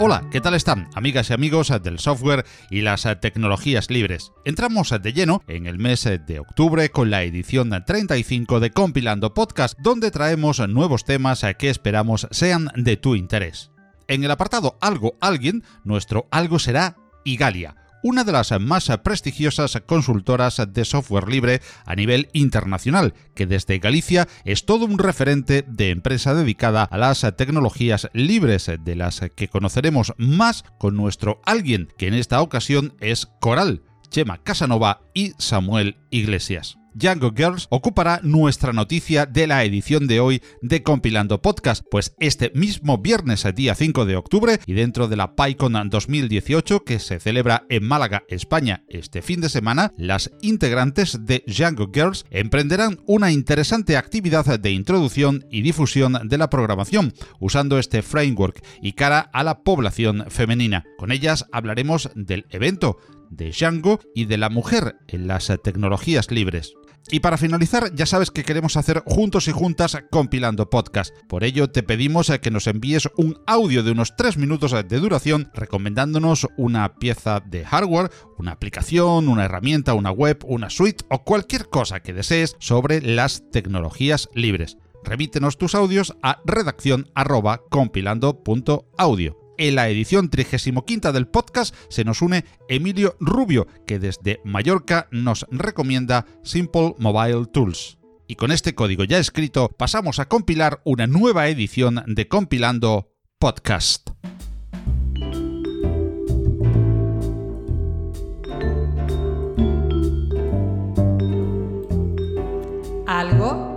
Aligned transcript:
Hola, 0.00 0.22
¿qué 0.30 0.40
tal 0.40 0.54
están, 0.54 0.88
amigas 0.94 1.28
y 1.28 1.32
amigos 1.32 1.72
del 1.82 1.98
software 1.98 2.46
y 2.70 2.82
las 2.82 3.02
tecnologías 3.20 3.90
libres? 3.90 4.30
Entramos 4.44 4.90
de 4.90 5.12
lleno 5.12 5.42
en 5.48 5.66
el 5.66 5.80
mes 5.80 6.04
de 6.04 6.38
octubre 6.38 6.88
con 6.90 7.10
la 7.10 7.24
edición 7.24 7.68
35 7.84 8.60
de 8.60 8.70
Compilando 8.70 9.34
Podcast, 9.34 9.76
donde 9.80 10.12
traemos 10.12 10.60
nuevos 10.68 11.04
temas 11.04 11.44
que 11.58 11.68
esperamos 11.68 12.28
sean 12.30 12.70
de 12.76 12.96
tu 12.96 13.16
interés. 13.16 13.72
En 14.06 14.22
el 14.22 14.30
apartado 14.30 14.78
Algo 14.80 15.16
Alguien, 15.20 15.64
nuestro 15.82 16.28
algo 16.30 16.60
será 16.60 16.96
Igalia 17.24 17.74
una 18.02 18.24
de 18.24 18.32
las 18.32 18.58
más 18.60 18.90
prestigiosas 19.02 19.80
consultoras 19.86 20.62
de 20.68 20.84
software 20.84 21.28
libre 21.28 21.60
a 21.84 21.94
nivel 21.94 22.28
internacional, 22.32 23.14
que 23.34 23.46
desde 23.46 23.78
Galicia 23.78 24.28
es 24.44 24.64
todo 24.64 24.84
un 24.84 24.98
referente 24.98 25.64
de 25.66 25.90
empresa 25.90 26.34
dedicada 26.34 26.84
a 26.84 26.98
las 26.98 27.26
tecnologías 27.36 28.08
libres, 28.12 28.70
de 28.80 28.96
las 28.96 29.20
que 29.34 29.48
conoceremos 29.48 30.14
más 30.16 30.64
con 30.78 30.96
nuestro 30.96 31.40
alguien, 31.44 31.88
que 31.98 32.08
en 32.08 32.14
esta 32.14 32.40
ocasión 32.42 32.94
es 33.00 33.26
Coral, 33.40 33.82
Chema 34.10 34.38
Casanova 34.42 35.02
y 35.14 35.32
Samuel 35.38 35.96
Iglesias. 36.10 36.77
Django 36.94 37.32
Girls 37.36 37.66
ocupará 37.70 38.20
nuestra 38.22 38.72
noticia 38.72 39.26
de 39.26 39.46
la 39.46 39.64
edición 39.64 40.06
de 40.06 40.20
hoy 40.20 40.42
de 40.62 40.82
Compilando 40.82 41.40
Podcast, 41.42 41.84
pues 41.90 42.14
este 42.18 42.50
mismo 42.54 42.98
viernes, 42.98 43.46
día 43.54 43.74
5 43.74 44.04
de 44.04 44.16
octubre, 44.16 44.58
y 44.66 44.72
dentro 44.72 45.08
de 45.08 45.16
la 45.16 45.34
PyCon 45.34 45.88
2018 45.88 46.84
que 46.84 46.98
se 46.98 47.20
celebra 47.20 47.64
en 47.68 47.84
Málaga, 47.84 48.24
España, 48.28 48.84
este 48.88 49.22
fin 49.22 49.40
de 49.40 49.48
semana, 49.48 49.92
las 49.96 50.30
integrantes 50.42 51.24
de 51.24 51.44
Django 51.46 51.90
Girls 51.92 52.26
emprenderán 52.30 52.98
una 53.06 53.30
interesante 53.32 53.96
actividad 53.96 54.58
de 54.58 54.70
introducción 54.70 55.44
y 55.50 55.62
difusión 55.62 56.18
de 56.24 56.38
la 56.38 56.50
programación, 56.50 57.12
usando 57.40 57.78
este 57.78 58.02
framework 58.02 58.62
y 58.82 58.92
cara 58.92 59.30
a 59.32 59.44
la 59.44 59.62
población 59.62 60.24
femenina. 60.28 60.84
Con 60.98 61.12
ellas 61.12 61.46
hablaremos 61.52 62.10
del 62.14 62.46
evento, 62.50 62.98
de 63.30 63.50
Django 63.50 64.00
y 64.14 64.26
de 64.26 64.38
la 64.38 64.50
mujer 64.50 64.96
en 65.08 65.28
las 65.28 65.52
tecnologías 65.62 66.30
libres. 66.30 66.74
Y 67.10 67.20
para 67.20 67.38
finalizar, 67.38 67.94
ya 67.94 68.04
sabes 68.04 68.30
que 68.30 68.44
queremos 68.44 68.76
hacer 68.76 69.02
juntos 69.06 69.48
y 69.48 69.52
juntas 69.52 69.96
compilando 70.10 70.68
podcast. 70.68 71.14
Por 71.26 71.42
ello, 71.42 71.70
te 71.70 71.82
pedimos 71.82 72.30
que 72.42 72.50
nos 72.50 72.66
envíes 72.66 73.08
un 73.16 73.40
audio 73.46 73.82
de 73.82 73.92
unos 73.92 74.14
3 74.16 74.36
minutos 74.36 74.72
de 74.72 74.98
duración 74.98 75.50
recomendándonos 75.54 76.46
una 76.58 76.96
pieza 76.96 77.40
de 77.40 77.64
hardware, 77.64 78.10
una 78.36 78.52
aplicación, 78.52 79.28
una 79.28 79.46
herramienta, 79.46 79.94
una 79.94 80.10
web, 80.10 80.38
una 80.44 80.68
suite 80.68 81.04
o 81.08 81.24
cualquier 81.24 81.68
cosa 81.68 82.00
que 82.00 82.12
desees 82.12 82.56
sobre 82.58 83.00
las 83.00 83.50
tecnologías 83.50 84.28
libres. 84.34 84.76
Remítenos 85.02 85.56
tus 85.56 85.74
audios 85.74 86.14
a 86.22 86.40
redacción. 86.44 87.08
En 89.60 89.74
la 89.74 89.88
edición 89.88 90.30
35 90.30 91.12
del 91.12 91.26
podcast 91.26 91.74
se 91.88 92.04
nos 92.04 92.22
une 92.22 92.44
Emilio 92.68 93.16
Rubio, 93.18 93.66
que 93.88 93.98
desde 93.98 94.40
Mallorca 94.44 95.08
nos 95.10 95.46
recomienda 95.50 96.26
Simple 96.44 96.94
Mobile 96.98 97.46
Tools. 97.52 97.98
Y 98.28 98.36
con 98.36 98.52
este 98.52 98.76
código 98.76 99.02
ya 99.02 99.18
escrito 99.18 99.68
pasamos 99.76 100.20
a 100.20 100.28
compilar 100.28 100.80
una 100.84 101.08
nueva 101.08 101.48
edición 101.48 102.04
de 102.06 102.28
Compilando 102.28 103.10
Podcast. 103.40 104.10
Algo. 113.08 113.67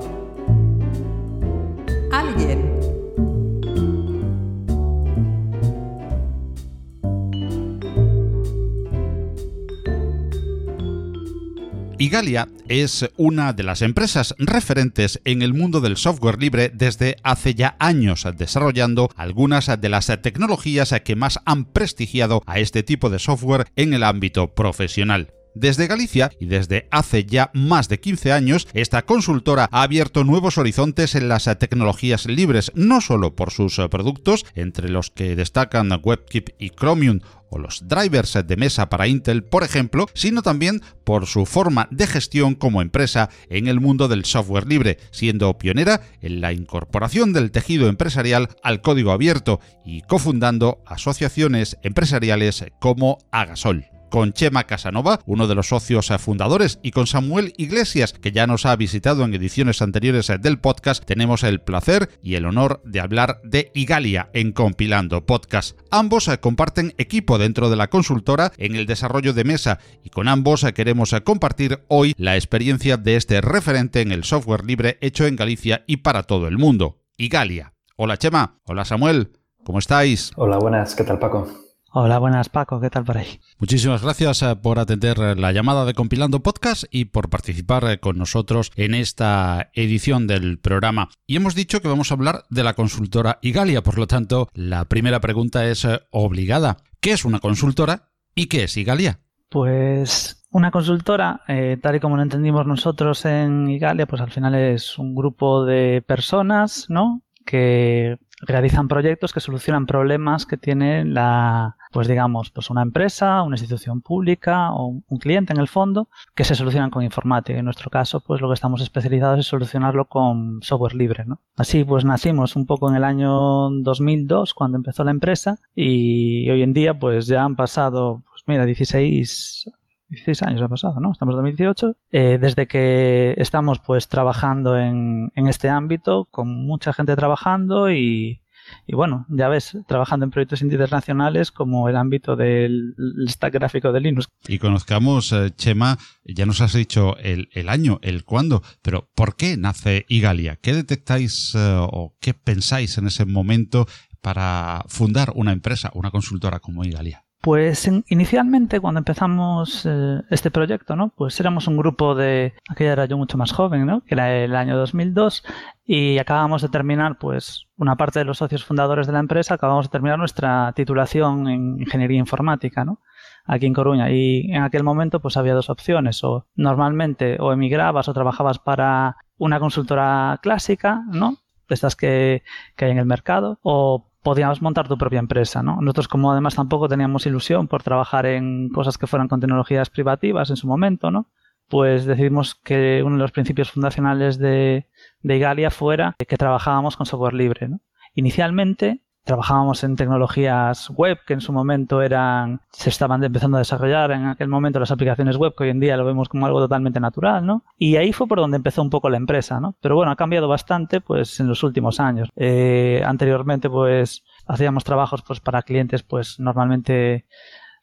Igalia 12.01 12.47
es 12.67 13.07
una 13.15 13.53
de 13.53 13.61
las 13.61 13.83
empresas 13.83 14.33
referentes 14.39 15.21
en 15.23 15.43
el 15.43 15.53
mundo 15.53 15.81
del 15.81 15.97
software 15.97 16.41
libre 16.41 16.71
desde 16.73 17.17
hace 17.21 17.53
ya 17.53 17.75
años, 17.77 18.25
desarrollando 18.35 19.11
algunas 19.15 19.67
de 19.79 19.89
las 19.89 20.07
tecnologías 20.23 20.95
que 21.05 21.15
más 21.15 21.39
han 21.45 21.65
prestigiado 21.65 22.41
a 22.47 22.57
este 22.57 22.81
tipo 22.81 23.11
de 23.11 23.19
software 23.19 23.67
en 23.75 23.93
el 23.93 24.03
ámbito 24.03 24.55
profesional. 24.55 25.31
Desde 25.53 25.87
Galicia 25.87 26.31
y 26.39 26.45
desde 26.45 26.87
hace 26.91 27.25
ya 27.25 27.51
más 27.53 27.89
de 27.89 27.99
15 27.99 28.31
años, 28.31 28.67
esta 28.73 29.01
consultora 29.01 29.67
ha 29.71 29.83
abierto 29.83 30.23
nuevos 30.23 30.57
horizontes 30.57 31.13
en 31.15 31.27
las 31.27 31.43
tecnologías 31.59 32.25
libres, 32.25 32.71
no 32.73 33.01
solo 33.01 33.35
por 33.35 33.51
sus 33.51 33.75
productos, 33.89 34.45
entre 34.55 34.89
los 34.89 35.09
que 35.11 35.35
destacan 35.35 35.91
WebKit 36.01 36.51
y 36.57 36.69
Chromium 36.69 37.19
o 37.49 37.59
los 37.59 37.85
drivers 37.85 38.39
de 38.45 38.55
mesa 38.55 38.87
para 38.87 39.07
Intel, 39.07 39.43
por 39.43 39.63
ejemplo, 39.63 40.05
sino 40.13 40.41
también 40.41 40.81
por 41.03 41.27
su 41.27 41.45
forma 41.45 41.89
de 41.91 42.07
gestión 42.07 42.55
como 42.55 42.81
empresa 42.81 43.29
en 43.49 43.67
el 43.67 43.81
mundo 43.81 44.07
del 44.07 44.23
software 44.23 44.67
libre, 44.67 44.99
siendo 45.11 45.57
pionera 45.57 46.01
en 46.21 46.39
la 46.39 46.53
incorporación 46.53 47.33
del 47.33 47.51
tejido 47.51 47.89
empresarial 47.89 48.47
al 48.63 48.79
código 48.79 49.11
abierto 49.11 49.59
y 49.85 50.01
cofundando 50.03 50.81
asociaciones 50.85 51.77
empresariales 51.83 52.63
como 52.79 53.17
Agasol 53.31 53.91
con 54.11 54.33
Chema 54.33 54.65
Casanova, 54.65 55.21
uno 55.25 55.47
de 55.47 55.55
los 55.55 55.69
socios 55.69 56.11
fundadores, 56.19 56.79
y 56.83 56.91
con 56.91 57.07
Samuel 57.07 57.53
Iglesias, 57.57 58.13
que 58.13 58.31
ya 58.31 58.45
nos 58.45 58.67
ha 58.67 58.75
visitado 58.75 59.23
en 59.23 59.33
ediciones 59.33 59.81
anteriores 59.81 60.31
del 60.39 60.59
podcast, 60.59 61.03
tenemos 61.05 61.41
el 61.43 61.61
placer 61.61 62.09
y 62.21 62.35
el 62.35 62.45
honor 62.45 62.81
de 62.85 62.99
hablar 62.99 63.41
de 63.43 63.71
Igalia 63.73 64.29
en 64.33 64.51
Compilando 64.51 65.25
Podcast. 65.25 65.79
Ambos 65.89 66.29
comparten 66.41 66.93
equipo 66.97 67.39
dentro 67.39 67.69
de 67.69 67.77
la 67.77 67.89
consultora 67.89 68.51
en 68.57 68.75
el 68.75 68.85
desarrollo 68.85 69.33
de 69.33 69.45
mesa 69.45 69.79
y 70.03 70.09
con 70.09 70.27
ambos 70.27 70.65
queremos 70.75 71.15
compartir 71.23 71.83
hoy 71.87 72.13
la 72.17 72.35
experiencia 72.35 72.97
de 72.97 73.15
este 73.15 73.39
referente 73.39 74.01
en 74.01 74.11
el 74.11 74.25
software 74.25 74.65
libre 74.65 74.97
hecho 75.01 75.25
en 75.25 75.37
Galicia 75.37 75.83
y 75.87 75.97
para 75.97 76.23
todo 76.23 76.47
el 76.47 76.57
mundo. 76.57 76.99
Igalia. 77.17 77.73
Hola 77.95 78.17
Chema. 78.17 78.59
Hola 78.65 78.83
Samuel. 78.83 79.31
¿Cómo 79.63 79.79
estáis? 79.79 80.31
Hola, 80.35 80.57
buenas. 80.57 80.95
¿Qué 80.95 81.03
tal 81.03 81.19
Paco? 81.19 81.70
Hola, 81.93 82.19
buenas 82.19 82.47
Paco, 82.47 82.79
¿qué 82.79 82.89
tal 82.89 83.03
por 83.03 83.17
ahí? 83.17 83.41
Muchísimas 83.59 84.01
gracias 84.01 84.43
eh, 84.43 84.55
por 84.55 84.79
atender 84.79 85.17
eh, 85.19 85.35
la 85.35 85.51
llamada 85.51 85.83
de 85.83 85.93
Compilando 85.93 86.39
Podcast 86.39 86.85
y 86.89 87.05
por 87.05 87.29
participar 87.29 87.83
eh, 87.83 87.99
con 87.99 88.17
nosotros 88.17 88.71
en 88.77 88.95
esta 88.95 89.71
edición 89.73 90.25
del 90.25 90.57
programa. 90.57 91.09
Y 91.27 91.35
hemos 91.35 91.53
dicho 91.53 91.81
que 91.81 91.89
vamos 91.89 92.09
a 92.09 92.13
hablar 92.13 92.45
de 92.49 92.63
la 92.63 92.75
consultora 92.75 93.39
Igalia, 93.41 93.83
por 93.83 93.97
lo 93.97 94.07
tanto, 94.07 94.47
la 94.53 94.85
primera 94.85 95.19
pregunta 95.19 95.65
es 95.65 95.85
obligada. 96.11 96.77
¿Qué 97.01 97.11
es 97.11 97.25
una 97.25 97.41
consultora 97.41 98.07
y 98.35 98.45
qué 98.45 98.63
es 98.63 98.77
Igalia? 98.77 99.19
Pues 99.49 100.47
una 100.49 100.71
consultora, 100.71 101.41
tal 101.81 101.95
y 101.95 101.99
como 101.99 102.15
lo 102.15 102.23
entendimos 102.23 102.65
nosotros 102.65 103.25
en 103.25 103.69
Igalia, 103.69 104.05
pues 104.05 104.21
al 104.21 104.31
final 104.31 104.55
es 104.55 104.97
un 104.97 105.13
grupo 105.13 105.65
de 105.65 106.01
personas, 106.01 106.85
¿no? 106.87 107.21
Que 107.45 108.17
realizan 108.41 108.87
proyectos 108.87 109.33
que 109.33 109.39
solucionan 109.39 109.85
problemas 109.85 110.45
que 110.45 110.57
tiene 110.57 111.05
la, 111.05 111.77
pues 111.91 112.07
digamos, 112.07 112.51
pues 112.51 112.69
una 112.69 112.81
empresa, 112.81 113.43
una 113.43 113.55
institución 113.55 114.01
pública 114.01 114.73
o 114.73 115.01
un 115.07 115.17
cliente 115.19 115.53
en 115.53 115.59
el 115.59 115.67
fondo 115.67 116.09
que 116.35 116.43
se 116.43 116.55
solucionan 116.55 116.89
con 116.89 117.03
informática. 117.03 117.59
En 117.59 117.65
nuestro 117.65 117.89
caso, 117.89 118.21
pues 118.21 118.41
lo 118.41 118.47
que 118.47 118.55
estamos 118.55 118.81
especializados 118.81 119.39
es 119.39 119.47
solucionarlo 119.47 120.05
con 120.05 120.61
software 120.61 120.95
libre, 120.95 121.25
¿no? 121.25 121.39
Así 121.55 121.83
pues 121.83 122.05
nacimos 122.05 122.55
un 122.55 122.65
poco 122.65 122.89
en 122.89 122.95
el 122.95 123.03
año 123.03 123.69
2002 123.69 124.53
cuando 124.53 124.77
empezó 124.77 125.03
la 125.03 125.11
empresa 125.11 125.59
y 125.75 126.49
hoy 126.49 126.63
en 126.63 126.73
día 126.73 126.97
pues 126.97 127.27
ya 127.27 127.43
han 127.43 127.55
pasado, 127.55 128.23
pues 128.29 128.43
mira, 128.47 128.65
16 128.65 129.69
16 130.11 130.43
años 130.43 130.61
ha 130.61 130.67
pasado, 130.67 130.99
¿no? 130.99 131.11
Estamos 131.11 131.33
en 131.33 131.37
2018. 131.37 131.95
Eh, 132.11 132.37
desde 132.39 132.67
que 132.67 133.33
estamos 133.37 133.79
pues 133.79 134.09
trabajando 134.09 134.77
en, 134.77 135.31
en, 135.35 135.47
este 135.47 135.69
ámbito, 135.69 136.27
con 136.29 136.49
mucha 136.65 136.91
gente 136.91 137.15
trabajando 137.15 137.89
y, 137.89 138.41
y, 138.85 138.95
bueno, 138.95 139.25
ya 139.29 139.47
ves, 139.47 139.77
trabajando 139.87 140.25
en 140.25 140.31
proyectos 140.31 140.61
internacionales 140.61 141.51
como 141.51 141.87
el 141.87 141.95
ámbito 141.95 142.35
del 142.35 142.93
stack 143.27 143.53
gráfico 143.53 143.93
de 143.93 144.01
Linux. 144.01 144.27
Y 144.47 144.59
conozcamos, 144.59 145.31
eh, 145.31 145.51
Chema, 145.55 145.97
ya 146.25 146.45
nos 146.45 146.59
has 146.59 146.73
dicho 146.73 147.15
el, 147.17 147.47
año, 147.69 147.99
el 148.01 148.25
cuándo, 148.25 148.61
pero 148.81 149.09
¿por 149.15 149.37
qué 149.37 149.55
nace 149.55 150.05
Igalia? 150.09 150.57
¿Qué 150.57 150.73
detectáis 150.73 151.53
eh, 151.55 151.77
o 151.79 152.17
qué 152.19 152.33
pensáis 152.33 152.97
en 152.97 153.07
ese 153.07 153.23
momento 153.25 153.87
para 154.21 154.83
fundar 154.87 155.31
una 155.35 155.53
empresa, 155.53 155.89
una 155.93 156.11
consultora 156.11 156.59
como 156.59 156.83
Igalia? 156.83 157.23
Pues 157.41 157.89
inicialmente 158.07 158.79
cuando 158.79 158.99
empezamos 158.99 159.85
eh, 159.85 160.21
este 160.29 160.51
proyecto, 160.51 160.95
¿no? 160.95 161.09
Pues 161.09 161.39
éramos 161.39 161.67
un 161.67 161.75
grupo 161.75 162.13
de, 162.13 162.53
aquella 162.69 162.93
era 162.93 163.05
yo 163.05 163.17
mucho 163.17 163.37
más 163.37 163.51
joven, 163.51 163.87
¿no? 163.87 164.01
Que 164.01 164.13
era 164.13 164.31
el 164.35 164.55
año 164.55 164.77
2002 164.77 165.43
y 165.83 166.19
acabamos 166.19 166.61
de 166.61 166.69
terminar, 166.69 167.17
pues 167.17 167.67
una 167.77 167.95
parte 167.95 168.19
de 168.19 168.25
los 168.25 168.37
socios 168.37 168.63
fundadores 168.63 169.07
de 169.07 169.13
la 169.13 169.19
empresa, 169.19 169.55
acabamos 169.55 169.87
de 169.87 169.91
terminar 169.91 170.19
nuestra 170.19 170.71
titulación 170.75 171.47
en 171.49 171.79
ingeniería 171.79 172.19
informática, 172.19 172.85
¿no? 172.85 172.99
aquí 173.45 173.65
en 173.65 173.73
Coruña. 173.73 174.11
Y 174.11 174.51
en 174.51 174.63
aquel 174.63 174.83
momento 174.83 175.19
pues 175.19 175.37
había 175.37 175.53
dos 175.53 175.69
opciones, 175.69 176.23
o 176.23 176.47
normalmente 176.55 177.37
o 177.39 177.51
emigrabas 177.51 178.07
o 178.07 178.13
trabajabas 178.13 178.59
para 178.59 179.17
una 179.37 179.59
consultora 179.59 180.39
clásica, 180.41 181.03
¿no? 181.11 181.37
De 181.67 181.75
estas 181.75 181.95
que, 181.95 182.43
que 182.75 182.85
hay 182.85 182.91
en 182.91 182.97
el 182.97 183.05
mercado, 183.05 183.59
o 183.63 184.10
podíamos 184.23 184.61
montar 184.61 184.87
tu 184.87 184.97
propia 184.97 185.19
empresa, 185.19 185.63
¿no? 185.63 185.81
Nosotros 185.81 186.07
como 186.07 186.31
además 186.31 186.55
tampoco 186.55 186.87
teníamos 186.87 187.25
ilusión 187.25 187.67
por 187.67 187.83
trabajar 187.83 188.25
en 188.25 188.69
cosas 188.69 188.97
que 188.97 189.07
fueran 189.07 189.27
con 189.27 189.39
tecnologías 189.39 189.89
privativas 189.89 190.49
en 190.49 190.57
su 190.57 190.67
momento, 190.67 191.11
¿no? 191.11 191.27
Pues 191.67 192.05
decidimos 192.05 192.55
que 192.55 193.01
uno 193.03 193.15
de 193.15 193.21
los 193.21 193.31
principios 193.31 193.71
fundacionales 193.71 194.37
de, 194.37 194.87
de 195.21 195.37
Igalia 195.37 195.71
fuera 195.71 196.15
que 196.17 196.37
trabajábamos 196.37 196.97
con 196.97 197.05
software 197.05 197.33
libre, 197.33 197.69
¿no? 197.69 197.79
Inicialmente 198.13 199.01
trabajábamos 199.23 199.83
en 199.83 199.95
tecnologías 199.95 200.89
web 200.89 201.19
que 201.25 201.33
en 201.33 201.41
su 201.41 201.53
momento 201.53 202.01
eran 202.01 202.61
se 202.71 202.89
estaban 202.89 203.23
empezando 203.23 203.57
a 203.57 203.59
desarrollar 203.59 204.11
en 204.11 204.25
aquel 204.27 204.47
momento 204.47 204.79
las 204.79 204.91
aplicaciones 204.91 205.37
web 205.37 205.53
que 205.55 205.65
hoy 205.65 205.69
en 205.69 205.79
día 205.79 205.97
lo 205.97 206.05
vemos 206.05 206.29
como 206.29 206.45
algo 206.45 206.59
totalmente 206.59 206.99
natural 206.99 207.45
no 207.45 207.63
y 207.77 207.97
ahí 207.97 208.13
fue 208.13 208.27
por 208.27 208.39
donde 208.39 208.57
empezó 208.57 208.81
un 208.81 208.89
poco 208.89 209.09
la 209.09 209.17
empresa 209.17 209.59
no 209.59 209.75
pero 209.81 209.95
bueno 209.95 210.11
ha 210.11 210.15
cambiado 210.15 210.47
bastante 210.47 211.01
pues 211.01 211.39
en 211.39 211.47
los 211.47 211.63
últimos 211.63 211.99
años. 211.99 212.29
Eh, 212.35 213.01
anteriormente 213.05 213.69
pues 213.69 214.23
hacíamos 214.47 214.83
trabajos 214.83 215.21
pues 215.21 215.39
para 215.39 215.61
clientes 215.61 216.03
pues 216.03 216.39
normalmente 216.39 217.25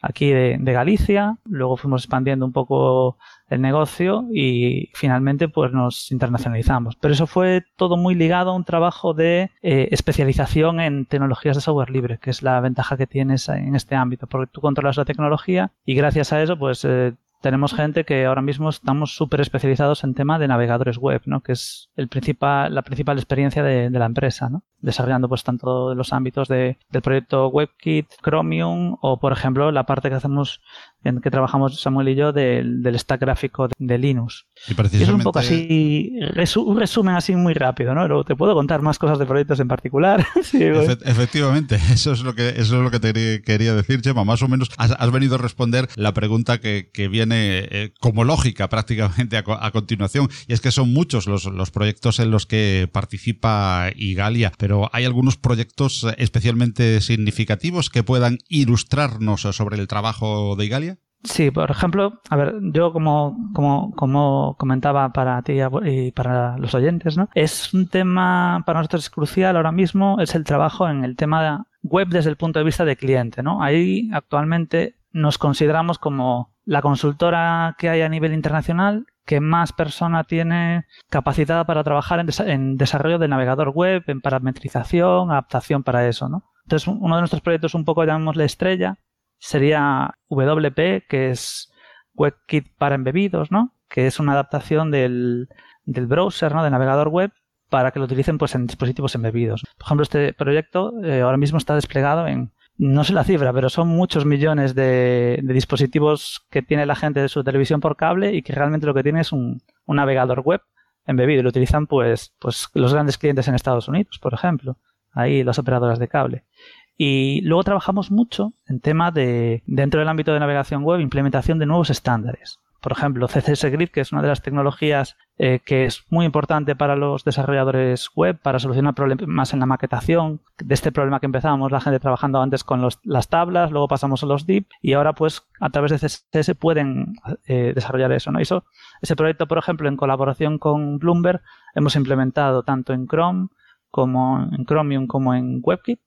aquí 0.00 0.30
de, 0.30 0.58
Galicia, 0.72 1.36
luego 1.44 1.76
fuimos 1.76 2.02
expandiendo 2.02 2.46
un 2.46 2.52
poco 2.52 3.18
el 3.48 3.60
negocio 3.60 4.26
y 4.32 4.90
finalmente 4.94 5.48
pues 5.48 5.72
nos 5.72 6.12
internacionalizamos. 6.12 6.96
Pero 6.96 7.14
eso 7.14 7.26
fue 7.26 7.64
todo 7.76 7.96
muy 7.96 8.14
ligado 8.14 8.50
a 8.50 8.54
un 8.54 8.64
trabajo 8.64 9.14
de 9.14 9.50
eh, 9.62 9.88
especialización 9.90 10.80
en 10.80 11.06
tecnologías 11.06 11.56
de 11.56 11.62
software 11.62 11.90
libre, 11.90 12.18
que 12.20 12.30
es 12.30 12.42
la 12.42 12.60
ventaja 12.60 12.96
que 12.96 13.06
tienes 13.06 13.48
en 13.48 13.74
este 13.74 13.94
ámbito, 13.94 14.26
porque 14.26 14.50
tú 14.52 14.60
controlas 14.60 14.96
la 14.96 15.04
tecnología 15.04 15.72
y 15.84 15.94
gracias 15.94 16.32
a 16.32 16.42
eso 16.42 16.58
pues 16.58 16.84
eh, 16.84 17.14
tenemos 17.40 17.75
gente 17.75 18.05
que 18.05 18.26
ahora 18.26 18.43
mismo 18.43 18.69
estamos 18.69 19.14
súper 19.14 19.40
especializados 19.40 20.05
en 20.05 20.14
tema 20.14 20.38
de 20.38 20.49
navegadores 20.49 20.99
web, 20.99 21.23
¿no? 21.26 21.40
que 21.40 21.52
es 21.52 21.90
el 21.96 22.08
principal, 22.08 22.75
la 22.75 22.82
principal 22.82 23.19
experiencia 23.19 23.62
de, 23.62 23.90
de 23.90 23.99
la 23.99 24.06
empresa, 24.06 24.49
¿no? 24.49 24.64
desarrollando 24.81 25.29
pues 25.29 25.44
tanto 25.44 25.94
los 25.94 26.12
ámbitos 26.12 26.49
de, 26.49 26.79
del 26.90 27.02
proyecto 27.02 27.49
WebKit, 27.49 28.06
Chromium 28.23 28.96
o 29.00 29.19
por 29.19 29.32
ejemplo 29.32 29.73
la 29.73 29.85
parte 29.85 30.08
que 30.08 30.17
hacemos 30.17 30.61
en 31.04 31.20
que 31.20 31.30
trabajamos 31.30 31.80
Samuel 31.80 32.08
y 32.08 32.14
yo 32.16 32.32
del, 32.32 32.82
del 32.82 32.98
stack 32.98 33.20
gráfico 33.20 33.68
de, 33.68 33.74
de 33.78 33.98
Linux. 33.98 34.46
Y, 34.68 34.74
precisamente... 34.74 35.04
es 35.04 35.10
un 35.10 35.22
poco 35.22 35.38
así, 35.38 36.12
resu 36.32 36.62
un 36.62 36.78
resumen 36.78 37.14
así 37.14 37.34
muy 37.36 37.54
rápido, 37.54 37.94
¿no? 37.94 38.24
Te 38.24 38.34
puedo 38.36 38.54
contar 38.54 38.82
más 38.82 38.98
cosas 38.98 39.18
de 39.18 39.26
proyectos 39.26 39.60
en 39.60 39.68
particular. 39.68 40.26
sí, 40.42 40.62
Efe 40.62 40.98
efectivamente, 41.04 41.76
eso 41.92 42.12
es 42.12 42.22
lo 42.22 42.34
que 42.34 42.48
eso 42.48 42.76
es 42.76 42.82
lo 42.82 42.90
que 42.90 43.00
te 43.00 43.42
quería 43.42 43.74
decir, 43.74 44.00
Chema. 44.00 44.24
Más 44.24 44.42
o 44.42 44.48
menos 44.48 44.70
has, 44.76 44.92
has 44.92 45.10
venido 45.12 45.36
a 45.36 45.38
responder 45.38 45.88
la 45.96 46.12
pregunta 46.12 46.58
que, 46.58 46.90
que 46.92 47.08
viene 47.08 47.66
eh, 47.70 47.92
como 48.00 48.24
lógica 48.24 48.68
prácticamente 48.68 49.36
a, 49.36 49.44
a, 49.46 49.70
continuación. 49.70 50.28
Y 50.46 50.52
es 50.52 50.60
que 50.60 50.70
son 50.70 50.92
muchos 50.92 51.26
los, 51.26 51.44
los 51.44 51.70
proyectos 51.70 52.18
en 52.18 52.30
los 52.30 52.46
que 52.46 52.88
participa 52.90 53.90
Igalia, 53.94 54.52
pero 54.58 54.90
hay 54.92 55.04
algunos 55.04 55.36
proyectos 55.36 56.06
especialmente 56.16 57.00
significativos 57.00 57.90
que 57.90 58.02
puedan 58.02 58.38
ilustrarnos 58.48 59.42
sobre 59.42 59.78
el 59.78 59.88
trabajo 59.88 60.56
de 60.56 60.64
Igalia. 60.64 60.97
Sí, 61.24 61.50
por 61.50 61.70
ejemplo, 61.70 62.20
a 62.30 62.36
ver, 62.36 62.54
yo 62.72 62.92
como, 62.92 63.36
como, 63.52 63.92
como 63.96 64.56
comentaba 64.56 65.12
para 65.12 65.42
ti 65.42 65.58
y 65.84 66.12
para 66.12 66.56
los 66.58 66.74
oyentes, 66.74 67.16
¿no? 67.16 67.28
Es 67.34 67.74
un 67.74 67.88
tema 67.88 68.62
para 68.64 68.78
nosotros 68.78 69.10
crucial 69.10 69.56
ahora 69.56 69.72
mismo, 69.72 70.20
es 70.20 70.34
el 70.36 70.44
trabajo 70.44 70.88
en 70.88 71.04
el 71.04 71.16
tema 71.16 71.66
web 71.82 72.08
desde 72.08 72.30
el 72.30 72.36
punto 72.36 72.60
de 72.60 72.64
vista 72.64 72.84
de 72.84 72.96
cliente, 72.96 73.42
¿no? 73.42 73.62
Ahí 73.62 74.08
actualmente 74.12 74.94
nos 75.10 75.38
consideramos 75.38 75.98
como 75.98 76.54
la 76.64 76.82
consultora 76.82 77.74
que 77.78 77.88
hay 77.88 78.02
a 78.02 78.08
nivel 78.08 78.32
internacional 78.32 79.06
que 79.24 79.40
más 79.40 79.72
persona 79.72 80.24
tiene 80.24 80.86
capacitada 81.10 81.64
para 81.64 81.84
trabajar 81.84 82.20
en, 82.20 82.28
en 82.48 82.76
desarrollo 82.76 83.18
de 83.18 83.28
navegador 83.28 83.70
web, 83.70 84.04
en 84.06 84.20
parametrización, 84.20 85.30
adaptación 85.30 85.82
para 85.82 86.06
eso, 86.08 86.28
¿no? 86.28 86.44
Entonces, 86.64 86.86
uno 86.88 87.16
de 87.16 87.22
nuestros 87.22 87.42
proyectos 87.42 87.74
un 87.74 87.84
poco 87.84 88.04
llamémosle 88.04 88.44
estrella, 88.44 88.98
sería 89.38 90.14
WP, 90.29 91.06
que 91.08 91.31
es 91.31 91.73
WebKit 92.14 92.76
para 92.76 92.94
embebidos, 92.94 93.50
¿no? 93.50 93.75
Que 93.88 94.06
es 94.06 94.20
una 94.20 94.32
adaptación 94.32 94.90
del, 94.90 95.49
del 95.85 96.06
browser, 96.06 96.55
¿no? 96.55 96.62
Del 96.62 96.73
navegador 96.73 97.08
web 97.08 97.32
para 97.70 97.90
que 97.90 97.99
lo 97.99 98.06
utilicen 98.06 98.38
pues 98.38 98.55
en 98.55 98.67
dispositivos 98.67 99.14
embebidos. 99.14 99.62
Por 99.76 99.87
ejemplo, 99.87 100.02
este 100.02 100.32
proyecto 100.32 100.93
eh, 101.05 101.20
ahora 101.20 101.37
mismo 101.37 101.58
está 101.58 101.75
desplegado 101.75 102.26
en, 102.26 102.52
no 102.79 103.05
sé 103.05 103.12
la 103.12 103.25
cifra, 103.25 103.52
pero 103.52 103.69
son 103.69 103.88
muchos 103.88 104.25
millones 104.25 104.75
de, 104.75 105.40
de, 105.43 105.55
dispositivos 105.55 106.46
que 106.50 106.62
tiene 106.62 106.87
la 106.87 106.94
gente 106.94 107.20
de 107.20 107.29
su 107.29 107.44
televisión 107.44 107.81
por 107.81 107.96
cable 107.96 108.35
y 108.35 108.43
que 108.43 108.55
realmente 108.55 108.87
lo 108.87 108.94
que 108.94 109.02
tiene 109.02 109.20
es 109.20 109.32
un, 109.32 109.61
un 109.85 109.96
navegador 109.96 110.40
web 110.40 110.62
embebido 111.06 111.40
y 111.40 111.43
lo 111.43 111.49
utilizan 111.49 111.87
pues, 111.87 112.35
pues 112.38 112.69
los 112.75 112.93
grandes 112.93 113.19
clientes 113.19 113.49
en 113.49 113.55
Estados 113.55 113.88
Unidos, 113.88 114.19
por 114.20 114.35
ejemplo, 114.35 114.79
ahí 115.12 115.43
las 115.43 115.58
operadoras 115.58 115.99
de 115.99 116.08
cable. 116.08 116.44
Y 117.00 117.40
luego 117.42 117.62
trabajamos 117.62 118.10
mucho 118.10 118.52
en 118.66 118.80
tema 118.80 119.12
de, 119.12 119.62
dentro 119.66 120.00
del 120.00 120.08
ámbito 120.08 120.34
de 120.34 120.40
navegación 120.40 120.82
web, 120.82 120.98
implementación 120.98 121.60
de 121.60 121.66
nuevos 121.66 121.90
estándares. 121.90 122.58
Por 122.80 122.92
ejemplo, 122.92 123.26
CSS 123.26 123.70
Grid, 123.70 123.90
que 123.90 124.00
es 124.00 124.12
una 124.12 124.22
de 124.22 124.28
las 124.28 124.42
tecnologías 124.42 125.16
eh, 125.36 125.60
que 125.64 125.84
es 125.84 126.04
muy 126.10 126.26
importante 126.26 126.74
para 126.74 126.96
los 126.96 127.24
desarrolladores 127.24 128.08
web, 128.14 128.38
para 128.40 128.58
solucionar 128.58 128.94
problemas 128.94 129.52
en 129.52 129.60
la 129.60 129.66
maquetación. 129.66 130.40
De 130.58 130.74
este 130.74 130.90
problema 130.90 131.20
que 131.20 131.26
empezábamos, 131.26 131.70
la 131.70 131.80
gente 131.80 132.00
trabajando 132.00 132.40
antes 132.40 132.64
con 132.64 132.80
los, 132.80 132.98
las 133.04 133.28
tablas, 133.28 133.70
luego 133.70 133.88
pasamos 133.88 134.22
a 134.24 134.26
los 134.26 134.46
div 134.46 134.66
y 134.82 134.94
ahora 134.94 135.12
pues 135.12 135.42
a 135.60 135.70
través 135.70 135.92
de 135.92 135.98
CSS 135.98 136.54
pueden 136.56 137.14
eh, 137.46 137.72
desarrollar 137.74 138.10
eso. 138.12 138.32
¿no? 138.32 138.40
Eso, 138.40 138.64
ese 139.02 139.14
proyecto, 139.14 139.46
por 139.46 139.58
ejemplo, 139.58 139.88
en 139.88 139.96
colaboración 139.96 140.58
con 140.58 140.98
Bloomberg, 140.98 141.42
hemos 141.74 141.94
implementado 141.94 142.64
tanto 142.64 142.92
en 142.92 143.06
Chrome 143.06 143.48
como 143.90 144.48
en 144.52 144.66
Chromium 144.66 145.06
como 145.06 145.34
en 145.34 145.60
WebKit 145.62 146.00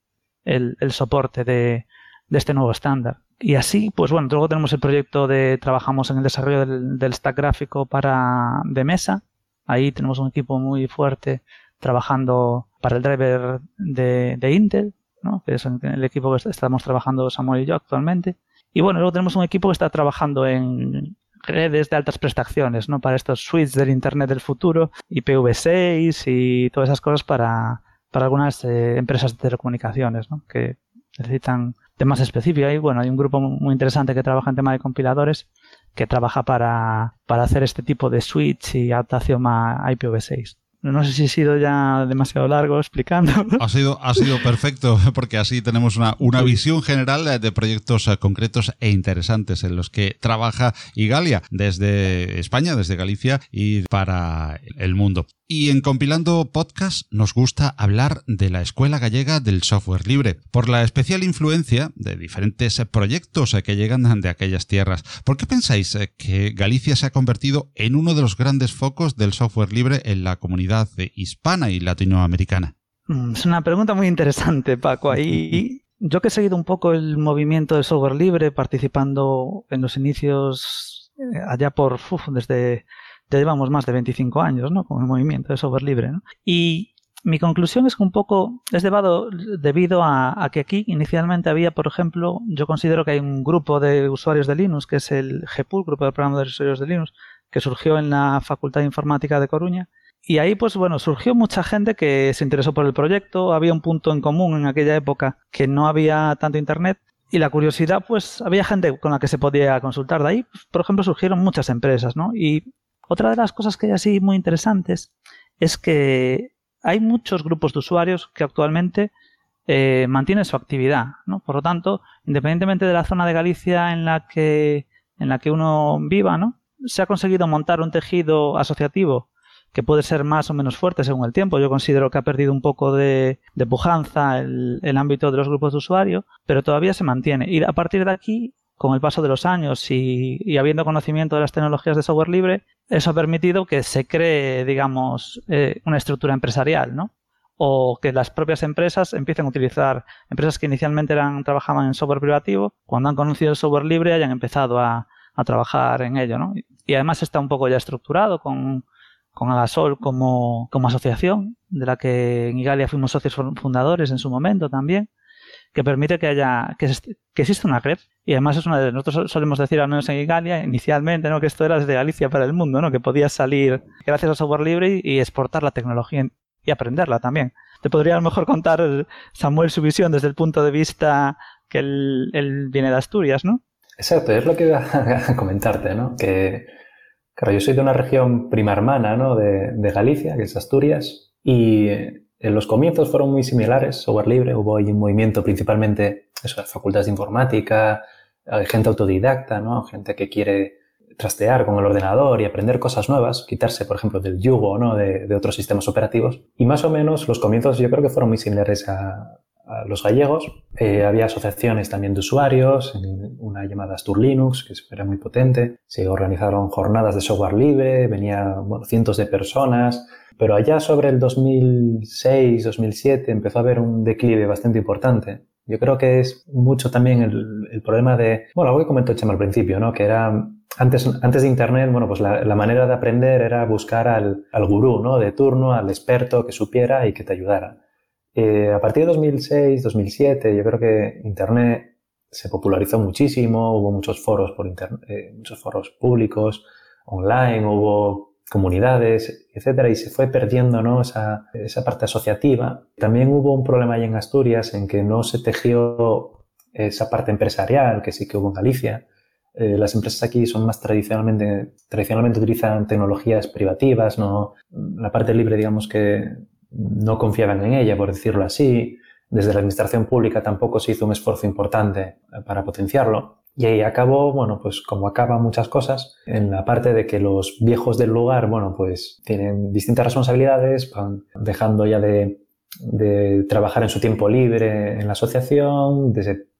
el, 0.45 0.77
soporte 0.91 1.43
de, 1.43 1.85
este 2.29 2.53
nuevo 2.53 2.71
estándar. 2.71 3.17
Y 3.39 3.55
así, 3.55 3.91
pues 3.95 4.11
bueno, 4.11 4.27
luego 4.29 4.47
tenemos 4.47 4.71
el 4.73 4.79
proyecto 4.79 5.27
de, 5.27 5.57
trabajamos 5.59 6.11
en 6.11 6.17
el 6.17 6.23
desarrollo 6.23 6.65
del, 6.65 7.13
stack 7.13 7.35
gráfico 7.35 7.85
para, 7.85 8.61
de 8.65 8.83
mesa. 8.83 9.23
Ahí 9.65 9.91
tenemos 9.91 10.19
un 10.19 10.27
equipo 10.27 10.59
muy 10.59 10.87
fuerte 10.87 11.41
trabajando 11.79 12.67
para 12.81 12.97
el 12.97 13.03
driver 13.03 13.61
de, 13.77 14.35
de 14.37 14.51
Intel, 14.53 14.93
¿no? 15.23 15.43
que 15.45 15.55
es 15.55 15.65
el 15.65 16.03
equipo 16.03 16.35
que 16.35 16.49
estamos 16.49 16.83
trabajando 16.83 17.29
Samuel 17.29 17.63
y 17.63 17.65
yo 17.65 17.75
actualmente. 17.75 18.37
Y 18.73 18.81
bueno, 18.81 18.99
luego 18.99 19.11
tenemos 19.11 19.35
un 19.35 19.43
equipo 19.43 19.69
que 19.69 19.73
está 19.73 19.89
trabajando 19.89 20.45
en 20.45 21.17
redes 21.43 21.89
de 21.89 21.95
altas 21.95 22.17
prestaciones, 22.17 22.87
¿no? 22.87 22.99
Para 22.99 23.15
estos 23.15 23.43
suites 23.43 23.73
del 23.73 23.89
Internet 23.89 24.29
del 24.29 24.41
futuro, 24.41 24.91
IPv6 25.09 26.23
y 26.27 26.69
todas 26.69 26.89
esas 26.89 27.01
cosas 27.01 27.23
para, 27.23 27.81
para 28.11 28.25
algunas 28.25 28.63
eh, 28.63 28.97
empresas 28.97 29.31
de 29.33 29.41
telecomunicaciones 29.41 30.29
¿no? 30.29 30.43
que 30.47 30.77
necesitan 31.17 31.75
temas 31.97 32.19
específicos. 32.19 32.73
Y 32.73 32.77
bueno, 32.77 33.01
hay 33.01 33.09
un 33.09 33.17
grupo 33.17 33.39
muy 33.39 33.73
interesante 33.73 34.13
que 34.13 34.23
trabaja 34.23 34.49
en 34.49 34.55
tema 34.55 34.73
de 34.73 34.79
compiladores 34.79 35.47
que 35.95 36.07
trabaja 36.07 36.43
para, 36.43 37.15
para 37.25 37.43
hacer 37.43 37.63
este 37.63 37.83
tipo 37.83 38.09
de 38.09 38.21
switch 38.21 38.75
y 38.75 38.91
adaptación 38.91 39.45
a 39.47 39.83
IPv6. 39.91 40.57
No 40.83 41.03
sé 41.03 41.13
si 41.13 41.25
he 41.25 41.27
sido 41.27 41.57
ya 41.57 42.07
demasiado 42.07 42.47
largo 42.47 42.79
explicando. 42.79 43.31
Ha 43.59 43.69
sido, 43.69 43.99
ha 44.01 44.15
sido 44.15 44.41
perfecto, 44.41 44.99
porque 45.13 45.37
así 45.37 45.61
tenemos 45.61 45.95
una, 45.95 46.15
una 46.17 46.41
visión 46.41 46.81
general 46.81 47.39
de 47.39 47.51
proyectos 47.51 48.09
concretos 48.19 48.73
e 48.79 48.89
interesantes 48.89 49.63
en 49.63 49.75
los 49.75 49.91
que 49.91 50.17
trabaja 50.19 50.73
Igalia 50.95 51.43
desde 51.51 52.39
España, 52.39 52.75
desde 52.75 52.95
Galicia 52.95 53.41
y 53.51 53.83
para 53.83 54.59
el 54.77 54.95
mundo. 54.95 55.27
Y 55.53 55.69
en 55.69 55.81
Compilando 55.81 56.49
Podcast 56.53 57.11
nos 57.11 57.33
gusta 57.33 57.75
hablar 57.77 58.21
de 58.25 58.49
la 58.49 58.61
Escuela 58.61 58.99
Gallega 58.99 59.41
del 59.41 59.63
Software 59.63 60.07
Libre, 60.07 60.37
por 60.49 60.69
la 60.69 60.81
especial 60.81 61.25
influencia 61.25 61.91
de 61.95 62.15
diferentes 62.15 62.81
proyectos 62.89 63.53
que 63.61 63.75
llegan 63.75 64.21
de 64.21 64.29
aquellas 64.29 64.65
tierras. 64.65 65.03
¿Por 65.25 65.35
qué 65.35 65.47
pensáis 65.47 65.97
que 66.17 66.51
Galicia 66.51 66.95
se 66.95 67.07
ha 67.07 67.09
convertido 67.09 67.69
en 67.75 67.97
uno 67.97 68.13
de 68.13 68.21
los 68.21 68.37
grandes 68.37 68.71
focos 68.71 69.17
del 69.17 69.33
software 69.33 69.73
libre 69.73 70.01
en 70.05 70.23
la 70.23 70.37
comunidad 70.37 70.87
hispana 71.15 71.69
y 71.69 71.81
latinoamericana? 71.81 72.77
Es 73.33 73.45
una 73.45 73.61
pregunta 73.61 73.93
muy 73.93 74.07
interesante, 74.07 74.77
Paco. 74.77 75.11
Ahí 75.11 75.81
yo 75.99 76.21
que 76.21 76.29
he 76.29 76.31
seguido 76.31 76.55
un 76.55 76.63
poco 76.63 76.93
el 76.93 77.17
movimiento 77.17 77.75
del 77.75 77.83
software 77.83 78.15
libre, 78.15 78.53
participando 78.53 79.65
en 79.69 79.81
los 79.81 79.97
inicios 79.97 81.11
allá 81.45 81.71
por 81.71 81.99
desde 82.27 82.85
ya 83.31 83.39
llevamos 83.39 83.69
más 83.69 83.85
de 83.85 83.93
25 83.93 84.41
años, 84.41 84.71
¿no? 84.71 84.83
Con 84.83 85.01
el 85.01 85.07
movimiento 85.07 85.53
de 85.53 85.57
software 85.57 85.83
libre, 85.83 86.11
¿no? 86.11 86.21
Y 86.45 86.93
mi 87.23 87.39
conclusión 87.39 87.85
es 87.85 87.95
que 87.95 88.03
un 88.03 88.11
poco 88.11 88.63
es 88.71 88.83
debido, 88.83 89.29
debido 89.59 90.03
a, 90.03 90.49
que 90.51 90.59
aquí 90.59 90.83
inicialmente 90.87 91.49
había, 91.49 91.71
por 91.71 91.87
ejemplo, 91.87 92.39
yo 92.47 92.67
considero 92.67 93.05
que 93.05 93.11
hay 93.11 93.19
un 93.19 93.43
grupo 93.43 93.79
de 93.79 94.09
usuarios 94.09 94.47
de 94.47 94.55
Linux, 94.55 94.87
que 94.87 94.97
es 94.97 95.11
el 95.11 95.45
GPUL, 95.55 95.85
Grupo 95.85 96.05
de 96.05 96.11
Programadores 96.11 96.51
de 96.51 96.53
Usuarios 96.53 96.79
de 96.79 96.87
Linux, 96.87 97.13
que 97.49 97.61
surgió 97.61 97.97
en 97.97 98.09
la 98.09 98.41
Facultad 98.43 98.81
de 98.81 98.87
Informática 98.87 99.39
de 99.39 99.47
Coruña. 99.47 99.89
Y 100.23 100.39
ahí, 100.39 100.55
pues 100.55 100.75
bueno, 100.75 100.99
surgió 100.99 101.33
mucha 101.35 101.63
gente 101.63 101.95
que 101.95 102.31
se 102.33 102.43
interesó 102.43 102.73
por 102.73 102.85
el 102.85 102.93
proyecto. 102.93 103.53
Había 103.53 103.73
un 103.73 103.81
punto 103.81 104.11
en 104.11 104.21
común 104.21 104.55
en 104.55 104.67
aquella 104.67 104.95
época 104.95 105.37
que 105.51 105.67
no 105.67 105.87
había 105.87 106.35
tanto 106.39 106.57
Internet 106.57 106.99
y 107.31 107.39
la 107.39 107.49
curiosidad, 107.49 108.03
pues 108.05 108.41
había 108.41 108.63
gente 108.63 108.99
con 108.99 109.11
la 109.11 109.19
que 109.19 109.29
se 109.29 109.37
podía 109.37 109.79
consultar. 109.79 110.21
De 110.21 110.29
ahí, 110.29 110.45
por 110.69 110.81
ejemplo, 110.81 111.03
surgieron 111.03 111.39
muchas 111.39 111.69
empresas, 111.69 112.17
¿no? 112.17 112.31
Y 112.35 112.73
otra 113.11 113.29
de 113.29 113.35
las 113.35 113.51
cosas 113.51 113.75
que 113.75 113.87
hay 113.87 113.91
así 113.91 114.21
muy 114.21 114.37
interesantes 114.37 115.11
es 115.59 115.77
que 115.77 116.53
hay 116.81 117.01
muchos 117.01 117.43
grupos 117.43 117.73
de 117.73 117.79
usuarios 117.79 118.31
que 118.33 118.45
actualmente 118.45 119.11
eh, 119.67 120.05
mantienen 120.07 120.45
su 120.45 120.55
actividad, 120.55 121.07
¿no? 121.25 121.41
Por 121.41 121.55
lo 121.55 121.61
tanto, 121.61 122.01
independientemente 122.25 122.85
de 122.85 122.93
la 122.93 123.03
zona 123.03 123.25
de 123.25 123.33
Galicia 123.33 123.91
en 123.91 124.05
la 124.05 124.27
que, 124.27 124.87
en 125.19 125.27
la 125.27 125.39
que 125.39 125.51
uno 125.51 125.99
viva, 126.01 126.37
¿no? 126.37 126.61
Se 126.85 127.01
ha 127.01 127.05
conseguido 127.05 127.47
montar 127.47 127.81
un 127.81 127.91
tejido 127.91 128.57
asociativo 128.57 129.29
que 129.73 129.83
puede 129.83 130.03
ser 130.03 130.23
más 130.23 130.49
o 130.49 130.53
menos 130.53 130.77
fuerte 130.77 131.03
según 131.03 131.25
el 131.25 131.33
tiempo. 131.33 131.59
Yo 131.59 131.69
considero 131.69 132.11
que 132.11 132.17
ha 132.17 132.21
perdido 132.21 132.53
un 132.53 132.61
poco 132.61 132.93
de, 132.93 133.39
pujanza 133.69 134.39
el, 134.39 134.79
el, 134.83 134.97
ámbito 134.97 135.31
de 135.31 135.37
los 135.37 135.49
grupos 135.49 135.73
de 135.73 135.79
usuario, 135.79 136.25
pero 136.45 136.63
todavía 136.63 136.93
se 136.93 137.03
mantiene. 137.03 137.45
Y 137.49 137.61
a 137.61 137.73
partir 137.73 138.05
de 138.05 138.11
aquí, 138.11 138.53
con 138.81 138.95
el 138.95 138.99
paso 138.99 139.21
de 139.21 139.29
los 139.29 139.45
años 139.45 139.91
y, 139.91 140.57
habiendo 140.57 140.83
conocimiento 140.83 141.35
de 141.35 141.41
las 141.41 141.51
tecnologías 141.51 141.95
de 141.95 142.01
software 142.01 142.29
libre, 142.29 142.63
eso 142.89 143.11
ha 143.11 143.13
permitido 143.13 143.67
que 143.67 143.83
se 143.83 144.07
cree, 144.07 144.65
digamos, 144.65 145.39
eh, 145.49 145.83
una 145.85 145.97
estructura 145.97 146.33
empresarial, 146.33 146.95
¿no? 146.95 147.11
O 147.57 147.99
que 148.01 148.11
las 148.11 148.31
propias 148.31 148.63
empresas 148.63 149.13
empiecen 149.13 149.45
a 149.45 149.49
utilizar, 149.49 150.03
empresas 150.31 150.57
que 150.57 150.65
inicialmente 150.65 151.13
eran, 151.13 151.43
trabajaban 151.43 151.85
en 151.85 151.93
software 151.93 152.21
privativo, 152.21 152.73
cuando 152.87 153.09
han 153.09 153.15
conocido 153.15 153.51
el 153.51 153.55
software 153.55 153.85
libre 153.85 154.13
hayan 154.13 154.31
empezado 154.31 154.79
a, 154.79 155.07
a 155.35 155.43
trabajar 155.43 156.01
en 156.01 156.17
ello, 156.17 156.39
¿no? 156.39 156.55
Y 156.87 156.95
además 156.95 157.21
está 157.21 157.39
un 157.39 157.49
poco 157.49 157.67
ya 157.67 157.77
estructurado 157.77 158.39
con, 158.39 158.83
con 159.31 159.51
Agasol 159.51 159.99
como, 159.99 160.69
como 160.71 160.87
asociación, 160.87 161.55
de 161.69 161.85
la 161.85 161.97
que 161.97 162.49
en 162.49 162.57
Igalia 162.57 162.87
fuimos 162.87 163.11
socios 163.11 163.35
fundadores 163.35 164.09
en 164.09 164.17
su 164.17 164.31
momento 164.31 164.71
también, 164.71 165.11
que 165.73 165.83
permite 165.83 166.19
que 166.19 166.27
haya, 166.27 166.75
que, 166.77 166.91
que 167.33 167.41
existe 167.41 167.67
una 167.67 167.79
red. 167.79 167.99
Y 168.25 168.33
además 168.33 168.57
es 168.57 168.65
una 168.65 168.79
de, 168.79 168.91
nosotros 168.91 169.31
solemos 169.31 169.59
decir, 169.59 169.79
al 169.79 169.87
menos 169.87 170.07
en 170.09 170.17
Igalia, 170.17 170.63
inicialmente, 170.63 171.29
¿no? 171.29 171.39
que 171.39 171.47
esto 171.47 171.65
era 171.65 171.79
desde 171.79 171.93
Galicia 171.93 172.29
para 172.29 172.45
el 172.45 172.53
mundo, 172.53 172.81
¿no? 172.81 172.91
que 172.91 172.99
podías 172.99 173.33
salir 173.33 173.83
gracias 174.05 174.29
al 174.29 174.35
software 174.35 174.61
libre 174.61 175.01
y, 175.03 175.19
exportar 175.19 175.63
la 175.63 175.71
tecnología 175.71 176.27
y 176.63 176.71
aprenderla 176.71 177.19
también. 177.19 177.53
Te 177.81 177.89
podría 177.89 178.13
a 178.13 178.17
lo 178.17 178.23
mejor 178.23 178.45
contar, 178.45 179.07
Samuel, 179.33 179.71
su 179.71 179.81
visión 179.81 180.11
desde 180.11 180.27
el 180.27 180.35
punto 180.35 180.63
de 180.63 180.71
vista 180.71 181.37
que 181.67 181.79
él, 181.79 182.29
él 182.33 182.69
viene 182.69 182.89
de 182.89 182.97
Asturias, 182.97 183.43
¿no? 183.43 183.63
Exacto, 183.97 184.31
es 184.31 184.45
lo 184.45 184.55
que 184.55 184.67
iba 184.67 184.79
a 184.79 185.35
comentarte, 185.35 185.95
¿no? 185.95 186.15
Que 186.17 186.65
Claro, 187.41 187.53
yo 187.53 187.59
soy 187.59 187.73
de 187.73 187.81
una 187.81 187.93
región 187.93 188.49
prima 188.49 188.73
hermana 188.73 189.15
¿no? 189.15 189.35
de, 189.35 189.91
Galicia, 189.91 190.35
que 190.35 190.43
es 190.43 190.55
Asturias, 190.55 191.33
y 191.43 191.87
en 192.41 192.55
los 192.55 192.67
comienzos 192.67 193.09
fueron 193.09 193.31
muy 193.31 193.43
similares, 193.43 193.97
software 193.97 194.27
libre, 194.27 194.55
hubo 194.55 194.77
ahí 194.77 194.85
un 194.85 194.99
movimiento 194.99 195.43
principalmente, 195.43 196.31
eso, 196.43 196.61
de 196.61 196.67
facultades 196.67 197.05
de 197.05 197.11
informática, 197.11 198.03
gente 198.67 198.89
autodidacta, 198.89 199.59
¿no? 199.59 199.83
gente 199.83 200.15
que 200.15 200.27
quiere 200.27 200.79
trastear 201.17 201.65
con 201.65 201.77
el 201.77 201.85
ordenador 201.85 202.41
y 202.41 202.45
aprender 202.45 202.79
cosas 202.79 203.09
nuevas, 203.09 203.45
quitarse, 203.47 203.85
por 203.85 203.97
ejemplo, 203.97 204.19
del 204.19 204.39
yugo 204.39 204.77
¿no? 204.79 204.95
de, 204.95 205.33
otros 205.35 205.55
sistemas 205.55 205.87
operativos. 205.87 206.41
Y 206.57 206.65
más 206.65 206.83
o 206.83 206.89
menos 206.89 207.27
los 207.27 207.39
comienzos 207.39 207.77
yo 207.77 207.89
creo 207.89 208.01
que 208.01 208.09
fueron 208.09 208.29
muy 208.29 208.37
similares 208.37 208.89
a, 208.89 209.40
los 209.85 210.03
gallegos. 210.03 210.51
Eh, 210.77 211.05
había 211.05 211.25
asociaciones 211.25 211.89
también 211.89 212.13
de 212.13 212.19
usuarios, 212.19 212.93
una 213.39 213.65
llamada 213.65 213.95
Astur 213.95 214.19
Linux, 214.19 214.63
que 214.65 214.75
era 214.93 215.05
muy 215.05 215.17
potente. 215.17 215.79
Se 215.85 216.07
organizaron 216.07 216.69
jornadas 216.69 217.15
de 217.15 217.21
software 217.21 217.53
libre, 217.53 218.05
venían 218.07 218.67
cientos 218.85 219.17
de 219.17 219.25
personas. 219.25 220.07
Pero 220.37 220.55
allá 220.55 220.79
sobre 220.79 221.09
el 221.09 221.19
2006-2007 221.19 223.25
empezó 223.27 223.59
a 223.59 223.61
haber 223.61 223.79
un 223.79 224.03
declive 224.03 224.47
bastante 224.47 224.79
importante. 224.79 225.45
Yo 225.67 225.77
creo 225.77 225.95
que 225.97 226.19
es 226.19 226.45
mucho 226.51 226.89
también 226.89 227.21
el, 227.21 227.81
problema 227.83 228.17
de, 228.17 228.47
bueno, 228.55 228.69
algo 228.69 228.81
que 228.81 228.87
comentó 228.87 229.13
Chema 229.13 229.33
al 229.33 229.37
principio, 229.37 229.79
¿no? 229.79 229.93
Que 229.93 230.05
era, 230.05 230.47
antes, 230.77 231.07
antes 231.21 231.43
de 231.43 231.47
Internet, 231.47 231.91
bueno, 231.91 232.07
pues 232.07 232.19
la, 232.19 232.55
manera 232.55 232.87
de 232.87 232.93
aprender 232.93 233.41
era 233.41 233.63
buscar 233.65 234.07
al, 234.07 234.45
al 234.51 234.65
gurú, 234.65 235.03
¿no? 235.03 235.19
De 235.19 235.31
turno, 235.31 235.73
al 235.73 235.89
experto 235.89 236.43
que 236.45 236.51
supiera 236.51 237.07
y 237.07 237.13
que 237.13 237.23
te 237.23 237.33
ayudara. 237.33 237.77
Eh, 238.33 238.71
a 238.71 238.79
partir 238.79 239.03
de 239.03 239.07
2006, 239.07 239.83
2007, 239.83 240.55
yo 240.55 240.63
creo 240.63 240.79
que 240.79 241.21
Internet 241.23 241.97
se 242.29 242.47
popularizó 242.47 242.97
muchísimo, 242.97 243.77
hubo 243.77 243.91
muchos 243.91 244.23
foros 244.23 244.51
por 244.51 244.67
eh, 245.07 245.33
muchos 245.35 245.59
foros 245.59 245.89
públicos, 245.99 246.65
online, 247.05 247.65
hubo 247.65 248.35
comunidades, 248.49 249.47
etcétera, 249.53 249.89
y 249.89 249.95
se 249.95 250.09
fue 250.09 250.27
perdiendo 250.27 251.01
esa, 251.01 251.45
parte 251.85 252.05
asociativa. 252.05 252.85
También 252.97 253.29
hubo 253.29 253.53
un 253.53 253.63
problema 253.63 253.95
ahí 253.95 254.03
en 254.03 254.15
Asturias 254.15 254.73
en 254.73 254.87
que 254.87 255.03
no 255.03 255.23
se 255.23 255.39
tejió 255.39 256.45
esa 256.73 257.09
parte 257.09 257.31
empresarial 257.31 258.01
que 258.01 258.11
sí 258.11 258.27
que 258.27 258.37
hubo 258.37 258.49
en 258.49 258.53
Galicia. 258.53 259.07
Eh, 259.53 259.77
las 259.77 259.95
empresas 259.95 260.23
aquí 260.23 260.45
son 260.45 260.65
más 260.65 260.79
tradicionalmente, 260.79 261.73
tradicionalmente 261.89 262.39
utilizan 262.39 262.87
tecnologías 262.87 263.47
privativas, 263.47 264.17
la 264.17 265.11
parte 265.11 265.33
libre, 265.33 265.57
digamos 265.57 265.87
que 265.87 266.29
no 266.71 267.17
confiaban 267.17 267.63
en 267.63 267.73
ella, 267.73 267.97
por 267.97 268.11
decirlo 268.11 268.43
así. 268.43 268.97
Desde 269.29 269.53
la 269.53 269.59
administración 269.59 270.05
pública 270.05 270.43
tampoco 270.43 270.79
se 270.79 270.91
hizo 270.91 271.05
un 271.05 271.13
esfuerzo 271.13 271.45
importante 271.45 272.01
eh, 272.01 272.41
para 272.45 272.63
potenciarlo. 272.63 273.41
Y 273.55 273.65
ahí 273.65 273.81
acabó, 273.81 274.31
bueno, 274.31 274.59
pues 274.61 274.81
como 274.81 275.07
acaban 275.07 275.41
muchas 275.41 275.67
cosas, 275.67 276.15
en 276.25 276.51
la 276.51 276.63
parte 276.63 276.93
de 276.93 277.05
que 277.05 277.19
los 277.19 277.57
viejos 277.61 277.97
del 277.97 278.09
lugar, 278.09 278.47
bueno, 278.47 278.75
pues 278.77 279.21
tienen 279.25 279.73
distintas 279.73 280.05
responsabilidades, 280.05 280.91
van 280.91 281.25
dejando 281.35 281.85
ya 281.85 281.99
de, 281.99 282.37
trabajar 283.49 283.83
en 283.83 283.89
su 283.89 283.99
tiempo 283.99 284.29
libre 284.29 284.93
en 284.93 285.05
la 285.05 285.11
asociación, 285.11 286.13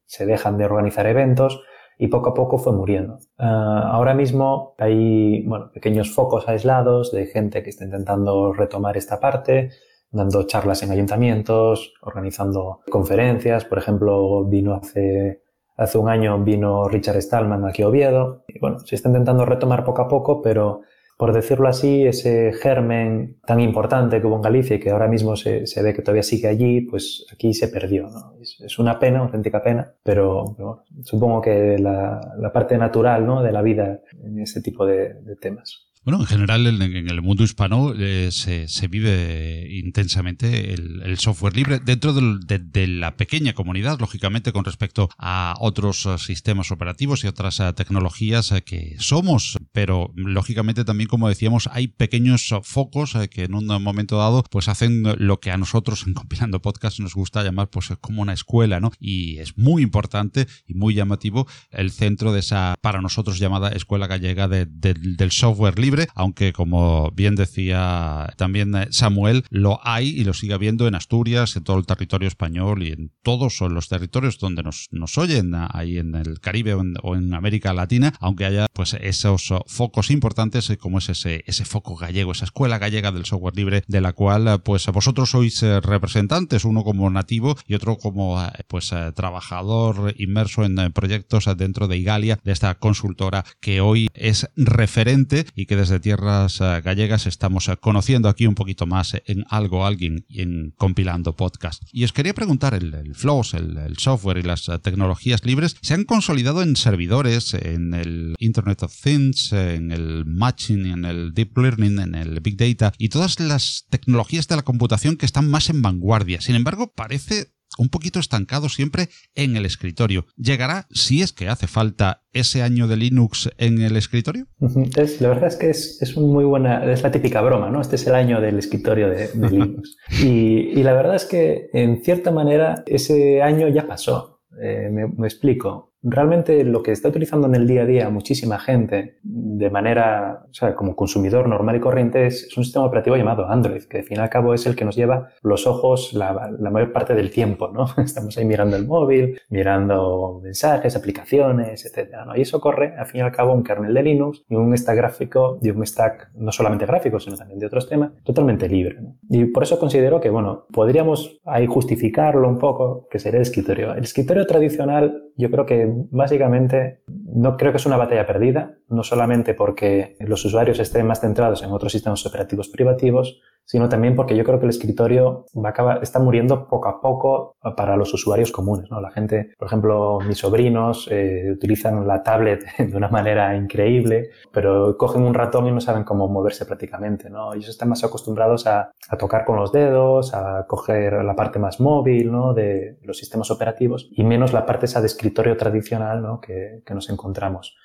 se 0.06 0.26
dejan 0.26 0.58
de 0.58 0.66
organizar 0.66 1.08
eventos 1.08 1.62
y 1.98 2.08
poco 2.08 2.32
a 2.32 2.34
poco 2.34 2.58
fue 2.58 2.74
muriendo. 2.74 3.20
Ah, 3.38 3.92
ahora 3.94 4.14
mismo 4.14 4.74
hay, 4.78 5.46
bueno, 5.46 5.72
pequeños 5.72 6.14
focos 6.14 6.50
aislados 6.50 7.12
de 7.12 7.28
gente 7.28 7.64
que 7.64 7.70
está 7.70 7.86
intentando 7.86 8.52
retomar 8.54 8.98
esta 8.98 9.20
parte, 9.20 9.70
dando 10.12 10.44
charlas 10.44 10.84
en 10.84 10.92
ayuntamientos, 10.92 11.94
organizando 12.02 12.82
conferencias. 12.90 13.66
Por 13.66 13.78
ejemplo, 13.78 14.46
vino 14.46 14.74
hace, 14.76 15.44
hace 15.78 15.98
un 15.98 16.10
año 16.10 16.44
vino 16.44 16.88
Richard 16.88 17.22
Stallman 17.22 17.66
aquí 17.66 17.82
a 17.82 17.88
Oviedo. 17.88 18.44
Y 18.48 18.60
bueno, 18.60 18.80
se 18.80 18.96
está 18.96 19.10
intentando 19.10 19.46
retomar 19.46 19.84
poco 19.84 20.02
a 20.02 20.08
poco, 20.08 20.42
pero 20.42 20.82
por 21.18 21.34
decirlo 21.34 21.68
así, 21.68 22.06
ese 22.06 22.52
germen 22.52 23.40
tan 23.46 23.60
importante 23.60 24.20
que 24.20 24.26
hubo 24.28 24.38
en 24.38 24.42
Galicia 24.42 24.76
y 24.76 24.80
que 24.80 24.90
ahora 24.90 25.08
mismo 25.08 25.36
se, 25.36 25.68
se 25.68 25.84
ve 25.84 25.94
que 25.94 26.02
todavía 26.02 26.24
sigue 26.24 26.48
allí, 26.48 26.82
pues 26.82 27.28
aquí 27.32 27.54
se 27.54 27.68
perdió. 27.68 28.08
¿no? 28.08 28.34
Es, 28.40 28.80
una 28.80 29.00
pena, 29.00 29.18
una 29.18 29.26
auténtica 29.26 29.62
pena, 29.62 29.94
pero, 30.02 30.58
supongo 31.04 31.40
que 31.42 31.78
la, 31.78 32.34
la, 32.40 32.52
parte 32.52 32.76
natural 32.76 33.26
¿no? 33.26 33.44
de 33.44 33.52
la 33.52 33.62
vida 33.62 34.02
en 34.24 34.40
ese 34.40 34.62
tipo 34.62 34.84
de 34.86 35.14
temas. 35.40 35.91
Bueno, 36.04 36.22
en 36.22 36.26
general 36.26 36.66
en, 36.66 36.82
el 36.82 37.22
mundo 37.22 37.44
hispano 37.44 37.94
eh, 37.96 38.30
se, 38.32 38.68
se, 38.68 38.88
vive 38.88 39.68
intensamente 39.70 40.74
el, 40.74 41.20
software 41.20 41.56
libre 41.56 41.80
dentro 41.80 42.12
de, 42.12 42.88
la 42.88 43.16
pequeña 43.18 43.54
comunidad, 43.54 44.00
lógicamente, 44.00 44.52
con 44.52 44.66
respecto 44.66 45.10
a 45.20 45.54
otros 45.60 46.08
eh, 46.08 46.18
sistemas 46.18 46.72
operativos 46.72 47.24
y 47.24 47.28
otras 47.28 47.60
eh, 47.60 47.72
tecnologías 47.74 48.52
que 48.66 48.96
somos, 48.98 49.60
pero 49.74 50.12
lógicamente 50.16 50.86
también, 50.86 51.08
como 51.08 51.30
decíamos, 51.30 51.70
hay 51.72 51.88
pequeños 51.88 52.52
focos 52.64 53.14
que 53.30 53.44
en 53.44 53.54
un 53.54 53.68
momento 53.68 54.18
dado 54.18 54.44
pues 54.50 54.70
hacen 54.70 55.04
lo 55.20 55.40
que 55.40 55.52
a 55.52 55.58
nosotros 55.58 56.04
en 56.08 56.16
Compilando 56.16 56.64
Podcast 56.64 57.00
nos 57.00 57.14
gusta 57.14 57.44
llamar 57.44 57.70
pues 57.70 57.94
como 58.02 58.24
una 58.24 58.34
escuela, 58.34 58.80
¿no? 58.80 58.92
Y 59.00 59.38
es 59.38 59.56
muy 59.56 59.84
importante 59.84 60.48
y 60.66 60.74
muy 60.74 60.96
llamativo 60.96 61.48
el 61.70 61.92
centro 61.92 62.34
de 62.34 62.40
esa, 62.40 62.74
para 62.82 63.02
nosotros 63.02 63.38
llamada 63.38 63.70
Escuela 63.70 64.08
Gallega 64.08 64.48
del 64.48 65.32
Software 65.32 65.78
Libre 65.78 65.91
aunque 66.16 66.54
como 66.54 67.12
bien 67.12 67.36
decía 67.36 68.34
también 68.38 68.76
eh, 68.76 68.88
Samuel, 68.92 69.44
lo 69.50 69.80
hay 69.84 70.10
y 70.10 70.24
lo 70.24 70.34
sigue 70.34 70.54
habiendo 70.54 70.88
en 70.88 70.96
Asturias, 70.96 71.56
en 71.56 71.64
todo 71.64 71.78
el 71.78 71.86
territorio 71.86 72.28
español 72.28 72.84
y 72.84 72.92
en 72.92 73.12
todos 73.24 73.62
los 73.62 73.90
territorios 73.90 74.40
donde 74.40 74.64
nos, 74.64 74.88
nos 74.92 75.18
oyen, 75.18 75.54
ahí 75.56 75.98
en 75.98 76.16
el 76.16 76.40
Caribe 76.40 76.74
o 76.74 77.16
en, 77.16 77.34
América 77.34 77.74
Latina, 77.74 78.14
aunque 78.20 78.46
haya 78.46 78.68
pues 78.74 78.94
esos 78.94 79.54
focos 79.68 80.12
importantes 80.12 80.70
eh, 80.70 80.78
como 80.78 80.98
es 80.98 81.10
ese, 81.10 81.44
ese 81.48 81.66
foco 81.66 81.96
gallego, 81.96 82.32
esa 82.32 82.46
escuela 82.46 82.78
gallega 82.78 83.12
del 83.12 83.26
software 83.26 83.56
libre, 83.56 83.84
de 83.88 84.02
la 84.02 84.14
cual 84.14 84.48
eh, 84.48 84.60
pues 84.60 84.86
vosotros 84.88 85.32
sois 85.32 85.62
representantes, 85.62 86.66
uno 86.66 86.84
como 86.84 87.10
nativo 87.10 87.56
y 87.68 87.76
otro 87.76 87.98
como 87.98 88.42
pues 88.68 88.94
trabajador 89.16 90.14
inmerso 90.18 90.64
en 90.64 90.92
proyectos 90.92 91.50
dentro 91.58 91.88
de 91.88 91.98
Igalia, 91.98 92.40
de 92.44 92.52
esta 92.52 92.76
consultora 92.76 93.46
que 93.60 93.82
hoy 93.82 94.08
es 94.14 94.50
referente 94.56 95.46
y 95.56 95.66
que 95.66 95.76
desde 95.82 96.00
tierras 96.00 96.62
eh, 96.62 96.80
gallegas 96.84 97.26
estamos 97.26 97.68
eh, 97.68 97.76
conociendo 97.76 98.30
aquí 98.30 98.46
un 98.46 98.54
poquito 98.54 98.86
más 98.86 99.16
en 99.26 99.46
algo, 99.50 99.84
alguien 99.84 100.26
y 100.30 100.42
en 100.42 100.76
compilando 100.78 101.36
podcast. 101.36 101.82
Y 101.92 102.04
os 102.04 102.14
quería 102.14 102.36
preguntar, 102.36 102.76
el, 102.76 102.94
el 102.94 103.16
Flows, 103.16 103.56
el, 103.56 103.98
software 103.98 104.38
y 104.38 104.44
las 104.44 104.70
eh, 104.70 104.78
tecnologías 104.78 105.44
libres 105.44 105.76
se 105.82 105.96
han 105.96 106.04
consolidado 106.04 106.62
en 106.62 106.76
servidores, 106.76 107.56
en 107.56 107.96
el 107.96 108.36
Internet 108.38 108.84
of 108.84 108.96
Things, 108.96 109.54
en 109.54 109.92
el 109.92 110.24
Matching, 110.28 110.86
en 110.86 111.04
el 111.04 111.34
Deep 111.34 111.58
Learning, 111.58 111.98
en 111.98 112.14
el 112.14 112.40
Big 112.42 112.58
Data 112.58 112.94
y 113.00 113.10
todas 113.10 113.40
las 113.40 113.88
tecnologías 113.90 114.48
de 114.48 114.58
la 114.58 114.62
computación 114.62 115.18
que 115.18 115.26
están 115.26 115.50
más 115.50 115.72
en 115.72 115.82
vanguardia. 115.82 116.42
Sin 116.42 116.54
embargo, 116.54 116.94
parece 116.96 117.48
un 117.78 117.90
poquito 117.90 118.20
estancado 118.20 118.70
siempre 118.70 119.10
en 119.36 119.56
el 119.56 119.66
escritorio. 119.66 120.26
¿Llegará, 120.36 120.88
si 120.92 121.22
es 121.22 121.34
que 121.34 121.48
hace 121.48 121.68
falta, 121.68 122.24
ese 122.34 122.62
año 122.62 122.88
de 122.88 122.98
Linux 122.98 123.50
en 123.58 123.82
el 123.82 123.98
escritorio? 123.98 124.48
la 124.60 125.28
verdad 125.28 125.48
es 125.48 125.56
que 125.56 125.70
es, 125.70 126.02
es 126.02 126.16
muy 126.18 126.46
buena, 126.46 126.90
es 126.92 127.04
la 127.04 127.12
típica 127.12 127.42
broma, 127.42 127.70
¿no? 127.70 127.82
Este 127.82 127.96
es 127.96 128.08
el 128.08 128.16
año 128.16 128.40
del 128.40 128.58
escritorio 128.60 129.10
de, 129.10 129.30
Linux. 129.50 129.98
Y, 130.24 130.80
y, 130.80 130.84
la 130.84 130.94
verdad 130.94 131.16
es 131.16 131.26
que, 131.26 131.70
en 131.74 132.04
cierta 132.04 132.32
manera, 132.32 132.84
ese 132.86 133.42
año 133.42 133.68
ya 133.68 133.88
pasó. 133.88 134.42
Eh, 134.60 134.90
me, 134.90 135.28
explico. 135.28 135.91
Realmente 136.04 136.64
lo 136.64 136.82
que 136.82 136.92
está 136.92 137.10
utilizando 137.10 137.48
en 137.48 137.56
el 137.56 137.68
día 137.68 137.84
a 137.84 137.86
día 137.86 138.10
muchísima 138.10 138.58
gente 138.58 139.20
de 139.24 139.70
manera, 139.70 140.46
o 140.50 140.54
sea, 140.54 140.76
como 140.76 140.96
consumidor 140.96 141.48
normal 141.48 141.76
y 141.76 141.80
corriente 141.80 142.26
es, 142.26 142.58
un 142.58 142.64
sistema 142.64 142.86
operativo 142.86 143.16
llamado 143.16 143.48
Android, 143.48 143.84
que 143.84 144.00
al 144.00 144.04
fin 144.04 144.18
y 144.18 144.22
al 144.22 144.30
cabo 144.30 144.54
es 144.54 144.66
el 144.66 144.76
que 144.76 144.84
nos 144.84 144.96
lleva 144.96 145.30
los 145.44 145.68
ojos 145.68 146.14
la, 146.14 146.50
mayor 146.72 146.92
parte 146.92 147.14
del 147.14 147.30
tiempo, 147.30 147.70
¿no? 147.70 147.86
Estamos 148.04 148.36
ahí 148.38 148.46
mirando 148.46 148.76
el 148.78 148.88
móvil, 148.88 149.40
mirando 149.50 150.40
mensajes, 150.44 150.96
aplicaciones, 150.96 151.86
etc. 151.86 152.16
Y 152.36 152.42
eso 152.42 152.60
corre, 152.60 152.96
al 152.98 153.06
fin 153.06 153.20
y 153.20 153.24
al 153.24 153.32
cabo, 153.32 153.54
un 153.54 153.64
kernel 153.64 153.94
de 153.94 154.04
Linux 154.04 154.44
y 154.50 154.56
un 154.56 154.76
stack 154.76 154.98
gráfico 154.98 155.60
y 155.62 155.70
un 155.70 155.86
stack 155.86 156.32
no 156.36 156.52
solamente 156.52 156.86
gráfico, 156.86 157.20
sino 157.20 157.38
también 157.38 157.60
de 157.60 157.68
otros 157.68 157.88
temas, 157.88 158.12
totalmente 158.24 158.68
libre. 158.68 158.98
Y 159.30 159.46
por 159.46 159.64
eso 159.64 159.78
considero 159.78 160.20
que, 160.20 160.30
bueno, 160.30 160.66
podríamos 160.72 161.40
ahí 161.46 161.68
justificarlo 161.68 162.48
un 162.48 162.58
poco, 162.58 163.08
que 163.10 163.20
sería 163.20 163.38
el 163.38 163.44
escritorio. 163.44 163.94
El 163.94 164.04
escritorio 164.04 164.48
tradicional, 164.48 165.24
yo 165.38 165.52
creo 165.52 165.66
que 165.66 165.91
básicamente 166.12 167.02
no 167.08 167.58
creo 167.58 167.72
que 167.72 167.78
es 167.78 167.86
una 167.86 167.98
batalla 167.98 168.26
perdida, 168.26 168.76
no 168.90 169.04
solamente 169.04 169.54
porque 169.54 170.16
los 170.20 170.44
usuarios 170.46 170.80
estén 170.80 171.08
más 171.08 171.22
centrados 171.22 171.64
en 171.64 171.72
otros 171.72 171.92
sistemas 171.92 172.26
operativos 172.26 172.70
privativos, 172.70 173.42
sino 173.66 173.88
también 173.88 174.16
porque 174.16 174.36
yo 174.36 174.44
creo 174.44 174.60
que 174.60 174.66
el 174.66 174.72
escritorio 174.72 175.46
va 175.56 175.70
a 175.70 175.72
acabar, 175.72 176.00
está 176.04 176.20
muriendo 176.20 176.68
poco 176.68 176.90
a 176.90 177.00
poco 177.00 177.56
para 177.78 177.96
los 177.96 178.14
usuarios 178.14 178.52
comunes. 178.52 178.90
¿no? 178.92 179.00
La 179.00 179.12
gente, 179.12 179.54
por 179.58 179.68
ejemplo, 179.68 180.20
mis 180.28 180.40
sobrinos 180.40 181.08
eh, 181.10 181.52
utilizan 181.54 182.06
la 182.06 182.22
tablet 182.22 182.66
de 182.78 182.98
una 182.98 183.08
manera 183.08 183.56
increíble, 183.56 184.32
pero 184.52 184.98
cogen 184.98 185.24
un 185.24 185.34
ratón 185.34 185.68
y 185.68 185.72
no 185.72 185.80
saben 185.80 186.04
cómo 186.04 186.28
moverse 186.28 186.66
prácticamente. 186.66 187.30
¿no? 187.30 187.54
Ellos 187.54 187.70
están 187.70 187.90
más 187.90 188.04
acostumbrados 188.04 188.68
a, 188.68 188.92
a 189.10 189.18
tocar 189.18 189.46
con 189.46 189.56
los 189.56 189.72
dedos, 189.72 190.34
a 190.34 190.66
coger 190.68 191.24
la 191.24 191.36
parte 191.36 191.60
más 191.60 191.80
móvil 191.80 192.32
¿no? 192.32 192.54
de 192.54 192.98
los 193.04 193.18
sistemas 193.18 193.52
operativos 193.52 194.10
y 194.12 194.24
menos 194.24 194.52
la 194.52 194.66
parte 194.66 194.86
esa 194.86 195.00
de 195.00 195.08
escritorio 195.08 195.56
tradicional 195.56 195.81
¿no? 196.22 196.40
que, 196.40 196.84
nos 196.94 197.10
encontramos. 197.10 197.76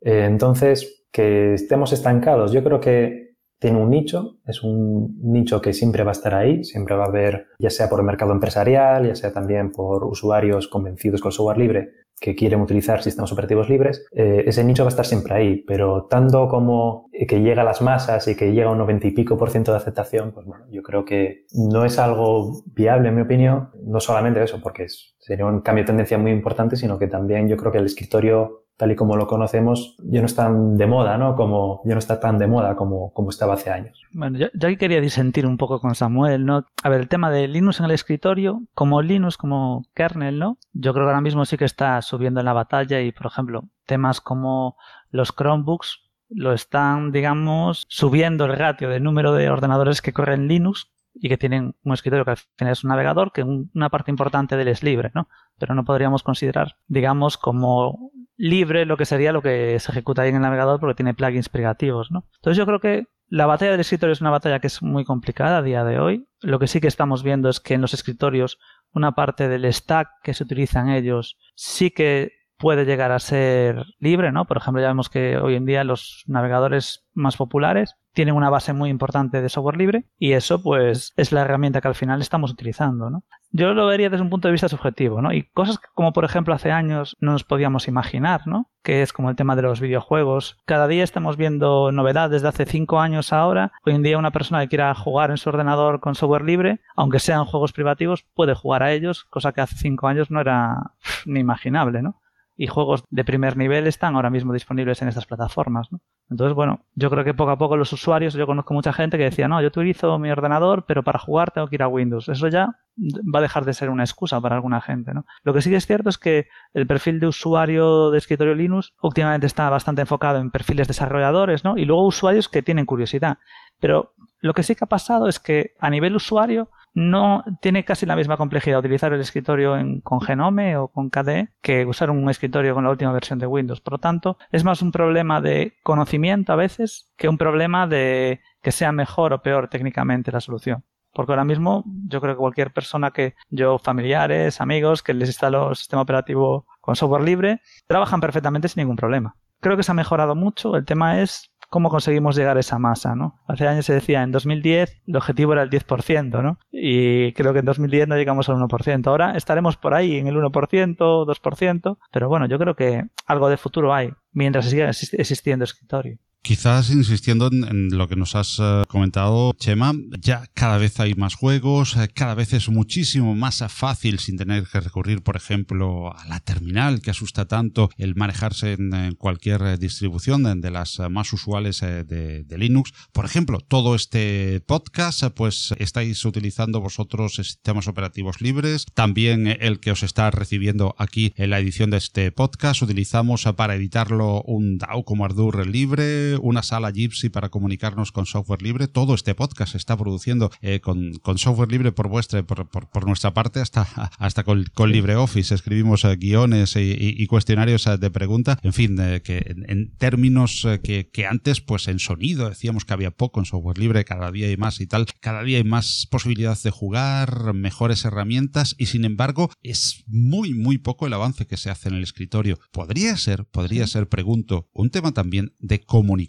Eh, 0.00 0.24
entonces, 0.24 1.04
que 1.12 1.54
estemos 1.54 1.92
estancados, 1.92 2.52
yo 2.52 2.62
creo 2.62 2.80
que 2.80 3.34
tiene 3.58 3.80
un 3.80 3.90
nicho, 3.90 4.38
es 4.44 4.62
un 4.62 5.18
nicho 5.22 5.60
que 5.60 5.72
siempre 5.72 6.04
va 6.04 6.10
a 6.10 6.12
estar 6.12 6.34
ahí, 6.34 6.62
siempre 6.62 6.94
va 6.94 7.04
a 7.04 7.08
haber, 7.08 7.46
ya 7.58 7.70
sea 7.70 7.88
por 7.88 8.00
el 8.00 8.06
mercado 8.06 8.32
empresarial, 8.32 9.06
ya 9.06 9.14
sea 9.14 9.32
también 9.32 9.72
por 9.72 10.04
usuarios 10.04 10.68
convencidos 10.68 11.20
con 11.20 11.32
software 11.32 11.58
libre 11.58 12.05
que 12.20 12.34
quieren 12.34 12.60
utilizar 12.60 13.02
sistemas 13.02 13.32
operativos 13.32 13.68
libres, 13.68 14.06
eh, 14.12 14.44
ese 14.46 14.64
nicho 14.64 14.84
va 14.84 14.88
a 14.88 14.90
estar 14.90 15.06
siempre 15.06 15.34
ahí, 15.34 15.64
pero 15.66 16.06
tanto 16.06 16.48
como 16.48 17.10
que 17.12 17.40
llega 17.40 17.62
a 17.62 17.64
las 17.64 17.82
masas 17.82 18.26
y 18.28 18.34
que 18.34 18.52
llega 18.52 18.68
a 18.68 18.72
un 18.72 18.78
90 18.78 19.06
y 19.08 19.10
pico 19.10 19.36
por 19.36 19.50
ciento 19.50 19.72
de 19.72 19.78
aceptación, 19.78 20.32
pues 20.32 20.46
bueno, 20.46 20.64
yo 20.70 20.82
creo 20.82 21.04
que 21.04 21.44
no 21.52 21.84
es 21.84 21.98
algo 21.98 22.62
viable 22.66 23.08
en 23.08 23.16
mi 23.16 23.22
opinión, 23.22 23.70
no 23.82 24.00
solamente 24.00 24.42
eso, 24.42 24.60
porque 24.62 24.86
sería 25.18 25.46
un 25.46 25.60
cambio 25.60 25.84
de 25.84 25.88
tendencia 25.88 26.18
muy 26.18 26.30
importante, 26.30 26.76
sino 26.76 26.98
que 26.98 27.06
también 27.06 27.48
yo 27.48 27.56
creo 27.56 27.72
que 27.72 27.78
el 27.78 27.86
escritorio 27.86 28.65
tal 28.76 28.92
y 28.92 28.96
como 28.96 29.16
lo 29.16 29.26
conocemos, 29.26 29.96
ya 30.02 30.20
no 30.20 30.26
está 30.26 30.50
de 30.52 30.86
moda, 30.86 31.16
¿no? 31.16 31.34
Como, 31.34 31.80
ya 31.84 31.94
no 31.94 31.98
está 31.98 32.20
tan 32.20 32.38
de 32.38 32.46
moda 32.46 32.76
como, 32.76 33.12
como 33.12 33.30
estaba 33.30 33.54
hace 33.54 33.70
años. 33.70 34.02
Bueno, 34.12 34.38
yo, 34.38 34.48
yo 34.52 34.76
quería 34.76 35.00
disentir 35.00 35.46
un 35.46 35.56
poco 35.56 35.80
con 35.80 35.94
Samuel, 35.94 36.44
¿no? 36.44 36.66
A 36.82 36.88
ver, 36.88 37.00
el 37.00 37.08
tema 37.08 37.30
de 37.30 37.48
Linux 37.48 37.80
en 37.80 37.86
el 37.86 37.92
escritorio, 37.92 38.62
como 38.74 39.00
Linux, 39.00 39.38
como 39.38 39.84
kernel, 39.94 40.38
¿no? 40.38 40.58
Yo 40.72 40.92
creo 40.92 41.06
que 41.06 41.10
ahora 41.10 41.22
mismo 41.22 41.44
sí 41.46 41.56
que 41.56 41.64
está 41.64 42.02
subiendo 42.02 42.40
en 42.40 42.46
la 42.46 42.52
batalla 42.52 43.00
y, 43.00 43.12
por 43.12 43.26
ejemplo, 43.26 43.64
temas 43.86 44.20
como 44.20 44.76
los 45.10 45.34
Chromebooks 45.34 46.02
lo 46.28 46.52
están, 46.52 47.12
digamos, 47.12 47.86
subiendo 47.88 48.44
el 48.44 48.56
ratio 48.56 48.88
de 48.88 49.00
número 49.00 49.32
de 49.32 49.48
ordenadores 49.48 50.02
que 50.02 50.12
corren 50.12 50.48
Linux 50.48 50.90
y 51.14 51.28
que 51.28 51.38
tienen 51.38 51.74
un 51.82 51.92
escritorio 51.94 52.24
que 52.24 52.32
al 52.32 52.36
final 52.36 52.72
es 52.72 52.84
un 52.84 52.88
navegador, 52.88 53.32
que 53.32 53.42
una 53.42 53.88
parte 53.88 54.10
importante 54.10 54.56
de 54.56 54.62
él 54.62 54.68
es 54.68 54.82
libre, 54.82 55.12
¿no? 55.14 55.28
Pero 55.58 55.74
no 55.74 55.84
podríamos 55.84 56.22
considerar, 56.22 56.76
digamos, 56.88 57.38
como 57.38 58.10
libre 58.36 58.86
lo 58.86 58.96
que 58.96 59.06
sería 59.06 59.32
lo 59.32 59.42
que 59.42 59.78
se 59.80 59.90
ejecuta 59.90 60.22
ahí 60.22 60.30
en 60.30 60.36
el 60.36 60.42
navegador 60.42 60.80
porque 60.80 60.94
tiene 60.94 61.14
plugins 61.14 61.48
privativos, 61.48 62.10
¿no? 62.10 62.28
Entonces 62.36 62.58
yo 62.58 62.66
creo 62.66 62.80
que 62.80 63.06
la 63.28 63.46
batalla 63.46 63.72
del 63.72 63.80
escritorio 63.80 64.12
es 64.12 64.20
una 64.20 64.30
batalla 64.30 64.60
que 64.60 64.68
es 64.68 64.82
muy 64.82 65.04
complicada 65.04 65.58
a 65.58 65.62
día 65.62 65.84
de 65.84 65.98
hoy. 65.98 66.28
Lo 66.42 66.58
que 66.58 66.68
sí 66.68 66.80
que 66.80 66.86
estamos 66.86 67.22
viendo 67.22 67.48
es 67.48 67.60
que 67.60 67.74
en 67.74 67.80
los 67.80 67.94
escritorios 67.94 68.58
una 68.92 69.12
parte 69.12 69.48
del 69.48 69.72
stack 69.72 70.08
que 70.22 70.34
se 70.34 70.44
utiliza 70.44 70.80
en 70.80 70.90
ellos 70.90 71.36
sí 71.54 71.90
que 71.90 72.32
puede 72.58 72.84
llegar 72.84 73.12
a 73.12 73.18
ser 73.18 73.84
libre, 73.98 74.32
¿no? 74.32 74.46
Por 74.46 74.56
ejemplo, 74.56 74.80
ya 74.80 74.88
vemos 74.88 75.10
que 75.10 75.36
hoy 75.36 75.56
en 75.56 75.66
día 75.66 75.84
los 75.84 76.24
navegadores 76.26 77.06
más 77.12 77.36
populares 77.36 77.96
tienen 78.12 78.34
una 78.34 78.48
base 78.48 78.72
muy 78.72 78.88
importante 78.88 79.42
de 79.42 79.48
software 79.50 79.76
libre 79.76 80.06
y 80.18 80.32
eso 80.32 80.62
pues 80.62 81.12
es 81.16 81.32
la 81.32 81.42
herramienta 81.42 81.82
que 81.82 81.88
al 81.88 81.94
final 81.94 82.22
estamos 82.22 82.50
utilizando, 82.50 83.10
¿no? 83.10 83.24
Yo 83.58 83.72
lo 83.72 83.86
vería 83.86 84.10
desde 84.10 84.22
un 84.22 84.28
punto 84.28 84.48
de 84.48 84.52
vista 84.52 84.68
subjetivo, 84.68 85.22
¿no? 85.22 85.32
Y 85.32 85.44
cosas 85.44 85.78
como 85.94 86.12
por 86.12 86.26
ejemplo 86.26 86.52
hace 86.52 86.70
años 86.70 87.16
no 87.20 87.32
nos 87.32 87.42
podíamos 87.42 87.88
imaginar, 87.88 88.46
¿no? 88.46 88.68
Que 88.82 89.00
es 89.00 89.14
como 89.14 89.30
el 89.30 89.36
tema 89.36 89.56
de 89.56 89.62
los 89.62 89.80
videojuegos. 89.80 90.58
Cada 90.66 90.86
día 90.86 91.02
estamos 91.02 91.38
viendo 91.38 91.90
novedades 91.90 92.42
de 92.42 92.48
hace 92.48 92.66
cinco 92.66 93.00
años 93.00 93.32
ahora. 93.32 93.72
Hoy 93.86 93.94
en 93.94 94.02
día 94.02 94.18
una 94.18 94.30
persona 94.30 94.60
que 94.60 94.68
quiera 94.68 94.94
jugar 94.94 95.30
en 95.30 95.38
su 95.38 95.48
ordenador 95.48 96.00
con 96.00 96.14
software 96.14 96.44
libre, 96.44 96.80
aunque 96.96 97.18
sean 97.18 97.46
juegos 97.46 97.72
privativos, 97.72 98.26
puede 98.34 98.54
jugar 98.54 98.82
a 98.82 98.92
ellos, 98.92 99.24
cosa 99.24 99.52
que 99.52 99.62
hace 99.62 99.76
cinco 99.76 100.06
años 100.06 100.30
no 100.30 100.42
era 100.42 100.92
ni 101.24 101.40
imaginable, 101.40 102.02
¿no? 102.02 102.20
y 102.56 102.66
juegos 102.66 103.04
de 103.10 103.24
primer 103.24 103.56
nivel 103.56 103.86
están 103.86 104.16
ahora 104.16 104.30
mismo 104.30 104.52
disponibles 104.52 105.02
en 105.02 105.08
estas 105.08 105.26
plataformas. 105.26 105.92
¿no? 105.92 106.00
Entonces, 106.28 106.54
bueno, 106.54 106.80
yo 106.94 107.08
creo 107.08 107.24
que 107.24 107.34
poco 107.34 107.52
a 107.52 107.58
poco 107.58 107.76
los 107.76 107.92
usuarios, 107.92 108.34
yo 108.34 108.46
conozco 108.46 108.74
mucha 108.74 108.92
gente 108.92 109.16
que 109.16 109.24
decía, 109.24 109.46
no, 109.46 109.60
yo 109.60 109.68
utilizo 109.68 110.18
mi 110.18 110.30
ordenador, 110.30 110.84
pero 110.86 111.04
para 111.04 111.20
jugar 111.20 111.52
tengo 111.52 111.68
que 111.68 111.76
ir 111.76 111.82
a 111.82 111.88
Windows. 111.88 112.28
Eso 112.28 112.48
ya 112.48 112.76
va 112.96 113.38
a 113.38 113.42
dejar 113.42 113.64
de 113.64 113.74
ser 113.74 113.90
una 113.90 114.02
excusa 114.02 114.40
para 114.40 114.56
alguna 114.56 114.80
gente. 114.80 115.14
¿no? 115.14 115.24
Lo 115.44 115.54
que 115.54 115.62
sí 115.62 115.70
que 115.70 115.76
es 115.76 115.86
cierto 115.86 116.08
es 116.08 116.18
que 116.18 116.48
el 116.74 116.86
perfil 116.86 117.20
de 117.20 117.28
usuario 117.28 118.10
de 118.10 118.18
escritorio 118.18 118.54
Linux 118.54 118.92
últimamente 119.02 119.46
está 119.46 119.70
bastante 119.70 120.00
enfocado 120.00 120.38
en 120.40 120.50
perfiles 120.50 120.88
desarrolladores 120.88 121.64
¿no? 121.64 121.76
y 121.78 121.84
luego 121.84 122.06
usuarios 122.06 122.48
que 122.48 122.62
tienen 122.62 122.86
curiosidad. 122.86 123.38
Pero 123.78 124.14
lo 124.46 124.54
que 124.54 124.62
sí 124.62 124.74
que 124.74 124.84
ha 124.84 124.88
pasado 124.88 125.28
es 125.28 125.38
que 125.38 125.74
a 125.78 125.90
nivel 125.90 126.16
usuario 126.16 126.70
no 126.94 127.44
tiene 127.60 127.84
casi 127.84 128.06
la 128.06 128.16
misma 128.16 128.38
complejidad 128.38 128.78
utilizar 128.78 129.12
el 129.12 129.20
escritorio 129.20 129.76
con 130.02 130.22
Genome 130.22 130.78
o 130.78 130.88
con 130.88 131.10
KDE 131.10 131.50
que 131.60 131.84
usar 131.84 132.10
un 132.10 132.30
escritorio 132.30 132.74
con 132.74 132.84
la 132.84 132.90
última 132.90 133.12
versión 133.12 133.38
de 133.38 133.46
Windows. 133.46 133.82
Por 133.82 133.92
lo 133.92 133.98
tanto, 133.98 134.38
es 134.50 134.64
más 134.64 134.80
un 134.80 134.92
problema 134.92 135.42
de 135.42 135.74
conocimiento 135.82 136.54
a 136.54 136.56
veces 136.56 137.12
que 137.18 137.28
un 137.28 137.36
problema 137.36 137.86
de 137.86 138.40
que 138.62 138.72
sea 138.72 138.92
mejor 138.92 139.34
o 139.34 139.42
peor 139.42 139.68
técnicamente 139.68 140.32
la 140.32 140.40
solución. 140.40 140.84
Porque 141.12 141.32
ahora 141.32 141.44
mismo 141.44 141.84
yo 142.08 142.20
creo 142.20 142.34
que 142.34 142.40
cualquier 142.40 142.72
persona 142.72 143.10
que 143.10 143.34
yo, 143.50 143.78
familiares, 143.78 144.60
amigos, 144.62 145.02
que 145.02 145.12
les 145.12 145.28
instalo 145.28 145.70
el 145.70 145.76
sistema 145.76 146.02
operativo 146.02 146.66
con 146.80 146.96
software 146.96 147.22
libre, 147.22 147.60
trabajan 147.86 148.20
perfectamente 148.20 148.68
sin 148.68 148.82
ningún 148.82 148.96
problema. 148.96 149.36
Creo 149.60 149.76
que 149.76 149.82
se 149.82 149.92
ha 149.92 149.94
mejorado 149.94 150.34
mucho. 150.34 150.76
El 150.76 150.84
tema 150.84 151.20
es 151.20 151.50
cómo 151.76 151.90
conseguimos 151.90 152.34
llegar 152.36 152.56
a 152.56 152.60
esa 152.60 152.78
masa, 152.78 153.14
¿no? 153.14 153.38
Hace 153.46 153.68
años 153.68 153.84
se 153.84 153.92
decía, 153.92 154.22
en 154.22 154.32
2010 154.32 155.02
el 155.06 155.14
objetivo 155.14 155.52
era 155.52 155.62
el 155.62 155.68
10%, 155.68 156.42
¿no? 156.42 156.58
Y 156.72 157.34
creo 157.34 157.52
que 157.52 157.58
en 157.58 157.66
2010 157.66 158.08
no 158.08 158.16
llegamos 158.16 158.48
al 158.48 158.56
1%. 158.56 159.06
Ahora 159.08 159.36
estaremos 159.36 159.76
por 159.76 159.92
ahí 159.92 160.16
en 160.16 160.26
el 160.26 160.36
1%, 160.36 160.96
2%, 160.96 161.98
pero 162.10 162.28
bueno, 162.30 162.46
yo 162.46 162.58
creo 162.58 162.76
que 162.76 163.04
algo 163.26 163.50
de 163.50 163.58
futuro 163.58 163.92
hay 163.92 164.10
mientras 164.32 164.70
siga 164.70 164.88
existiendo 164.88 165.66
escritorio. 165.66 166.16
Quizás 166.46 166.90
insistiendo 166.90 167.48
en, 167.48 167.88
lo 167.88 168.06
que 168.06 168.14
nos 168.14 168.36
has 168.36 168.58
eh, 168.60 168.84
comentado, 168.86 169.52
Chema, 169.58 169.92
ya 170.20 170.46
cada 170.54 170.78
vez 170.78 171.00
hay 171.00 171.14
más 171.14 171.34
juegos, 171.34 171.96
eh, 171.96 172.08
cada 172.14 172.36
vez 172.36 172.52
es 172.52 172.68
muchísimo 172.68 173.34
más 173.34 173.64
fácil 173.68 174.20
sin 174.20 174.36
tener 174.36 174.62
que 174.62 174.78
recurrir, 174.78 175.24
por 175.24 175.34
ejemplo, 175.34 176.16
a 176.16 176.24
la 176.28 176.38
terminal 176.38 177.02
que 177.02 177.10
asusta 177.10 177.46
tanto 177.46 177.90
el 177.98 178.14
manejarse 178.14 178.74
en, 178.74 179.16
cualquier 179.16 179.60
eh, 179.62 179.76
distribución 179.76 180.60
de, 180.60 180.70
las 180.70 181.00
más 181.10 181.32
usuales 181.32 181.80
de, 181.80 182.46
Linux. 182.56 182.92
Por 183.12 183.24
ejemplo, 183.24 183.58
todo 183.58 183.96
este 183.96 184.60
podcast, 184.60 185.24
pues 185.34 185.74
estáis 185.78 186.24
utilizando 186.24 186.80
vosotros 186.80 187.34
sistemas 187.34 187.88
operativos 187.88 188.40
libres. 188.40 188.86
También 188.94 189.48
el 189.48 189.80
que 189.80 189.90
os 189.90 190.04
está 190.04 190.30
recibiendo 190.30 190.94
aquí 190.96 191.32
en 191.34 191.50
la 191.50 191.58
edición 191.58 191.90
de 191.90 191.96
este 191.96 192.30
podcast, 192.30 192.82
utilizamos 192.82 193.48
para 193.56 193.74
editarlo 193.74 194.42
un 194.42 194.78
DAO 194.78 195.04
como 195.04 195.24
Ardour 195.24 195.66
libre 195.66 196.35
libre, 196.36 196.48
una 196.48 196.62
sala 196.62 196.90
Gypsy 196.90 197.28
para 197.28 197.48
comunicarnos 197.48 198.12
con 198.12 198.26
software 198.26 198.62
libre. 198.62 198.88
Todo 198.88 199.14
este 199.14 199.34
podcast 199.34 199.72
se 199.72 199.78
está 199.78 199.96
produciendo 199.96 200.50
eh, 200.60 200.80
con, 200.80 201.12
software 201.36 201.70
libre 201.70 201.92
por 201.92 202.08
vuestra, 202.08 202.42
por, 202.42 202.68
por, 202.68 203.06
nuestra 203.06 203.34
parte, 203.34 203.60
hasta, 203.60 203.82
hasta 204.18 204.44
con, 204.44 204.64
LibreOffice. 204.78 205.54
Escribimos 205.54 206.04
eh, 206.04 206.16
guiones 206.16 206.74
y, 206.76 207.26
cuestionarios 207.26 207.88
de 207.98 208.10
pregunta. 208.10 208.58
En 208.62 208.72
fin, 208.72 208.96
que 208.96 209.56
en, 209.66 209.90
términos 209.96 210.66
que, 210.82 211.08
que, 211.08 211.26
antes, 211.26 211.60
pues 211.60 211.88
en 211.88 211.98
sonido 211.98 212.48
decíamos 212.48 212.84
que 212.84 212.92
había 212.92 213.10
poco 213.10 213.40
en 213.40 213.46
software 213.46 213.78
libre, 213.78 214.04
cada 214.04 214.30
día 214.30 214.46
hay 214.46 214.56
más 214.56 214.80
y 214.80 214.86
tal. 214.86 215.06
Cada 215.20 215.42
día 215.42 215.58
hay 215.58 215.64
más 215.64 216.06
posibilidades 216.10 216.62
de 216.62 216.70
jugar, 216.70 217.52
mejores 217.54 218.04
herramientas 218.04 218.74
y 218.78 218.86
sin 218.86 219.04
embargo 219.04 219.50
es 219.62 220.04
muy, 220.06 220.54
muy 220.54 220.78
poco 220.78 221.06
el 221.06 221.12
avance 221.12 221.46
que 221.46 221.56
se 221.56 221.70
hace 221.70 221.88
en 221.88 221.96
el 221.96 222.02
escritorio. 222.02 222.58
Podría 222.72 223.16
ser, 223.16 223.44
podría 223.44 223.86
ser, 223.86 224.08
pregunto, 224.08 224.68
un 224.72 224.90
tema 224.90 225.12
también 225.12 225.54
de 225.58 225.80
comunicación. 225.80 226.25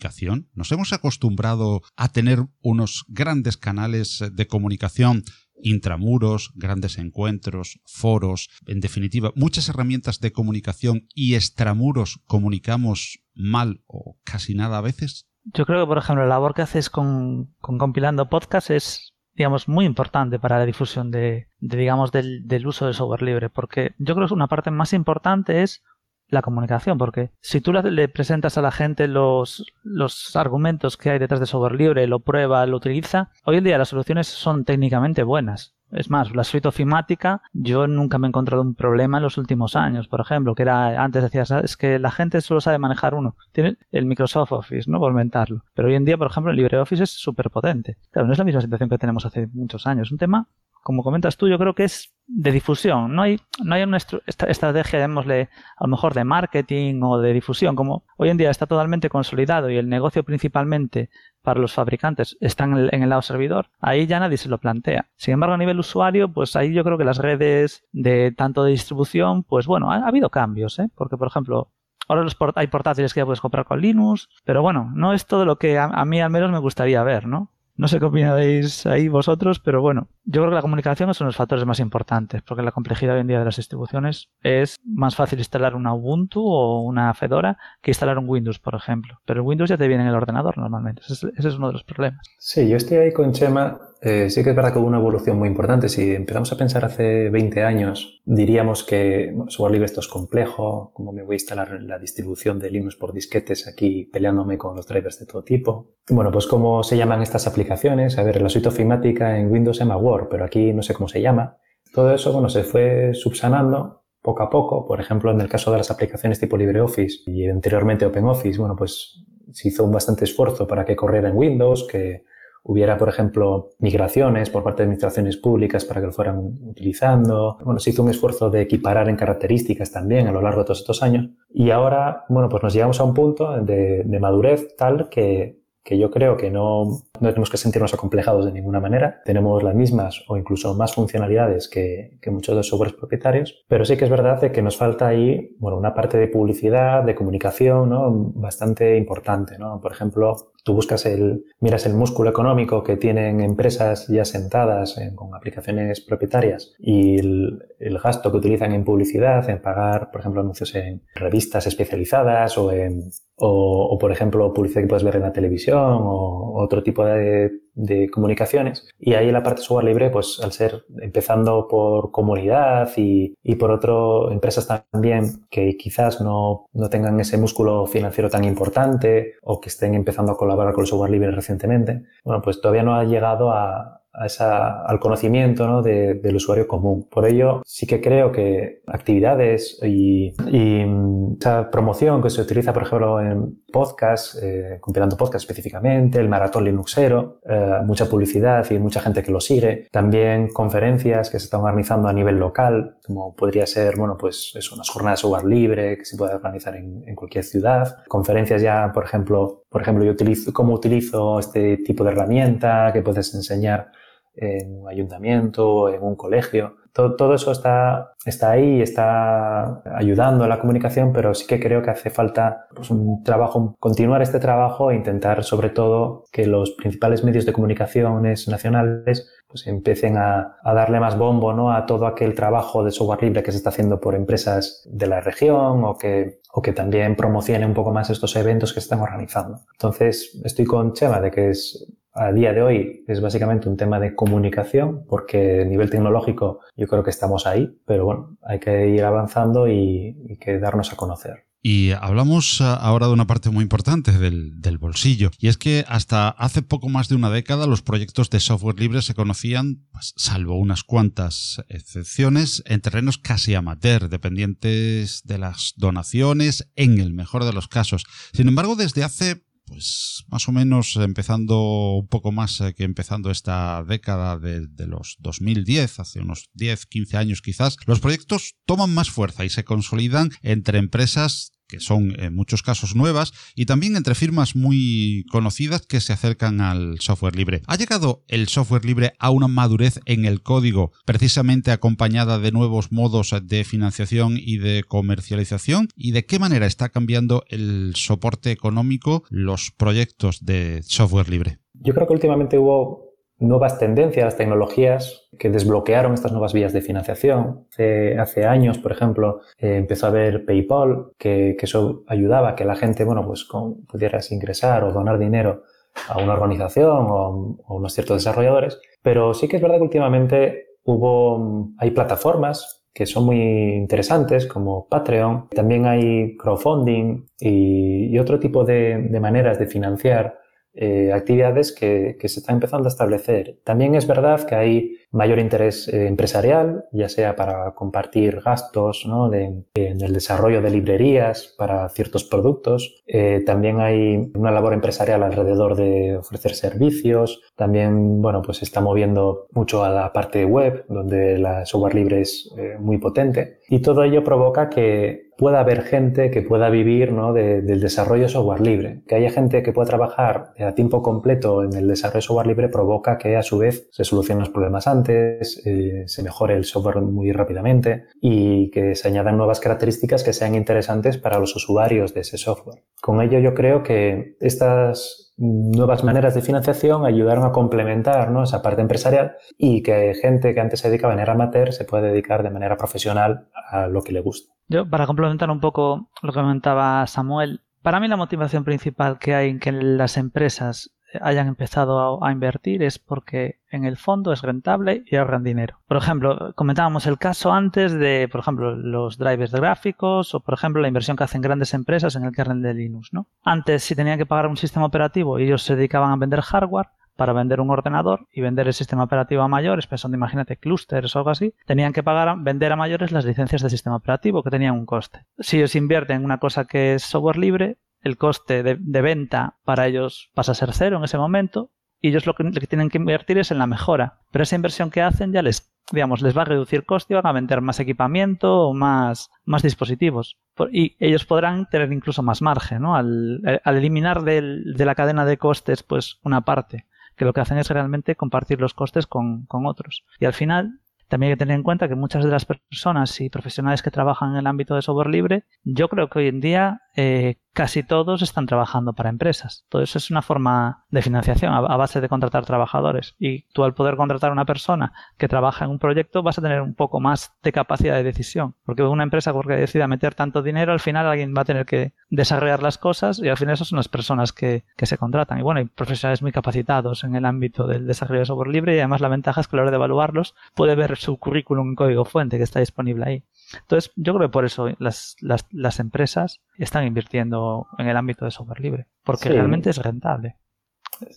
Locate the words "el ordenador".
90.09-90.57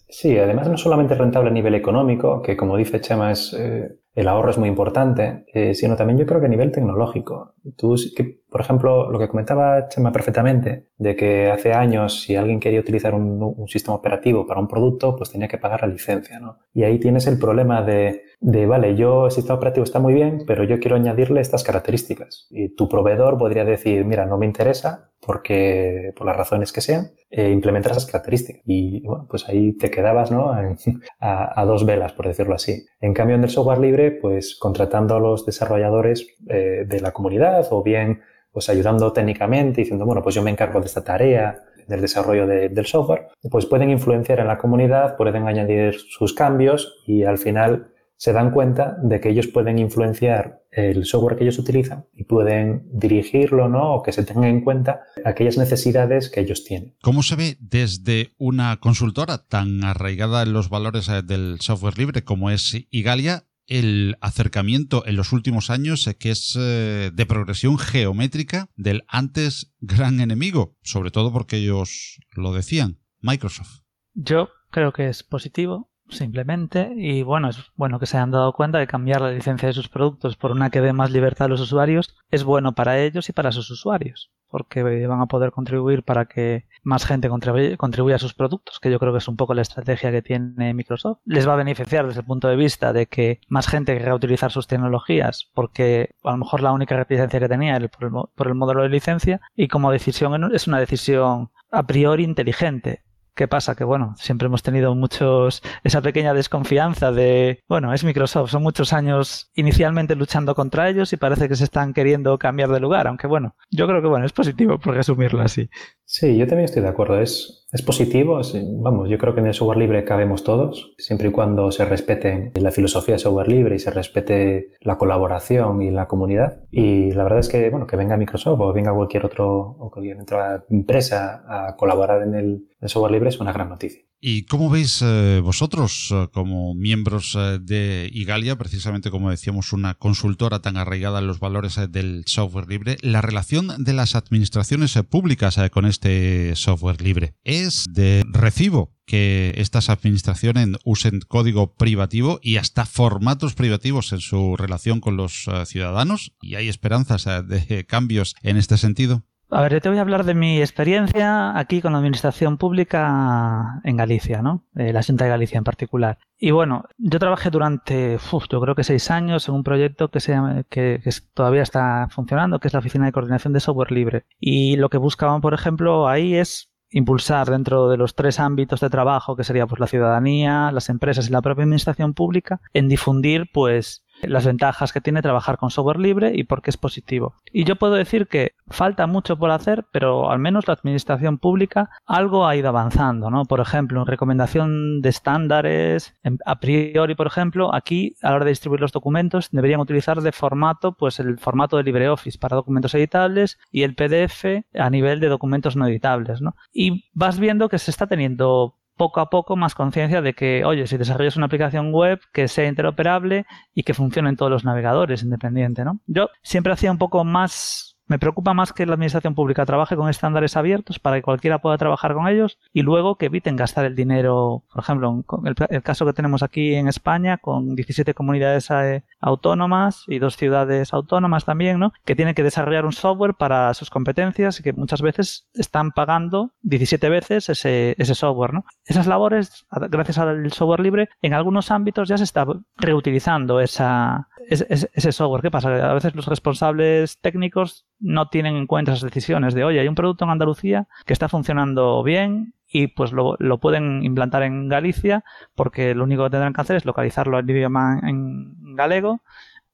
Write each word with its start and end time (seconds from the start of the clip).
Sí, 0.09 0.37
además 0.37 0.69
no 0.69 0.77
solamente 0.77 1.15
es 1.15 1.21
rentable 1.21 1.51
a 1.51 1.53
nivel 1.53 1.75
económico, 1.75 2.43
que 2.43 2.57
como 2.57 2.77
dice 2.77 3.01
Chema, 3.01 3.33
es, 3.33 3.55
eh, 3.59 4.01
el 4.15 4.29
ahorro 4.29 4.51
es 4.51 4.59
muy 4.59 4.69
importante, 4.69 5.45
eh, 5.55 5.75
sino 5.75 5.97
también 5.97 6.19
yo 6.19 6.27
creo 6.27 6.41
que 6.41 6.47
a 6.47 6.51
nivel 6.51 6.73
tecnológico. 6.73 7.55
Tú, 7.77 7.97
que, 8.15 8.41
por 8.51 8.61
ejemplo, 8.61 9.11
lo 9.11 9.19
que 9.19 9.29
comentaba 9.29 9.89
Chema 9.89 10.13
perfectamente, 10.13 10.89
de 10.99 11.17
que 11.17 11.51
hace 11.51 11.73
años 11.73 12.21
si 12.21 12.37
alguien 12.37 12.61
quería 12.61 12.81
utilizar 12.81 13.15
un, 13.15 13.41
un, 13.43 13.69
sistema 13.69 13.95
operativo 13.95 14.47
para 14.47 14.61
un 14.61 14.69
producto, 14.69 15.17
pues 15.17 15.31
tenía 15.31 15.49
que 15.49 15.59
pagar 15.59 15.83
la 15.83 15.89
licencia, 15.89 16.39
¿no? 16.41 16.59
Y 16.75 16.83
ahí 16.83 16.99
tienes 16.99 17.27
el 17.27 17.39
problema 17.39 17.83
de, 17.83 18.23
de, 18.41 18.67
vale, 18.67 18.97
yo 18.97 19.27
el 19.27 19.33
sistema 19.33 19.57
operativo 19.57 19.85
está 19.85 20.01
muy 20.01 20.13
bien, 20.13 20.45
pero 20.47 20.65
yo 20.65 20.79
quiero 20.81 20.97
añadirle 20.97 21.41
estas 21.41 21.65
características. 21.65 22.49
Y 22.51 22.75
tu 22.75 22.89
proveedor 22.89 23.39
podría 23.39 23.65
decir, 23.65 24.05
mira, 24.05 24.27
no 24.27 24.37
me 24.37 24.47
interesa 24.47 25.10
porque, 25.25 26.13
por 26.17 26.27
las 26.27 26.37
razones 26.37 26.73
que 26.73 26.81
sean, 26.81 27.13
eh, 27.31 27.61
esas 27.63 28.07
características. 28.07 28.63
Y 28.65 29.07
bueno, 29.07 29.27
pues 29.29 29.49
ahí 29.49 29.77
te 29.77 29.91
quedabas, 29.91 30.31
¿no? 30.31 30.51
a, 31.21 31.61
a, 31.61 31.65
dos 31.65 31.85
velas, 31.85 32.13
por 32.13 32.27
decirlo 32.27 32.55
así. 32.55 32.87
En 33.01 33.15
cambio, 33.15 33.37
en 33.37 33.45
el 33.45 33.51
software 33.51 33.79
libre, 33.79 34.11
pues 34.11 34.57
contratando 34.57 35.17
a 35.17 35.21
los 35.21 35.45
desarrolladores 35.47 36.27
eh, 36.49 36.85
de 36.87 37.01
la 37.01 37.13
comunidad 37.13 37.67
o 37.71 37.83
bien 37.83 38.21
pues 38.53 38.69
ayudando 38.69 39.13
técnicamente, 39.13 39.83
diciendo, 39.83 40.05
bueno, 40.05 40.23
pues 40.23 40.35
yo 40.35 40.43
me 40.43 40.51
encargo 40.51 40.81
de 40.81 40.87
esta 40.87 41.05
tarea 41.05 41.63
del 41.87 42.01
desarrollo 42.01 42.47
de, 42.47 42.69
del 42.69 42.87
software, 42.87 43.29
pues 43.51 43.67
pueden 43.67 43.91
influenciar 43.91 44.41
en 44.41 44.47
la 44.47 44.59
comunidad, 44.59 45.17
pueden 45.17 45.47
añadir 45.47 45.95
sus 45.95 46.35
cambios 46.35 47.03
y 47.07 47.25
al 47.25 47.39
final 47.39 47.93
se 48.21 48.35
dan 48.35 48.51
cuenta 48.51 48.99
de 49.03 49.19
que 49.19 49.31
ellos 49.31 49.47
pueden 49.47 49.79
influenciar 49.79 50.67
el 50.71 51.07
software 51.07 51.39
que 51.39 51.45
ellos 51.45 51.59
utilizan 51.59 52.05
y 52.13 52.25
pueden 52.25 52.87
dirigirlo, 52.93 53.71
¿no? 53.71 53.95
O 53.95 54.03
que 54.03 54.13
se 54.13 54.25
tengan 54.25 54.45
en 54.51 54.61
cuenta 54.61 55.01
aquellas 55.25 55.57
necesidades 55.57 56.29
que 56.29 56.41
ellos 56.41 56.63
tienen. 56.65 56.95
¿Cómo 57.01 57.23
se 57.23 57.37
ve 57.37 57.57
desde 57.61 58.35
una 58.37 58.77
consultora 58.77 59.47
tan 59.47 59.83
arraigada 59.85 60.43
en 60.43 60.53
los 60.53 60.69
valores 60.69 61.09
eh, 61.09 61.23
del 61.23 61.63
software 61.63 61.97
libre 61.97 62.23
como 62.23 62.51
es 62.51 62.87
Igalia 62.91 63.47
el 63.67 64.19
acercamiento 64.21 65.07
en 65.07 65.17
los 65.17 65.33
últimos 65.33 65.71
años 65.71 66.07
eh, 66.07 66.15
que 66.19 66.33
es 66.33 66.59
eh, 66.61 67.11
de 67.15 67.27
progresión 67.27 67.79
geométrica 67.79 68.69
del 68.77 69.03
antes 69.09 69.73
gran 69.81 70.21
enemigo, 70.21 70.77
sobre 70.83 71.11
todo 71.11 71.33
porque 71.33 71.57
ellos 71.57 72.21
lo 72.33 72.53
decían, 72.53 72.99
Microsoft. 73.21 73.81
Yo 74.13 74.51
creo 74.71 74.93
que 74.93 75.09
es 75.09 75.23
positivo, 75.23 75.90
simplemente, 76.11 76.93
y 76.97 77.23
bueno, 77.23 77.49
es 77.49 77.59
bueno 77.77 77.99
que 77.99 78.07
se 78.07 78.17
hayan 78.17 78.31
dado 78.31 78.53
cuenta 78.53 78.79
de 78.79 78.87
cambiar 78.87 79.21
la 79.21 79.33
licencia 79.33 79.69
de 79.69 79.73
sus 79.73 79.89
productos 79.89 80.37
por 80.37 80.53
una 80.53 80.71
que 80.71 80.81
dé 80.81 80.93
más 80.93 81.11
libertad 81.11 81.47
a 81.47 81.49
los 81.49 81.61
usuarios, 81.61 82.17
es 82.31 82.45
bueno 82.45 82.73
para 82.75 82.99
ellos 82.99 83.29
y 83.29 83.33
para 83.33 83.53
sus 83.53 83.71
usuarios. 83.71 84.31
porque 84.51 84.83
van 85.07 85.21
a 85.21 85.27
poder 85.27 85.53
contribuir 85.53 86.03
para 86.03 86.27
que 86.27 86.67
más 86.83 87.07
gente 87.07 87.29
contribuya, 87.29 88.17
a 88.17 88.19
sus 88.19 88.35
productos, 88.35 88.81
que 88.81 88.91
yo 88.91 88.99
creo 88.99 89.13
que 89.13 89.19
es 89.19 89.29
un 89.29 89.37
poco 89.37 89.55
la 89.55 89.63
estrategia 89.63 90.11
que 90.11 90.23
tiene 90.23 90.75
Microsoft. 90.75 91.19
Les 91.25 91.49
va 91.49 91.53
a 91.55 91.57
beneficiar 91.57 92.07
desde 92.07 92.21
el 92.21 92.27
punto 92.27 92.49
de 92.49 92.57
vista 92.57 92.93
de 92.93 93.07
que 93.07 93.41
más 93.49 93.69
gente 93.69 93.97
querrá 93.97 94.15
utilizar 94.15 94.51
sus 94.51 94.67
tecnologías, 94.67 95.51
porque 95.55 96.11
a 96.25 96.33
lo 96.33 96.39
mejor 96.39 96.63
la 96.63 96.73
única 96.73 96.97
reticencia 96.97 97.39
que 97.39 97.49
tenía 97.49 97.77
era 97.77 97.89
por 97.89 98.05
el, 98.05 98.13
por 98.35 98.49
el 98.49 98.55
modelo 98.55 98.83
de 98.83 98.89
licencia, 98.89 99.41
y 99.55 99.69
como 99.69 99.93
decisión 99.93 100.53
es 100.53 100.67
una 100.67 100.81
decisión 100.81 101.51
a 101.71 101.85
priori 101.85 102.25
inteligente. 102.25 103.03
¿Qué 103.41 103.49
pasa? 103.49 103.75
Que 103.75 103.85
bueno, 103.85 104.15
siempre 104.19 104.49
hemos 104.49 104.63
tenido 104.63 104.95
muchos 104.95 105.63
esa 105.83 106.03
pequeña 106.03 106.35
desconfianza 106.35 107.11
de, 107.11 107.65
bueno, 107.71 107.95
es 107.95 108.05
Microsoft, 108.05 108.51
son 108.51 108.63
muchos 108.63 108.93
años 108.93 109.51
inicialmente 109.55 110.15
luchando 110.15 110.55
contra 110.55 110.91
ellos 110.91 111.15
y 111.15 111.17
parece 111.17 111.49
que 111.49 111.57
se 111.57 111.65
están 111.65 111.95
queriendo 111.95 112.37
cambiar 112.37 112.69
de 112.69 112.81
lugar, 112.81 113.07
aunque 113.07 113.27
bueno, 113.27 113.57
yo 113.71 113.87
creo 113.87 114.03
que 114.03 114.09
bueno, 114.09 114.27
es 114.27 114.33
positivo 114.33 114.79
por 114.79 114.95
resumirlo 114.95 115.41
así. 115.41 115.71
Sí, 116.05 116.37
yo 116.37 116.47
también 116.47 116.67
estoy 116.67 116.83
de 116.83 116.89
acuerdo. 116.89 117.19
Es, 117.19 117.60
es 117.73 117.83
positivo. 117.83 118.41
vamos, 118.81 119.09
yo 119.09 119.19
creo 119.19 119.35
que 119.35 119.41
en 119.41 119.47
el 119.47 119.55
software 119.55 119.79
libre 119.79 120.05
cabemos 120.05 120.45
todos, 120.45 120.95
siempre 120.99 121.29
y 121.29 121.33
cuando 121.33 121.71
se 121.71 121.85
respete 121.85 122.53
la 122.55 122.71
filosofía 122.71 123.15
de 123.15 123.19
software 123.21 123.49
libre 123.49 123.77
y 123.77 123.79
se 123.79 123.91
respete 123.91 124.73
la 124.81 124.99
colaboración 124.99 125.83
y 125.83 125.91
la 125.91 126.09
comunidad. 126.09 126.65
Y 126.71 127.13
la 127.13 127.25
verdad 127.25 127.41
es 127.41 127.49
que, 127.49 127.71
bueno, 127.71 127.87
que 127.87 127.97
venga 127.97 128.17
Microsoft 128.17 128.61
o 128.61 128.73
venga 128.73 128.95
cualquier 128.95 129.25
otro 129.25 129.77
o 129.79 129.91
cualquier 129.91 130.21
otra 130.21 130.65
empresa 130.69 131.45
a 131.47 131.77
colaborar 131.77 132.23
en 132.23 132.35
el, 132.35 132.69
el 132.81 132.89
software 132.89 133.13
libre 133.13 133.29
es 133.29 133.41
una 133.41 133.53
gran 133.53 133.69
noticia. 133.69 134.10
¿Y 134.23 134.43
cómo 134.43 134.69
veis 134.69 135.01
eh, 135.01 135.41
vosotros, 135.43 136.09
eh, 136.11 136.29
como 136.31 136.75
miembros 136.75 137.35
eh, 137.39 137.59
de 137.59 138.11
Igalia, 138.13 138.59
precisamente 138.59 139.11
como 139.11 139.31
decíamos, 139.31 139.73
una 139.73 139.95
consultora 139.95 140.61
tan 140.61 140.77
arraigada 140.77 141.21
en 141.21 141.27
los 141.27 141.41
valores 141.41 141.81
del 141.89 142.25
software 142.27 142.69
libre, 142.69 142.99
la 143.01 143.23
relación 143.23 143.83
de 143.83 143.95
las 143.95 144.15
administraciones 144.15 144.93
públicas 145.09 145.59
con 145.73 145.87
este 145.87 146.55
software 146.55 147.01
libre? 147.01 147.35
¿Es 147.45 147.87
de 147.89 148.23
recibo 148.29 148.95
que 149.07 149.55
estas 149.57 149.89
administraciones 149.89 150.69
usen 150.85 151.21
código 151.27 151.75
privativo 151.75 152.41
y 152.43 152.57
hasta 152.57 152.85
formatos 152.85 153.55
privativos 153.55 154.13
en 154.13 154.21
su 154.21 154.55
relación 154.57 155.01
con 155.01 155.17
los 155.17 155.49
ciudadanos? 155.65 156.35
¿Y 156.43 156.57
hay 156.57 156.69
esperanzas 156.69 157.25
de 157.25 157.87
cambios 157.87 158.35
en 158.43 158.59
este 158.59 158.77
sentido? 158.77 159.25
A 159.53 159.63
ver, 159.63 159.73
yo 159.73 159.81
te 159.81 159.89
voy 159.89 159.99
a 159.99 160.03
hablar 160.03 160.25
de 160.25 160.35
mi 160.35 160.61
experiencia 160.61 161.59
aquí 161.59 161.83
con 161.83 161.93
la 161.93 161.99
administración 161.99 162.57
pública 162.57 163.81
en 163.83 163.97
Galicia, 163.97 164.43
¿no? 164.43 164.65
Eh, 164.77 164.93
la 164.93 165.03
Junta 165.03 165.25
de 165.25 165.31
Galicia 165.31 165.59
en 165.59 165.65
particular. 165.65 166.19
Y 166.39 166.53
bueno, 166.53 166.85
yo 166.99 167.19
trabajé 167.19 167.51
durante, 167.51 168.19
yo 168.49 168.61
creo 168.61 168.75
que 168.77 168.85
seis 168.85 169.11
años 169.11 169.49
en 169.49 169.57
un 169.57 169.65
proyecto 169.65 170.09
que, 170.09 170.21
se 170.21 170.33
llama, 170.33 170.63
que, 170.71 171.01
todavía 171.35 171.63
está 171.63 172.07
funcionando, 172.11 172.61
que 172.61 172.69
es 172.69 172.75
la 172.75 172.79
Oficina 172.79 173.07
de 173.07 173.13
Coordinación 173.13 173.53
de 173.53 173.61
Software 173.61 173.91
Libre. 173.91 174.25
Y 174.39 174.77
lo 174.77 174.89
que 174.89 174.99
buscaban, 174.99 175.41
por 175.41 175.53
ejemplo, 175.53 176.09
ahí 176.09 176.37
es 176.37 176.71
impulsar 176.91 177.51
dentro 177.51 177.89
de 177.89 177.97
los 177.97 178.15
tres 178.15 178.39
ámbitos 178.39 178.81
de 178.81 178.91
trabajo, 178.91 179.35
que 179.35 179.45
sería 179.45 179.67
pues 179.67 179.81
la 179.81 179.87
ciudadanía, 179.89 180.71
las 180.73 180.89
empresas 180.89 181.29
y 181.29 181.33
la 181.33 181.43
propia 181.43 181.65
administración 181.65 182.15
pública, 182.15 182.61
en 182.73 182.89
difundir 182.89 183.51
pues 183.53 184.05
las 184.23 184.47
ventajas 184.47 184.93
que 184.93 185.01
tiene 185.01 185.23
trabajar 185.23 185.57
con 185.57 185.71
software 185.71 185.99
libre 185.99 186.33
y 186.35 186.45
por 186.45 186.63
qué 186.63 186.71
es 186.71 186.77
positivo. 186.77 187.35
Y 187.53 187.65
yo 187.65 187.77
puedo 187.77 187.95
decir 187.95 188.27
que 188.27 188.55
falta 188.69 189.07
mucho 189.07 189.37
por 189.37 189.51
hacer, 189.51 189.87
pero 189.93 190.31
al 190.31 190.39
menos 190.39 190.69
la 190.69 190.75
administración 190.75 191.39
pública 191.39 191.91
algo 192.07 192.47
ha 192.47 192.57
ido 192.57 192.69
avanzando, 192.69 193.31
¿no? 193.31 193.45
Por 193.45 193.61
ejemplo, 193.61 194.01
en 194.01 194.07
recomendación 194.07 195.01
de 195.01 195.09
estándares, 195.09 196.15
a 196.45 196.61
priori, 196.61 197.15
por 197.15 197.27
ejemplo, 197.27 197.75
aquí 197.75 198.17
a 198.23 198.31
la 198.31 198.37
hora 198.37 198.45
de 198.45 198.51
distribuir 198.51 198.81
los 198.81 198.93
documentos 198.93 199.49
deberían 199.51 199.81
utilizar 199.81 200.21
de 200.21 200.33
formato, 200.33 200.93
pues 200.93 201.21
el 201.21 201.39
formato 201.39 201.77
de 201.77 201.85
LibreOffice 201.85 202.39
para 202.39 202.57
documentos 202.57 202.95
editables 202.95 203.59
y 203.71 203.83
el 203.83 203.95
PDF 203.95 204.65
a 204.75 204.91
nivel 204.91 205.21
de 205.21 205.29
documentos 205.29 205.77
no 205.77 205.87
editables, 205.87 206.41
¿no? 206.41 206.55
Y 206.73 207.11
vas 207.13 207.39
viendo 207.39 207.69
que 207.69 207.79
se 207.79 207.91
está 207.91 208.07
teniendo 208.07 208.80
poco 209.01 209.21
a 209.21 209.31
poco 209.31 209.57
más 209.57 209.75
conciencia 209.75 210.21
de 210.21 210.35
que, 210.35 210.63
oye, 210.63 210.87
si 210.87 210.99
desarrollas 210.99 211.39
una 211.39 211.47
aplicación 211.47 211.91
web 211.91 212.21
que 212.35 212.49
sea 212.49 212.69
interoperable 212.69 213.47
y 213.73 213.83
que 213.83 213.95
funcione 213.95 214.29
en 214.29 214.37
todos 214.37 214.53
los 214.53 214.63
navegadores 214.63 215.23
independiente, 215.23 215.87
¿no? 215.87 216.01
Yo 216.07 216.29
siempre 216.43 216.75
hacía 216.75 216.93
un 216.93 216.99
poco 216.99 217.25
más 217.25 217.90
me 218.11 218.19
preocupa 218.19 218.55
más 218.55 218.73
que 218.73 218.87
la 218.87 218.95
administración 218.95 219.37
pública 219.37 219.65
trabaje 219.65 219.95
con 219.95 220.11
estándares 220.11 220.57
abiertos 220.57 220.99
para 220.99 221.15
que 221.17 221.23
cualquiera 221.23 221.61
pueda 221.61 221.79
trabajar 221.79 222.13
con 222.13 222.27
ellos 222.27 222.59
y 222.73 222.83
luego 222.83 223.15
que 223.15 223.27
eviten 223.27 223.55
gastar 223.55 223.85
el 223.85 223.95
dinero, 223.95 224.65
por 224.73 224.83
ejemplo, 224.83 225.25
el, 225.45 225.55
el 225.69 225.83
caso 225.85 226.05
que 226.05 226.13
tenemos 226.13 226.43
aquí 226.43 226.75
en 226.75 226.89
España 226.89 227.39
con 227.39 227.77
17 227.77 228.13
comunidades 228.13 228.69
eh, 228.73 229.05
autónomas 229.21 230.03
y 230.09 230.19
dos 230.19 230.37
ciudades 230.37 230.93
autónomas 230.93 231.45
también, 231.45 231.79
¿no? 231.79 231.93
Que 232.05 232.17
tienen 232.17 232.35
que 232.35 232.43
desarrollar 232.43 232.85
un 232.85 232.93
software 232.93 233.35
para 233.35 233.73
sus 233.75 233.91
competencias 233.91 234.59
y 234.59 234.65
que 234.65 234.73
muchas 234.73 235.03
veces 235.03 235.49
están 235.55 235.93
pagando 235.93 236.51
17 236.63 237.09
veces 237.11 237.49
ese, 237.49 237.95
ese 237.97 238.17
software, 238.17 238.55
¿no? 238.55 238.65
Esas 238.87 239.07
labores, 239.07 239.69
gracias 239.89 240.19
al 240.19 240.53
software 240.53 240.81
libre, 240.81 241.11
en 241.23 241.33
algunos 241.33 241.71
ámbitos 241.71 242.09
ya 242.09 242.19
se 242.19 242.25
está 242.25 242.45
reutilizando 242.77 243.61
esa, 243.61 244.27
ese, 244.49 245.13
software. 245.13 245.43
¿Qué 245.43 245.51
pasa? 245.51 245.91
A 245.91 245.95
veces 245.95 246.15
los 246.15 246.27
responsables 246.27 247.19
técnicos 247.19 247.87
no 247.99 248.29
tienen 248.29 248.57
en 248.57 248.67
cuenta 248.67 248.93
esas 248.93 249.11
decisiones 249.11 249.55
de, 249.55 249.65
oye, 249.65 249.81
hay 249.81 249.89
un 249.89 249.95
producto 249.95 250.25
en 250.25 250.31
Andalucía 250.31 250.87
que 251.07 251.13
está 251.13 251.29
funcionando 251.29 252.03
bien 252.03 252.55
y 252.69 252.89
pues 252.89 253.13
lo, 253.13 253.37
pueden 253.61 254.05
implantar 254.05 254.43
en 254.43 254.69
Galicia 254.69 255.25
porque 255.55 255.95
lo 255.95 256.05
único 256.05 256.25
que 256.25 256.31
tendrán 256.31 256.53
que 256.53 256.61
hacer 256.61 256.77
es 256.77 256.85
localizarlo 256.85 257.39
en 257.39 257.51
idioma 257.51 258.01
en 258.03 258.75
galego 258.77 259.23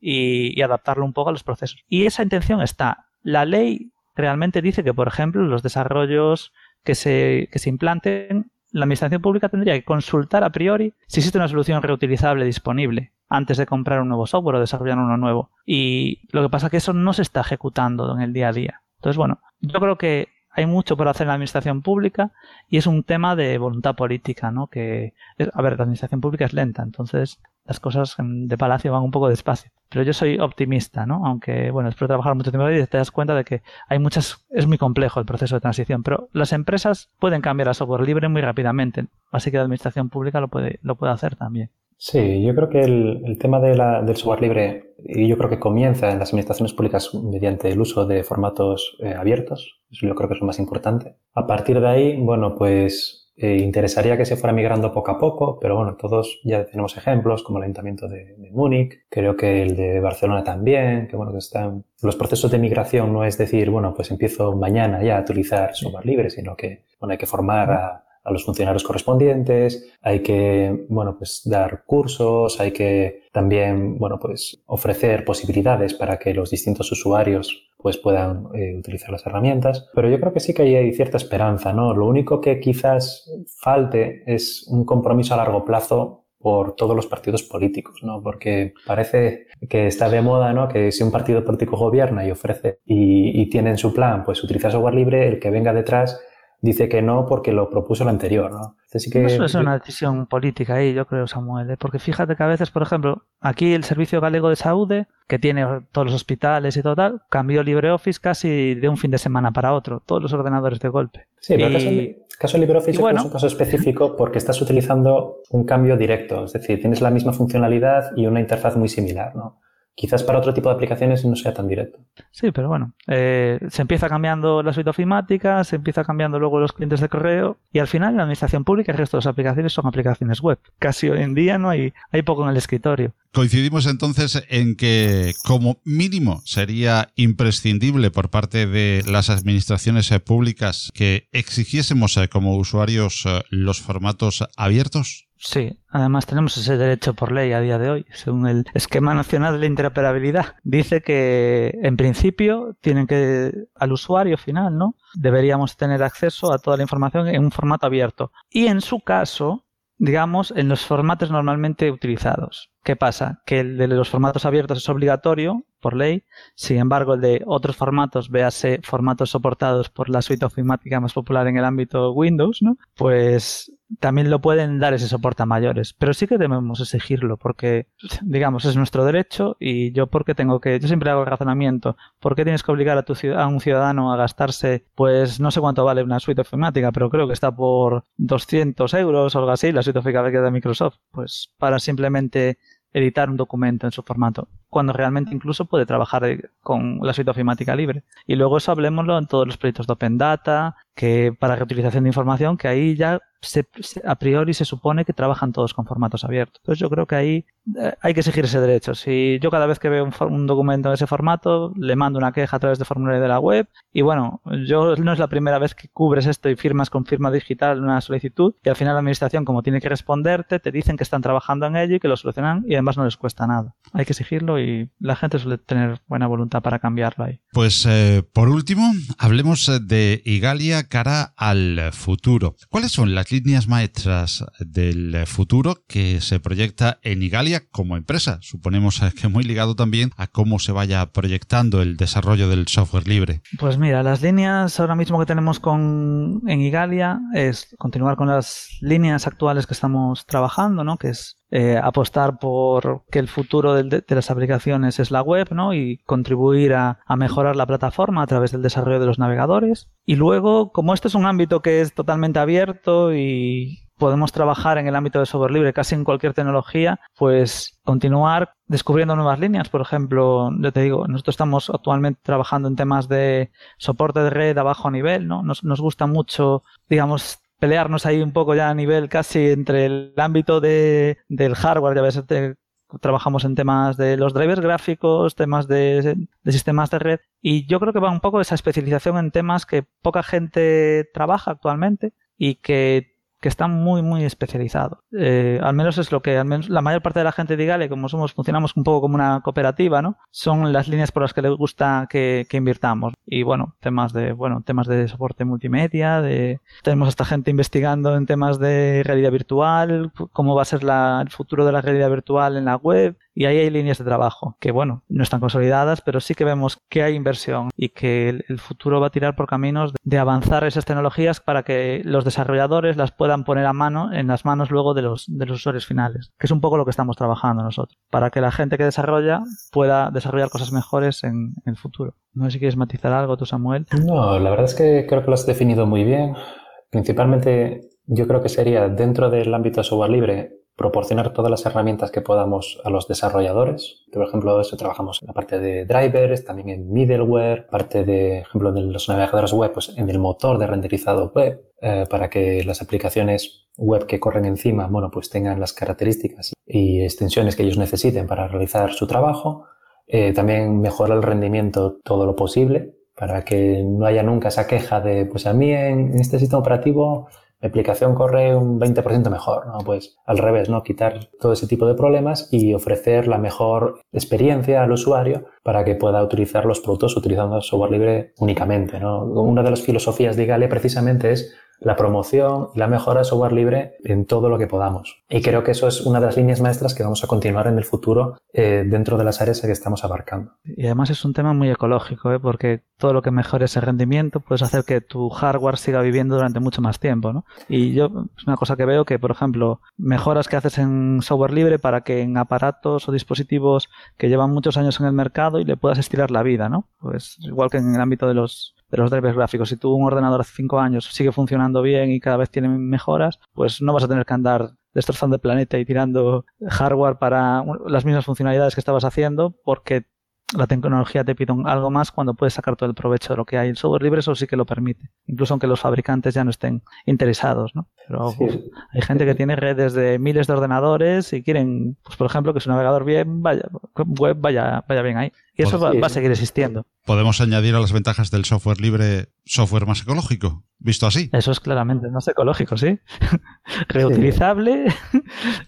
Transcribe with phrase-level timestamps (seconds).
[0.00, 1.84] y, adaptarlo un poco a los procesos.
[1.88, 3.06] Y esa intención está.
[3.22, 6.52] La ley realmente dice que, por ejemplo, los desarrollos
[6.84, 11.38] que se, que se implanten, la administración pública tendría que consultar a priori si existe
[11.38, 15.50] una solución reutilizable disponible antes de comprar un nuevo software o desarrollar uno nuevo.
[15.64, 18.52] Y lo que pasa es que eso no se está ejecutando en el día a
[18.52, 18.82] día.
[18.96, 22.32] Entonces, bueno, yo creo que hay mucho por hacer en la administración pública
[22.68, 24.68] y es un tema de voluntad política, ¿no?
[24.68, 25.12] Que,
[25.52, 29.28] a ver, la administración pública es lenta, entonces las cosas de palacio van un poco
[29.28, 29.70] despacio.
[29.90, 31.26] Pero yo soy optimista, ¿no?
[31.26, 34.46] Aunque, bueno, después de trabajar mucho tiempo ahí te das cuenta de que hay muchas,
[34.48, 38.28] es muy complejo el proceso de transición, pero las empresas pueden cambiar a software libre
[38.28, 41.70] muy rápidamente, así que la administración pública lo puede, lo puede hacer también.
[41.98, 45.58] Sí, yo creo que el, tema de la, del software libre, y yo creo que
[45.58, 50.28] comienza en las administraciones públicas mediante el uso de formatos eh, abiertos, eso yo creo
[50.28, 51.16] que es lo más importante.
[51.32, 55.58] A partir de ahí, bueno, pues eh, interesaría que se fuera migrando poco a poco,
[55.58, 60.00] pero bueno, todos ya tenemos ejemplos como el Ayuntamiento de, Múnich, creo que el de
[60.00, 61.84] Barcelona también, que bueno, que están...
[62.02, 66.04] Los procesos de migración no es decir, bueno, pues empiezo mañana ya a utilizar software
[66.04, 71.16] libre, sino que, bueno, hay que formar a a los funcionarios correspondientes, hay que, bueno,
[71.16, 77.70] pues dar cursos, hay que también, bueno, pues ofrecer posibilidades para que los distintos usuarios
[77.78, 79.88] pues puedan eh, utilizar las herramientas.
[79.94, 81.94] Pero yo creo que sí que hay cierta esperanza, ¿no?
[81.94, 87.42] Lo único que quizás falte es un compromiso a largo plazo por todos los partidos
[87.42, 88.22] políticos, ¿no?
[88.22, 90.68] Porque parece que está de moda, ¿no?
[90.68, 94.72] Que si un partido político gobierna y ofrece y, tiene en su plan, pues utilizar
[94.72, 96.20] software libre, el que venga detrás
[96.60, 98.76] dice que no porque lo propuso el anterior, ¿no?
[99.10, 99.26] que...
[99.26, 101.76] Eso es una decisión política ahí, yo creo, Samuel, ¿eh?
[101.78, 104.92] porque fíjate que a veces, por ejemplo, aquí el Servicio Galego de Salud,
[105.28, 109.18] que tiene todos los hospitales y todo tal, cambió LibreOffice casi de un fin de
[109.18, 111.26] semana para otro, todos los ordenadores de golpe.
[111.40, 111.74] Sí, pero el
[112.38, 116.80] caso, de LibreOffice es un caso específico porque estás utilizando un cambio directo, es decir,
[116.80, 119.60] tienes la misma funcionalidad y una interfaz muy similar, ¿no?
[119.96, 121.98] Quizás para otro tipo de aplicaciones no sea tan directo.
[122.30, 126.72] Sí, pero bueno, eh, se empieza cambiando la suite ofimática, se empieza cambiando luego los
[126.72, 129.72] clientes de correo y al final la administración pública y el resto de las aplicaciones
[129.72, 130.58] son aplicaciones web.
[130.78, 133.14] Casi hoy en día no hay, hay poco en el escritorio.
[133.32, 140.90] Coincidimos entonces en que como mínimo sería imprescindible por parte de las administraciones eh, públicas
[140.94, 145.25] que exigiésemos eh, como usuarios los formatos abiertos.
[145.38, 149.60] Sí, además tenemos ese derecho por ley a día de hoy, según el esquema nacional
[149.60, 150.56] de interoperabilidad.
[150.62, 154.94] Dice que en principio tienen que al usuario final, ¿no?
[155.14, 158.32] Deberíamos tener acceso a toda la información en un formato abierto.
[158.48, 159.66] Y en su caso,
[159.98, 162.70] digamos, en los formatos normalmente utilizados.
[162.86, 163.42] ¿Qué pasa?
[163.44, 166.22] Que el de los formatos abiertos es obligatorio por ley,
[166.54, 171.48] sin embargo el de otros formatos, véase formatos soportados por la suite ofimática más popular
[171.48, 172.78] en el ámbito Windows, ¿no?
[172.94, 177.86] Pues también lo pueden dar ese soporte a mayores, pero sí que debemos exigirlo porque,
[178.22, 182.34] digamos, es nuestro derecho y yo porque tengo que, yo siempre hago el razonamiento, ¿por
[182.34, 185.84] qué tienes que obligar a, tu, a un ciudadano a gastarse, pues no sé cuánto
[185.84, 189.82] vale una suite ofimática, pero creo que está por 200 euros o algo así, la
[189.82, 192.58] suite ofimática de Microsoft, pues para simplemente
[192.96, 197.30] editar un documento en su formato, cuando realmente incluso puede trabajar eh, con la suite
[197.30, 198.02] ofimática libre.
[198.26, 202.10] Y luego eso hablemoslo en todos los proyectos de Open Data, que para reutilización de
[202.10, 203.18] información, que ahí ya
[204.04, 206.60] a priori se supone que trabajan todos con formatos abiertos.
[206.62, 207.46] Entonces yo creo que ahí
[207.78, 208.94] eh, hay que exigir ese derecho.
[208.94, 212.56] Si yo cada vez que veo un, documento en ese formato, le mando una queja
[212.56, 215.74] a través de formulario de la web y bueno, yo no es la primera vez
[215.74, 219.44] que cubres esto y firmas con firma digital una solicitud y al final la administración
[219.44, 222.64] como tiene que responderte, te dicen que están trabajando en ello y que lo solucionan
[222.66, 223.74] y además no les cuesta nada.
[223.92, 224.65] Hay que exigirlo y
[224.98, 227.40] la gente suele tener buena voluntad para cambiarlo ahí.
[227.52, 232.56] Pues eh, por último, hablemos eh, de Igalia cara al futuro.
[232.68, 238.38] ¿Cuáles son las líneas maestras del futuro que se proyecta en Igalia como empresa.
[238.42, 243.42] Suponemos que muy ligado también a cómo se vaya proyectando el desarrollo del software libre.
[243.58, 248.68] Pues mira, las líneas ahora mismo que tenemos con, en Igalia es continuar con las
[248.80, 250.96] líneas actuales que estamos trabajando, ¿no?
[250.96, 255.74] que es eh, apostar por que el futuro de, las aplicaciones es la web ¿no?
[255.74, 259.88] y contribuir a, mejorar la plataforma a través del desarrollo de los navegadores.
[260.04, 264.88] Y luego, como este es un ámbito que es totalmente abierto y podemos trabajar en
[264.88, 269.68] el ámbito de software libre casi en cualquier tecnología, pues continuar descubriendo nuevas líneas.
[269.68, 274.58] Por ejemplo, yo te digo, nosotros estamos actualmente trabajando en temas de soporte de red
[274.58, 275.42] a bajo nivel, ¿no?
[275.42, 280.60] Nos gusta mucho, digamos, pelearnos ahí un poco ya a nivel casi entre el ámbito
[280.60, 282.22] de, del hardware, ya ves,
[283.00, 287.80] trabajamos en temas de los drivers gráficos, temas de, de, sistemas de red, y yo
[287.80, 292.56] creo que va un poco esa especialización en temas que poca gente trabaja actualmente y
[292.56, 294.98] que que están muy, muy especializados.
[295.12, 297.64] Eh, al menos es lo que al menos la mayor parte de la gente de
[297.64, 300.16] Igale, como somos, funcionamos un poco como una cooperativa, ¿no?
[300.30, 303.14] Son las líneas por las que les gusta que, que invirtamos.
[303.26, 308.16] Y bueno, temas de, bueno, temas de soporte multimedia, de, tenemos a esta gente investigando
[308.16, 312.10] en temas de realidad virtual, cómo va a ser la, el futuro de la realidad
[312.10, 316.00] virtual en la web, y ahí hay líneas de trabajo que, bueno, no están consolidadas,
[316.00, 319.46] pero sí que vemos que hay inversión y que el, futuro va a tirar por
[319.46, 324.28] caminos de avanzar esas tecnologías para que los desarrolladores las puedan poner a mano en
[324.28, 326.90] las manos luego de los, de los usuarios finales, que es un poco lo que
[326.90, 331.70] estamos trabajando nosotros, para que la gente que desarrolla pueda desarrollar cosas mejores en, en
[331.70, 332.14] el futuro.
[332.32, 333.86] No sé si quieres matizar algo tú, Samuel.
[334.02, 336.34] No, la verdad es que creo que lo has definido muy bien.
[336.88, 342.10] Principalmente yo creo que sería dentro del ámbito de software libre proporcionar todas las herramientas
[342.10, 344.04] que podamos a los desarrolladores.
[344.12, 348.72] Por ejemplo, eso trabajamos en la parte de drivers, también en middleware, parte de, ejemplo,
[348.72, 352.82] de los navegadores web, pues en el motor de renderizado web, eh, para que las
[352.82, 358.26] aplicaciones web que corren encima, bueno, pues tengan las características y extensiones que ellos necesiten
[358.26, 359.64] para realizar su trabajo.
[360.06, 365.00] Eh, también mejorar el rendimiento todo lo posible para que no haya nunca esa queja
[365.00, 367.28] de, pues a mí en este sistema operativo
[367.60, 369.78] mi aplicación corre un 20% mejor, ¿no?
[369.78, 370.82] Pues al revés, ¿no?
[370.82, 375.94] Quitar todo ese tipo de problemas y ofrecer la mejor experiencia al usuario para que
[375.94, 379.24] pueda utilizar los productos utilizando software libre únicamente, ¿no?
[379.24, 383.52] Una de las filosofías de Igalia precisamente es la promoción y la mejora de software
[383.52, 385.22] libre en todo lo que podamos.
[385.28, 387.78] Y creo que eso es una de las líneas maestras que vamos a continuar en
[387.78, 390.52] el futuro eh, dentro de las áreas que estamos abarcando.
[390.64, 392.40] Y además es un tema muy ecológico, ¿eh?
[392.40, 396.60] porque todo lo que mejore ese rendimiento puedes hacer que tu hardware siga viviendo durante
[396.60, 397.32] mucho más tiempo.
[397.32, 397.44] ¿no?
[397.68, 398.06] Y yo
[398.36, 402.02] es una cosa que veo que, por ejemplo, mejoras que haces en software libre para
[402.02, 405.98] que en aparatos o dispositivos que llevan muchos años en el mercado y le puedas
[405.98, 406.88] estirar la vida, ¿no?
[407.00, 409.68] Pues igual que en el ámbito de los de los drivers gráficos.
[409.68, 413.40] Si tú un ordenador hace cinco años sigue funcionando bien y cada vez tiene mejoras,
[413.52, 418.04] pues no vas a tener que andar destrozando el planeta y tirando hardware para las
[418.04, 420.06] mismas funcionalidades que estabas haciendo porque
[420.54, 423.58] la tecnología te pide algo más cuando puedes sacar todo el provecho de lo que
[423.58, 423.68] hay.
[423.68, 426.82] El software libre eso sí que lo permite, incluso aunque los fabricantes ya no estén
[427.04, 427.88] interesados, ¿no?
[428.06, 428.32] Pero
[428.92, 432.60] hay gente que tiene redes de miles de ordenadores y quieren, pues por ejemplo, que
[432.60, 435.32] su navegador bien vaya, web vaya, vaya bien ahí.
[435.56, 436.86] Y eso va, a seguir existiendo.
[437.06, 441.30] Podemos añadir a las ventajas del software libre software más ecológico, visto así.
[441.32, 442.98] Eso es claramente más ecológico, sí.
[443.88, 444.86] Reutilizable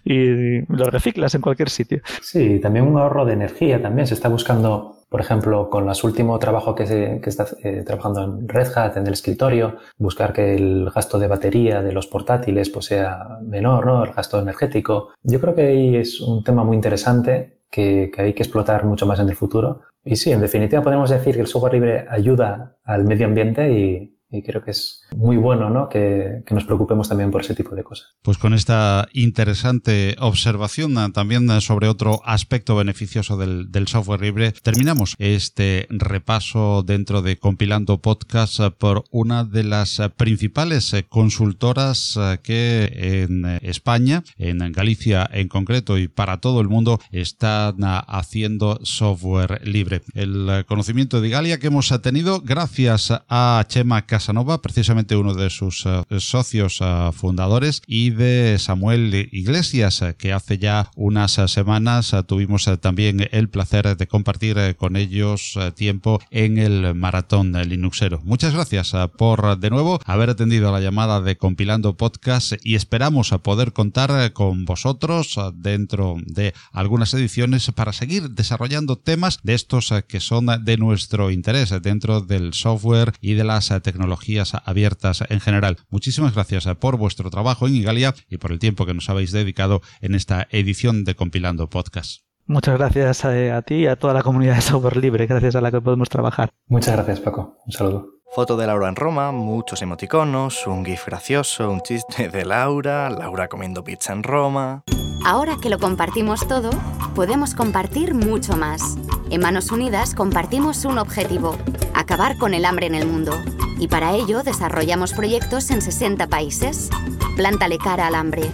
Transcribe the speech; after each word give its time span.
y 0.03 0.61
lo 0.71 0.85
reciclas 0.91 1.33
en 1.33 1.41
cualquier 1.41 1.69
sitio. 1.69 2.01
Sí, 2.21 2.59
también 2.59 2.85
un 2.85 2.97
ahorro 2.97 3.25
de 3.25 3.33
energía 3.33 3.81
también. 3.81 4.05
Se 4.05 4.13
está 4.13 4.29
buscando, 4.29 4.97
por 5.09 5.21
ejemplo, 5.21 5.69
con 5.71 5.87
los 5.87 6.03
últimos 6.03 6.39
trabajos 6.39 6.75
que, 6.75 6.85
se, 6.85 7.19
que 7.21 7.29
está 7.29 7.47
eh, 7.63 7.83
trabajando 7.83 8.23
en 8.23 8.47
Red 8.47 8.77
Hat, 8.77 8.97
en 8.97 9.07
el 9.07 9.13
escritorio, 9.13 9.77
buscar 9.97 10.33
que 10.33 10.55
el 10.55 10.91
gasto 10.93 11.17
de 11.17 11.27
batería 11.27 11.81
de 11.81 11.93
los 11.93 12.05
portátiles 12.05 12.69
pues, 12.69 12.85
sea 12.85 13.39
menor, 13.41 13.87
¿no? 13.87 14.03
El 14.03 14.13
gasto 14.13 14.39
energético. 14.39 15.13
Yo 15.23 15.41
creo 15.41 15.55
que 15.55 15.63
ahí 15.63 15.95
es 15.95 16.21
un 16.21 16.43
tema 16.43 16.63
muy 16.63 16.75
interesante 16.75 17.58
que, 17.69 18.11
hay 18.17 18.33
que 18.33 18.43
explotar 18.43 18.85
mucho 18.85 19.05
más 19.05 19.19
en 19.19 19.29
el 19.29 19.35
futuro. 19.35 19.81
Y 20.03 20.15
sí, 20.15 20.31
en 20.31 20.41
definitiva 20.41 20.81
podemos 20.81 21.09
decir 21.09 21.35
que 21.35 21.41
el 21.41 21.47
software 21.47 21.73
libre 21.73 22.05
ayuda 22.09 22.77
al 22.83 23.05
medio 23.05 23.27
ambiente 23.27 23.71
y, 23.71 24.18
y 24.31 24.43
creo 24.43 24.63
que 24.63 24.71
es 24.71 25.01
muy 25.15 25.37
bueno 25.37 25.69
¿no? 25.69 25.89
que, 25.89 26.43
nos 26.51 26.63
preocupemos 26.65 27.09
también 27.09 27.31
por 27.31 27.41
ese 27.41 27.55
tipo 27.55 27.75
de 27.75 27.83
cosas. 27.83 28.15
Pues 28.21 28.37
con 28.37 28.53
esta 28.53 29.07
interesante 29.13 30.15
observación 30.19 30.97
ah, 30.97 31.09
también 31.13 31.49
ah, 31.49 31.61
sobre 31.61 31.87
otro 31.87 32.21
aspecto 32.25 32.75
beneficioso 32.75 33.37
del, 33.37 33.69
software 33.87 34.21
libre, 34.21 34.51
terminamos 34.51 35.15
este 35.17 35.87
repaso 35.89 36.83
dentro 36.83 37.21
de 37.21 37.37
Compilando 37.37 38.01
Podcast 38.01 38.59
ah, 38.59 38.69
por 38.71 39.05
una 39.11 39.45
de 39.45 39.63
las 39.63 39.99
principales 40.17 40.93
eh, 40.93 41.05
consultoras 41.07 42.19
que 42.43 43.23
en 43.23 43.45
España, 43.61 44.23
en 44.37 44.71
Galicia 44.71 45.27
en 45.31 45.47
concreto 45.47 45.97
y 45.97 46.07
para 46.07 46.39
todo 46.39 46.61
el 46.61 46.67
mundo, 46.67 46.99
están 47.11 47.77
haciendo 47.83 48.79
software 48.83 49.61
libre. 49.67 50.01
El 50.13 50.65
conocimiento 50.67 51.21
de 51.21 51.29
Galia 51.29 51.59
que 51.59 51.67
hemos 51.67 51.89
tenido 52.01 52.41
gracias 52.41 53.11
a 53.27 53.63
Chema 53.67 54.05
Casanova, 54.19 54.61
precisamente 54.61 55.15
uno 55.15 55.33
de 55.33 55.49
sus 55.49 55.85
eh, 55.85 56.03
socios 56.19 56.79
eh, 56.81 57.09
fundadores, 57.13 57.81
y 57.87 58.09
de 58.09 58.57
Samuel 58.59 59.29
Iglesias, 59.31 60.01
eh, 60.01 60.13
que 60.17 60.33
hace 60.33 60.57
ya 60.57 60.91
unas 60.97 61.39
semanas 61.47 62.13
tuvimos 62.27 62.69
también 62.81 63.29
el 63.31 63.47
placer 63.47 63.95
de 63.95 64.07
compartir 64.07 64.75
con 64.75 64.97
ellos 64.97 65.57
tiempo 65.75 66.19
en 66.31 66.57
el 66.57 66.95
maratón 66.95 67.53
Linuxero. 67.53 68.19
Muchas 68.25 68.53
gracias 68.53 68.93
por 69.17 69.57
de 69.57 69.69
nuevo 69.69 70.01
haber 70.03 70.31
atendido 70.31 70.69
la 70.73 70.81
llamada 70.81 71.21
de 71.21 71.37
Compilando 71.37 71.95
Podcast 71.95 72.53
y 72.61 72.75
esperamos 72.75 73.29
poder 73.41 73.71
contar 73.71 74.33
con 74.33 74.65
vosotros 74.65 75.39
dentro 75.53 76.17
de 76.25 76.53
algunas 76.73 77.13
ediciones 77.13 77.71
para 77.71 77.93
seguir 77.93 78.31
desarrollando 78.31 78.97
temas 78.97 79.39
de 79.43 79.53
estos 79.53 79.93
que 80.09 80.19
son 80.19 80.47
de 80.65 80.75
nuestro 80.75 81.31
interés 81.31 81.73
dentro 81.81 82.19
del 82.19 82.53
software 82.53 83.13
y 83.21 83.35
de 83.35 83.45
las 83.45 83.69
tecnologías 83.81 84.08
tecnologías 84.09 84.53
abiertas 84.65 85.23
en 85.29 85.39
general. 85.39 85.77
Muchísimas 85.89 86.33
gracias 86.33 86.65
eh, 86.65 86.75
por 86.75 86.97
vuestro 86.97 87.29
trabajo 87.29 87.67
en 87.67 87.75
Igalia 87.75 88.15
y 88.27 88.37
por 88.37 88.51
el 88.51 88.59
tiempo 88.59 88.85
que 88.85 88.93
nos 88.93 89.09
habéis 89.09 89.31
dedicado 89.31 89.81
en 90.01 90.15
esta 90.15 90.47
edición 90.51 91.03
de 91.03 91.15
Compilando 91.15 91.69
Podcast. 91.69 92.23
Muchas 92.47 92.79
gracias 92.79 93.23
eh, 93.25 93.51
a, 93.51 93.61
ti 93.61 93.75
y 93.75 93.85
a 93.85 93.95
toda 93.95 94.15
la 94.15 94.23
comunidad 94.23 94.55
de 94.55 94.61
software 94.61 94.97
libre, 94.97 95.27
gracias 95.27 95.55
a 95.55 95.61
la 95.61 95.69
que 95.69 95.81
podemos 95.81 96.09
trabajar. 96.09 96.49
Muchas 96.67 96.95
gracias, 96.95 97.19
Paco. 97.19 97.57
Un 97.65 97.71
saludo. 97.71 98.07
Foto 98.31 98.57
de 98.57 98.65
Laura 98.65 98.89
en 98.89 98.95
Roma, 98.95 99.31
muchos 99.31 99.81
emoticonos, 99.83 100.65
un 100.65 100.83
gif 100.85 101.05
gracioso, 101.05 101.69
un 101.69 101.81
chiste 101.81 102.29
de 102.29 102.45
Laura, 102.45 103.09
Laura 103.11 103.47
comiendo 103.47 103.83
pizza 103.83 104.13
en 104.13 104.23
Roma. 104.23 104.83
Ahora 105.23 105.57
que 105.61 105.69
lo 105.69 105.79
compartimos 105.79 106.47
todo, 106.47 106.69
podemos 107.13 107.53
compartir 107.53 108.13
mucho 108.13 108.55
más. 108.57 108.97
En 109.29 109.41
Manos 109.41 109.71
Unidas 109.71 110.15
compartimos 110.15 110.85
un 110.85 110.97
objetivo, 110.97 111.57
acabar 111.93 112.37
con 112.37 112.53
el 112.53 112.65
hambre 112.65 112.87
en 112.87 112.95
el 112.95 113.07
mundo 113.07 113.33
y 113.77 113.87
para 113.87 114.13
ello 114.13 114.43
desarrollamos 114.43 115.13
proyectos 115.13 115.71
en 115.71 115.81
60 115.81 116.27
países. 116.27 116.89
Plántale 117.35 117.77
cara 117.77 118.07
al 118.07 118.15
hambre. 118.15 118.49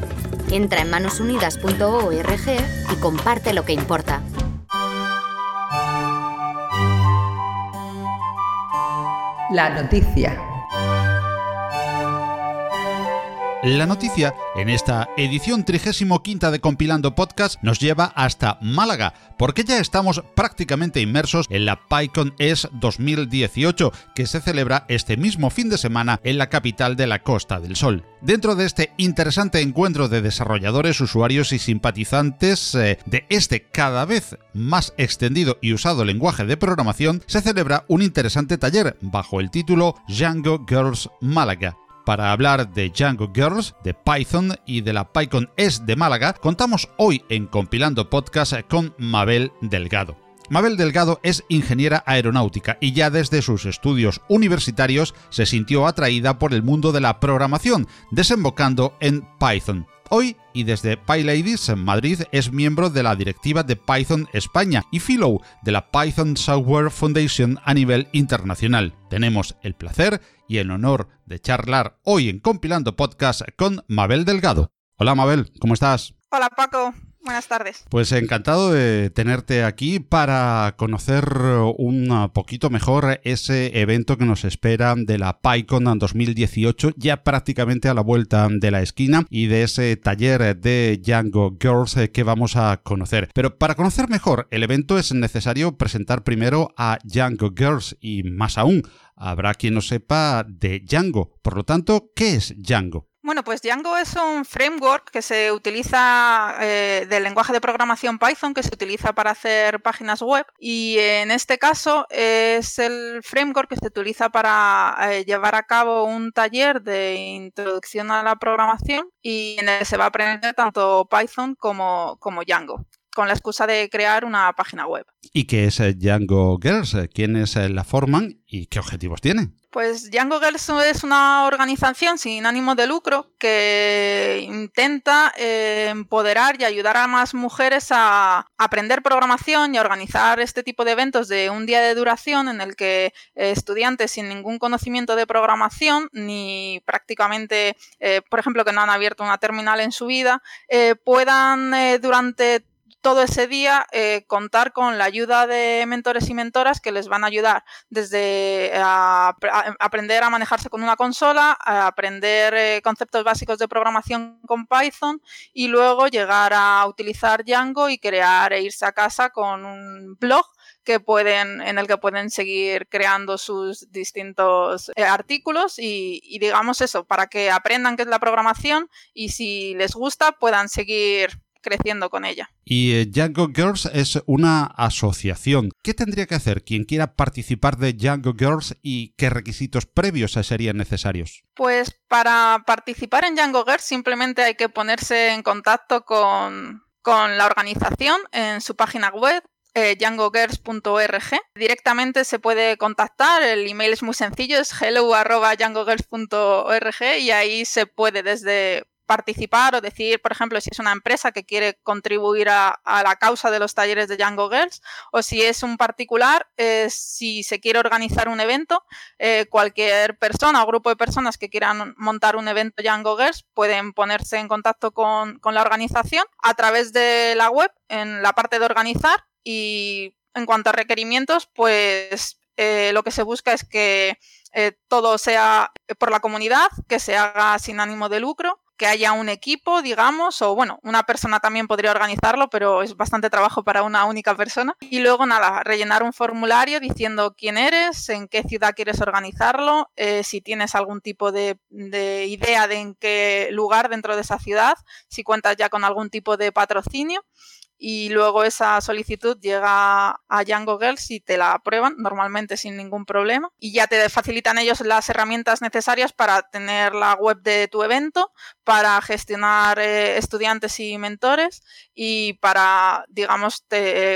Entra 0.52 0.82
en 0.82 0.90
manosunidas.org 0.90 2.50
y 2.92 2.96
comparte 3.00 3.54
lo 3.54 3.66
que 3.66 3.74
importa. 3.74 4.22
La 9.52 9.70
noticia. 9.70 10.55
La 13.66 13.88
noticia 13.88 14.36
en 14.56 14.70
esta 14.70 15.10
edición 15.18 15.66
35 15.66 16.52
de 16.52 16.60
Compilando 16.60 17.16
Podcast 17.16 17.56
nos 17.64 17.80
lleva 17.80 18.14
hasta 18.16 18.60
Málaga, 18.62 19.16
porque 19.40 19.64
ya 19.64 19.80
estamos 19.80 20.22
prácticamente 20.36 21.02
inmersos 21.02 21.48
en 21.50 21.66
la 21.66 21.80
PyCon 21.88 22.36
ES 22.38 22.70
2018, 22.74 23.92
que 24.14 24.28
se 24.28 24.40
celebra 24.40 24.86
este 24.88 25.18
mismo 25.18 25.50
fin 25.50 25.70
de 25.70 25.80
semana 25.80 26.20
en 26.24 26.38
la 26.38 26.52
capital 26.52 26.96
de 26.96 27.08
la 27.08 27.24
Costa 27.24 27.60
del 27.60 27.76
Sol. 27.76 28.06
Dentro 28.22 28.54
de 28.54 28.66
este 28.68 28.92
interesante 28.98 29.62
encuentro 29.62 30.10
de 30.10 30.22
desarrolladores, 30.22 31.02
usuarios 31.02 31.52
y 31.52 31.58
simpatizantes 31.58 32.76
eh, 32.76 33.00
de 33.08 33.26
este 33.30 33.64
cada 33.64 34.06
vez 34.06 34.38
más 34.54 34.94
extendido 34.98 35.58
y 35.60 35.74
usado 35.74 36.06
lenguaje 36.06 36.46
de 36.46 36.56
programación, 36.56 37.24
se 37.26 37.42
celebra 37.42 37.86
un 37.88 38.04
interesante 38.04 38.60
taller 38.60 38.96
bajo 39.02 39.40
el 39.40 39.50
título 39.50 39.96
Django 40.08 40.64
Girls 40.70 41.10
Málaga 41.20 41.76
para 42.06 42.32
hablar 42.32 42.72
de 42.74 42.90
Django 42.90 43.32
Girls, 43.34 43.76
de 43.84 43.94
Python 43.94 44.54
y 44.66 44.82
de 44.82 44.94
la 44.94 45.12
PyCon 45.12 45.50
S 45.58 45.84
de 45.84 45.96
Málaga, 45.96 46.34
contamos 46.34 46.88
hoy 46.98 47.24
en 47.30 47.48
Compilando 47.48 48.10
Podcast 48.10 48.54
con 48.70 48.94
Mabel 48.98 49.52
Delgado. 49.62 50.16
Mabel 50.50 50.78
Delgado 50.78 51.20
es 51.24 51.44
ingeniera 51.50 52.04
aeronáutica 52.06 52.78
y 52.80 52.94
ya 52.94 53.10
desde 53.10 53.42
sus 53.42 53.66
estudios 53.66 54.22
universitarios 54.30 55.16
se 55.30 55.46
sintió 55.46 55.88
atraída 55.88 56.38
por 56.38 56.54
el 56.54 56.62
mundo 56.62 56.92
de 56.92 57.02
la 57.02 57.20
programación, 57.20 57.88
desembocando 58.12 58.96
en 59.00 59.28
Python. 59.40 59.88
Hoy 60.10 60.38
y 60.54 60.66
desde 60.66 60.98
PyLadies 60.98 61.70
en 61.70 61.84
Madrid 61.84 62.22
es 62.32 62.52
miembro 62.52 62.92
de 62.92 63.02
la 63.02 63.16
directiva 63.16 63.64
de 63.64 63.76
Python 63.76 64.28
España 64.34 64.84
y 64.92 65.00
fellow 65.00 65.42
de 65.64 65.72
la 65.72 65.90
Python 65.90 66.38
Software 66.38 66.92
Foundation 66.92 67.60
a 67.64 67.74
nivel 67.74 68.08
internacional. 68.12 68.94
Tenemos 69.10 69.56
el 69.64 69.74
placer 69.74 70.22
y 70.48 70.58
el 70.58 70.70
honor 70.70 71.08
de 71.26 71.40
charlar 71.40 71.98
hoy 72.04 72.30
en 72.30 72.40
Compilando 72.40 72.96
Podcast 72.96 73.42
con 73.58 73.84
Mabel 73.88 74.26
Delgado. 74.26 74.70
Hola 74.98 75.16
Mabel, 75.16 75.52
¿cómo 75.60 75.74
estás? 75.74 76.14
Hola 76.30 76.50
Paco, 76.50 76.94
Buenas 77.26 77.48
tardes. 77.48 77.84
Pues 77.90 78.12
encantado 78.12 78.72
de 78.72 79.10
tenerte 79.10 79.64
aquí 79.64 80.00
para 80.00 80.76
conocer 80.78 81.28
un 81.76 82.30
poquito 82.36 82.70
mejor 82.70 83.20
ese 83.24 83.82
evento 83.82 84.16
que 84.20 84.26
nos 84.26 84.46
espera 84.46 84.94
de 84.96 85.18
la 85.18 85.42
PyCon 85.42 85.98
2018, 85.98 86.92
ya 86.98 87.24
prácticamente 87.24 87.90
a 87.90 87.96
la 87.96 88.02
vuelta 88.02 88.48
de 88.52 88.70
la 88.70 88.84
esquina, 88.84 89.26
y 89.32 89.48
de 89.48 89.64
ese 89.64 89.98
taller 89.98 90.56
de 90.56 91.02
Django 91.04 91.58
Girls 91.60 91.98
que 92.14 92.22
vamos 92.22 92.58
a 92.58 92.78
conocer. 92.84 93.30
Pero 93.34 93.58
para 93.58 93.74
conocer 93.74 94.08
mejor 94.08 94.48
el 94.52 94.62
evento 94.62 95.00
es 95.00 95.12
necesario 95.12 95.80
presentar 95.80 96.24
primero 96.24 96.76
a 96.78 97.00
Django 97.04 97.54
Girls 97.58 97.98
y 98.00 98.22
más 98.22 98.60
aún, 98.60 98.84
habrá 99.16 99.56
quien 99.56 99.74
no 99.74 99.82
sepa 99.82 100.46
de 100.48 100.80
Django. 100.80 101.40
Por 101.42 101.56
lo 101.56 101.64
tanto, 101.64 102.12
¿qué 102.16 102.36
es 102.36 102.54
Django? 102.56 103.10
Bueno, 103.26 103.44
pues 103.44 103.64
Django 103.64 103.98
es 103.98 104.16
un 104.16 104.46
framework 104.46 105.10
que 105.10 105.24
se 105.24 105.52
utiliza 105.52 106.58
eh, 106.62 107.08
del 107.10 107.24
lenguaje 107.24 107.54
de 107.54 107.60
programación 107.60 108.20
Python 108.20 108.54
que 108.54 108.62
se 108.62 108.70
utiliza 108.72 109.14
para 109.14 109.32
hacer 109.32 109.82
páginas 109.82 110.22
web 110.22 110.46
y 110.60 110.98
en 111.00 111.32
este 111.32 111.58
caso 111.58 112.06
es 112.12 112.78
el 112.78 113.22
framework 113.24 113.68
que 113.68 113.78
se 113.78 113.88
utiliza 113.88 114.30
para 114.30 114.96
eh, 115.10 115.26
llevar 115.26 115.56
a 115.56 115.64
cabo 115.64 116.04
un 116.04 116.34
taller 116.34 116.84
de 116.84 117.16
introducción 117.16 118.12
a 118.12 118.22
la 118.22 118.36
programación 118.36 119.10
y 119.24 119.56
en 119.60 119.70
el 119.70 119.80
que 119.80 119.86
se 119.86 119.98
va 119.98 120.04
a 120.04 120.10
aprender 120.10 120.54
tanto 120.54 121.10
Python 121.10 121.56
como, 121.56 122.18
como 122.20 122.44
Django. 122.44 122.86
Con 123.16 123.28
la 123.28 123.34
excusa 123.34 123.66
de 123.66 123.90
crear 123.90 124.26
una 124.26 124.54
página 124.54 124.86
web. 124.86 125.08
¿Y 125.34 125.46
qué 125.46 125.66
es 125.66 125.82
Django 125.98 126.60
Girls? 126.62 126.96
¿Quiénes 127.14 127.56
la 127.56 127.84
forman 127.84 128.42
y 128.46 128.68
qué 128.68 128.80
objetivos 128.80 129.22
tiene? 129.22 129.50
Pues 129.76 130.10
Django 130.10 130.40
Girls 130.40 130.70
es 130.86 131.04
una 131.04 131.46
organización 131.46 132.18
sin 132.18 132.46
ánimo 132.46 132.76
de 132.76 132.88
lucro 132.88 133.34
que 133.38 134.42
intenta 134.48 135.34
eh, 135.38 135.88
empoderar 135.90 136.56
y 136.58 136.64
ayudar 136.64 136.96
a 136.96 137.08
más 137.08 137.34
mujeres 137.34 137.88
a 137.92 138.48
aprender 138.58 139.02
programación 139.02 139.76
y 139.76 139.78
a 139.78 139.82
organizar 139.82 140.40
este 140.40 140.64
tipo 140.64 140.86
de 140.86 140.92
eventos 140.92 141.28
de 141.28 141.50
un 141.50 141.66
día 141.66 141.82
de 141.82 141.94
duración 141.94 142.48
en 142.48 142.62
el 142.62 142.78
que 142.78 143.08
eh, 143.36 143.52
estudiantes 143.52 144.12
sin 144.12 144.30
ningún 144.30 144.60
conocimiento 144.60 145.18
de 145.18 145.28
programación 145.28 146.08
ni 146.14 146.82
prácticamente, 146.86 147.76
eh, 148.00 148.22
por 148.30 148.40
ejemplo, 148.40 148.64
que 148.64 148.72
no 148.72 148.80
han 148.80 148.90
abierto 148.90 149.24
una 149.24 149.40
terminal 149.40 149.82
en 149.82 149.92
su 149.92 150.06
vida, 150.06 150.42
puedan 151.04 151.74
durante 152.02 152.64
todo 153.06 153.22
ese 153.22 153.46
día 153.46 153.86
eh, 153.92 154.26
contar 154.26 154.74
con 154.74 154.98
la 154.98 155.04
ayuda 155.04 155.46
de 155.46 155.86
mentores 155.86 156.28
y 156.28 156.34
mentoras 156.34 156.82
que 156.82 156.92
les 156.92 157.08
van 157.08 157.24
a 157.24 157.28
ayudar 157.28 157.64
desde 157.88 158.76
eh, 158.76 158.82
aprender 159.80 160.24
a 160.24 160.32
manejarse 160.32 160.72
con 160.72 160.82
una 160.82 160.96
consola, 160.96 161.56
a 161.64 161.86
aprender 161.86 162.56
eh, 162.56 162.82
conceptos 162.84 163.24
básicos 163.24 163.60
de 163.60 163.68
programación 163.68 164.42
con 164.48 164.66
Python 164.66 165.22
y 165.54 165.68
luego 165.68 166.08
llegar 166.08 166.52
a 166.56 166.84
utilizar 166.88 167.46
Django 167.46 167.90
y 167.90 168.00
crear 168.00 168.54
e 168.54 168.64
irse 168.64 168.88
a 168.88 168.92
casa 168.92 169.30
con 169.30 169.66
un 169.66 170.18
blog 170.20 170.48
que 170.84 171.00
pueden, 171.00 171.62
en 171.62 171.78
el 171.78 171.86
que 171.86 171.98
pueden 171.98 172.32
seguir 172.32 172.88
creando 172.90 173.38
sus 173.38 173.92
distintos 173.92 174.92
artículos 174.98 175.78
y, 175.78 176.22
y 176.24 176.40
digamos 176.40 176.82
eso, 176.82 177.06
para 177.06 177.28
que 177.28 177.52
aprendan 177.52 177.98
qué 177.98 178.02
es 178.02 178.08
la 178.08 178.18
programación 178.18 178.90
y 179.14 179.30
si 179.30 179.76
les 179.76 179.94
gusta 179.94 180.32
puedan 180.32 180.70
seguir 180.70 181.45
creciendo 181.66 182.10
con 182.10 182.24
ella. 182.24 182.50
Y 182.64 182.94
eh, 182.94 183.06
Django 183.06 183.50
Girls 183.54 183.90
es 183.92 184.22
una 184.26 184.64
asociación. 184.64 185.72
¿Qué 185.84 185.94
tendría 185.94 186.28
que 186.28 186.36
hacer 186.36 186.64
quien 186.64 186.86
quiera 186.86 187.16
participar 187.16 187.78
de 187.78 187.92
Django 187.92 188.34
Girls 188.38 188.78
y 188.82 189.14
qué 189.18 189.30
requisitos 189.30 189.86
previos 189.86 190.32
serían 190.32 190.78
necesarios? 190.78 191.44
Pues 191.56 192.00
para 192.08 192.64
participar 192.66 193.26
en 193.26 193.36
Django 193.36 193.66
Girls 193.66 193.84
simplemente 193.84 194.44
hay 194.44 194.56
que 194.56 194.70
ponerse 194.70 195.34
en 195.34 195.44
contacto 195.44 196.06
con, 196.06 196.84
la 197.06 197.46
organización 197.46 198.20
en 198.32 198.62
su 198.62 198.76
página 198.76 199.10
web 199.10 199.44
eh, 199.76 199.96
djangogirls.org. 200.00 201.42
Directamente 201.56 202.24
se 202.24 202.40
puede 202.40 202.78
contactar, 202.78 203.44
el 203.44 203.68
email 203.68 203.92
es 203.94 204.02
muy 204.02 204.14
sencillo, 204.14 204.60
es 204.60 204.72
hello.djangogirls.org 204.82 207.20
y 207.20 207.32
ahí 207.32 207.66
se 207.66 207.86
puede 207.86 208.24
desde 208.24 208.86
participar 209.06 209.76
o 209.76 209.82
decir, 209.82 210.22
por 210.22 210.32
ejemplo, 210.32 210.60
si 210.60 210.70
es 210.72 210.80
una 210.80 210.92
empresa 210.92 211.32
que 211.32 211.46
quiere 211.46 211.80
contribuir 211.84 212.50
a, 212.50 212.80
la 212.86 213.16
causa 213.16 213.52
de 213.52 213.60
los 213.60 213.74
talleres 213.74 214.08
de 214.08 214.18
Django 214.18 214.50
Girls 214.50 214.82
o 215.12 215.22
si 215.22 215.42
es 215.42 215.64
un 215.64 215.78
particular, 215.78 216.48
eh, 216.58 216.88
si 216.90 217.44
se 217.44 217.60
quiere 217.60 217.80
organizar 217.80 218.28
un 218.28 218.40
evento, 218.40 218.84
eh, 219.20 219.46
cualquier 219.50 220.18
persona 220.18 220.64
o 220.64 220.68
grupo 220.68 220.90
de 220.90 220.96
personas 220.96 221.38
que 221.38 221.50
quieran 221.50 221.94
montar 221.98 222.36
un 222.36 222.48
evento 222.48 222.82
Django 222.82 223.18
Girls 223.18 223.46
pueden 223.54 223.94
ponerse 223.94 224.38
en 224.38 224.48
contacto 224.48 224.92
con, 224.92 225.40
la 225.44 225.62
organización 225.62 226.26
a 226.44 226.54
través 226.54 226.92
de 226.92 227.34
la 227.38 227.50
web 227.50 227.72
en 227.88 228.22
la 228.22 228.34
parte 228.34 228.60
de 228.60 228.66
organizar 228.66 229.24
y 229.44 230.18
en 230.34 230.46
cuanto 230.46 230.70
a 230.70 230.74
requerimientos, 230.74 231.48
pues 231.54 232.42
eh, 232.58 232.92
lo 232.94 233.04
que 233.04 233.12
se 233.12 233.24
busca 233.24 233.54
es 233.54 233.64
que 233.64 234.18
todo 234.88 235.18
sea 235.18 235.74
por 236.00 236.12
la 236.12 236.22
comunidad, 236.22 236.68
que 236.88 237.00
se 237.00 237.18
haga 237.18 237.60
sin 237.60 237.82
ánimo 237.82 238.08
de 238.08 238.22
lucro 238.22 238.65
que 238.78 238.88
haya 238.88 239.14
un 239.14 239.30
equipo, 239.30 239.82
digamos, 239.82 240.42
o 240.42 240.56
bueno, 240.56 240.80
una 240.84 241.04
persona 241.04 241.40
también 241.40 241.68
podría 241.68 241.92
organizarlo, 241.92 242.50
pero 242.50 242.84
es 242.84 242.96
bastante 242.96 243.30
trabajo 243.30 243.64
para 243.64 243.84
una 243.84 244.06
única 244.06 244.36
persona. 244.36 244.76
Y 244.80 245.00
luego 245.00 245.26
nada, 245.26 245.64
rellenar 245.64 246.04
un 246.04 246.14
formulario 246.14 246.80
diciendo 246.80 247.36
quién 247.38 247.58
eres, 247.58 248.10
en 248.10 248.28
qué 248.28 248.44
ciudad 248.44 248.74
quieres 248.76 249.02
organizarlo, 249.02 249.92
eh, 249.96 250.24
si 250.24 250.42
tienes 250.42 250.76
algún 250.76 251.02
tipo 251.02 251.32
de, 251.32 251.60
de 251.70 252.26
idea 252.26 252.68
de 252.68 252.76
en 252.76 252.96
qué 252.96 253.50
lugar 253.52 253.90
dentro 253.90 254.16
de 254.16 254.22
esa 254.22 254.40
ciudad, 254.40 254.76
si 255.08 255.24
cuentas 255.24 255.56
ya 255.58 255.70
con 255.70 255.84
algún 255.84 256.10
tipo 256.10 256.38
de 256.38 256.52
patrocinio 256.52 257.24
y 257.78 258.10
luego 258.10 258.44
esa 258.44 258.80
solicitud 258.82 259.38
llega 259.40 260.22
a 260.28 260.44
Django 260.46 260.80
Girls 260.80 261.12
y 261.12 261.20
te 261.20 261.38
la 261.38 261.54
aprueban 261.54 261.96
normalmente 261.98 262.58
sin 262.58 262.78
ningún 262.78 263.06
problema. 263.06 263.50
Y 263.60 263.74
ya 263.74 263.88
te 263.88 264.10
facilitan 264.10 264.58
ellos 264.58 264.82
las 264.82 265.10
herramientas 265.10 265.62
necesarias 265.62 266.14
para 266.14 266.42
tener 266.44 266.96
la 266.96 267.16
web 267.16 267.42
de 267.42 267.68
tu 267.68 267.84
evento, 267.84 268.32
para 268.64 269.02
gestionar 269.02 269.80
eh, 269.80 270.18
estudiantes 270.18 270.80
y 270.80 270.98
mentores 270.98 271.64
y 271.94 272.34
para, 272.34 273.06
digamos, 273.10 273.66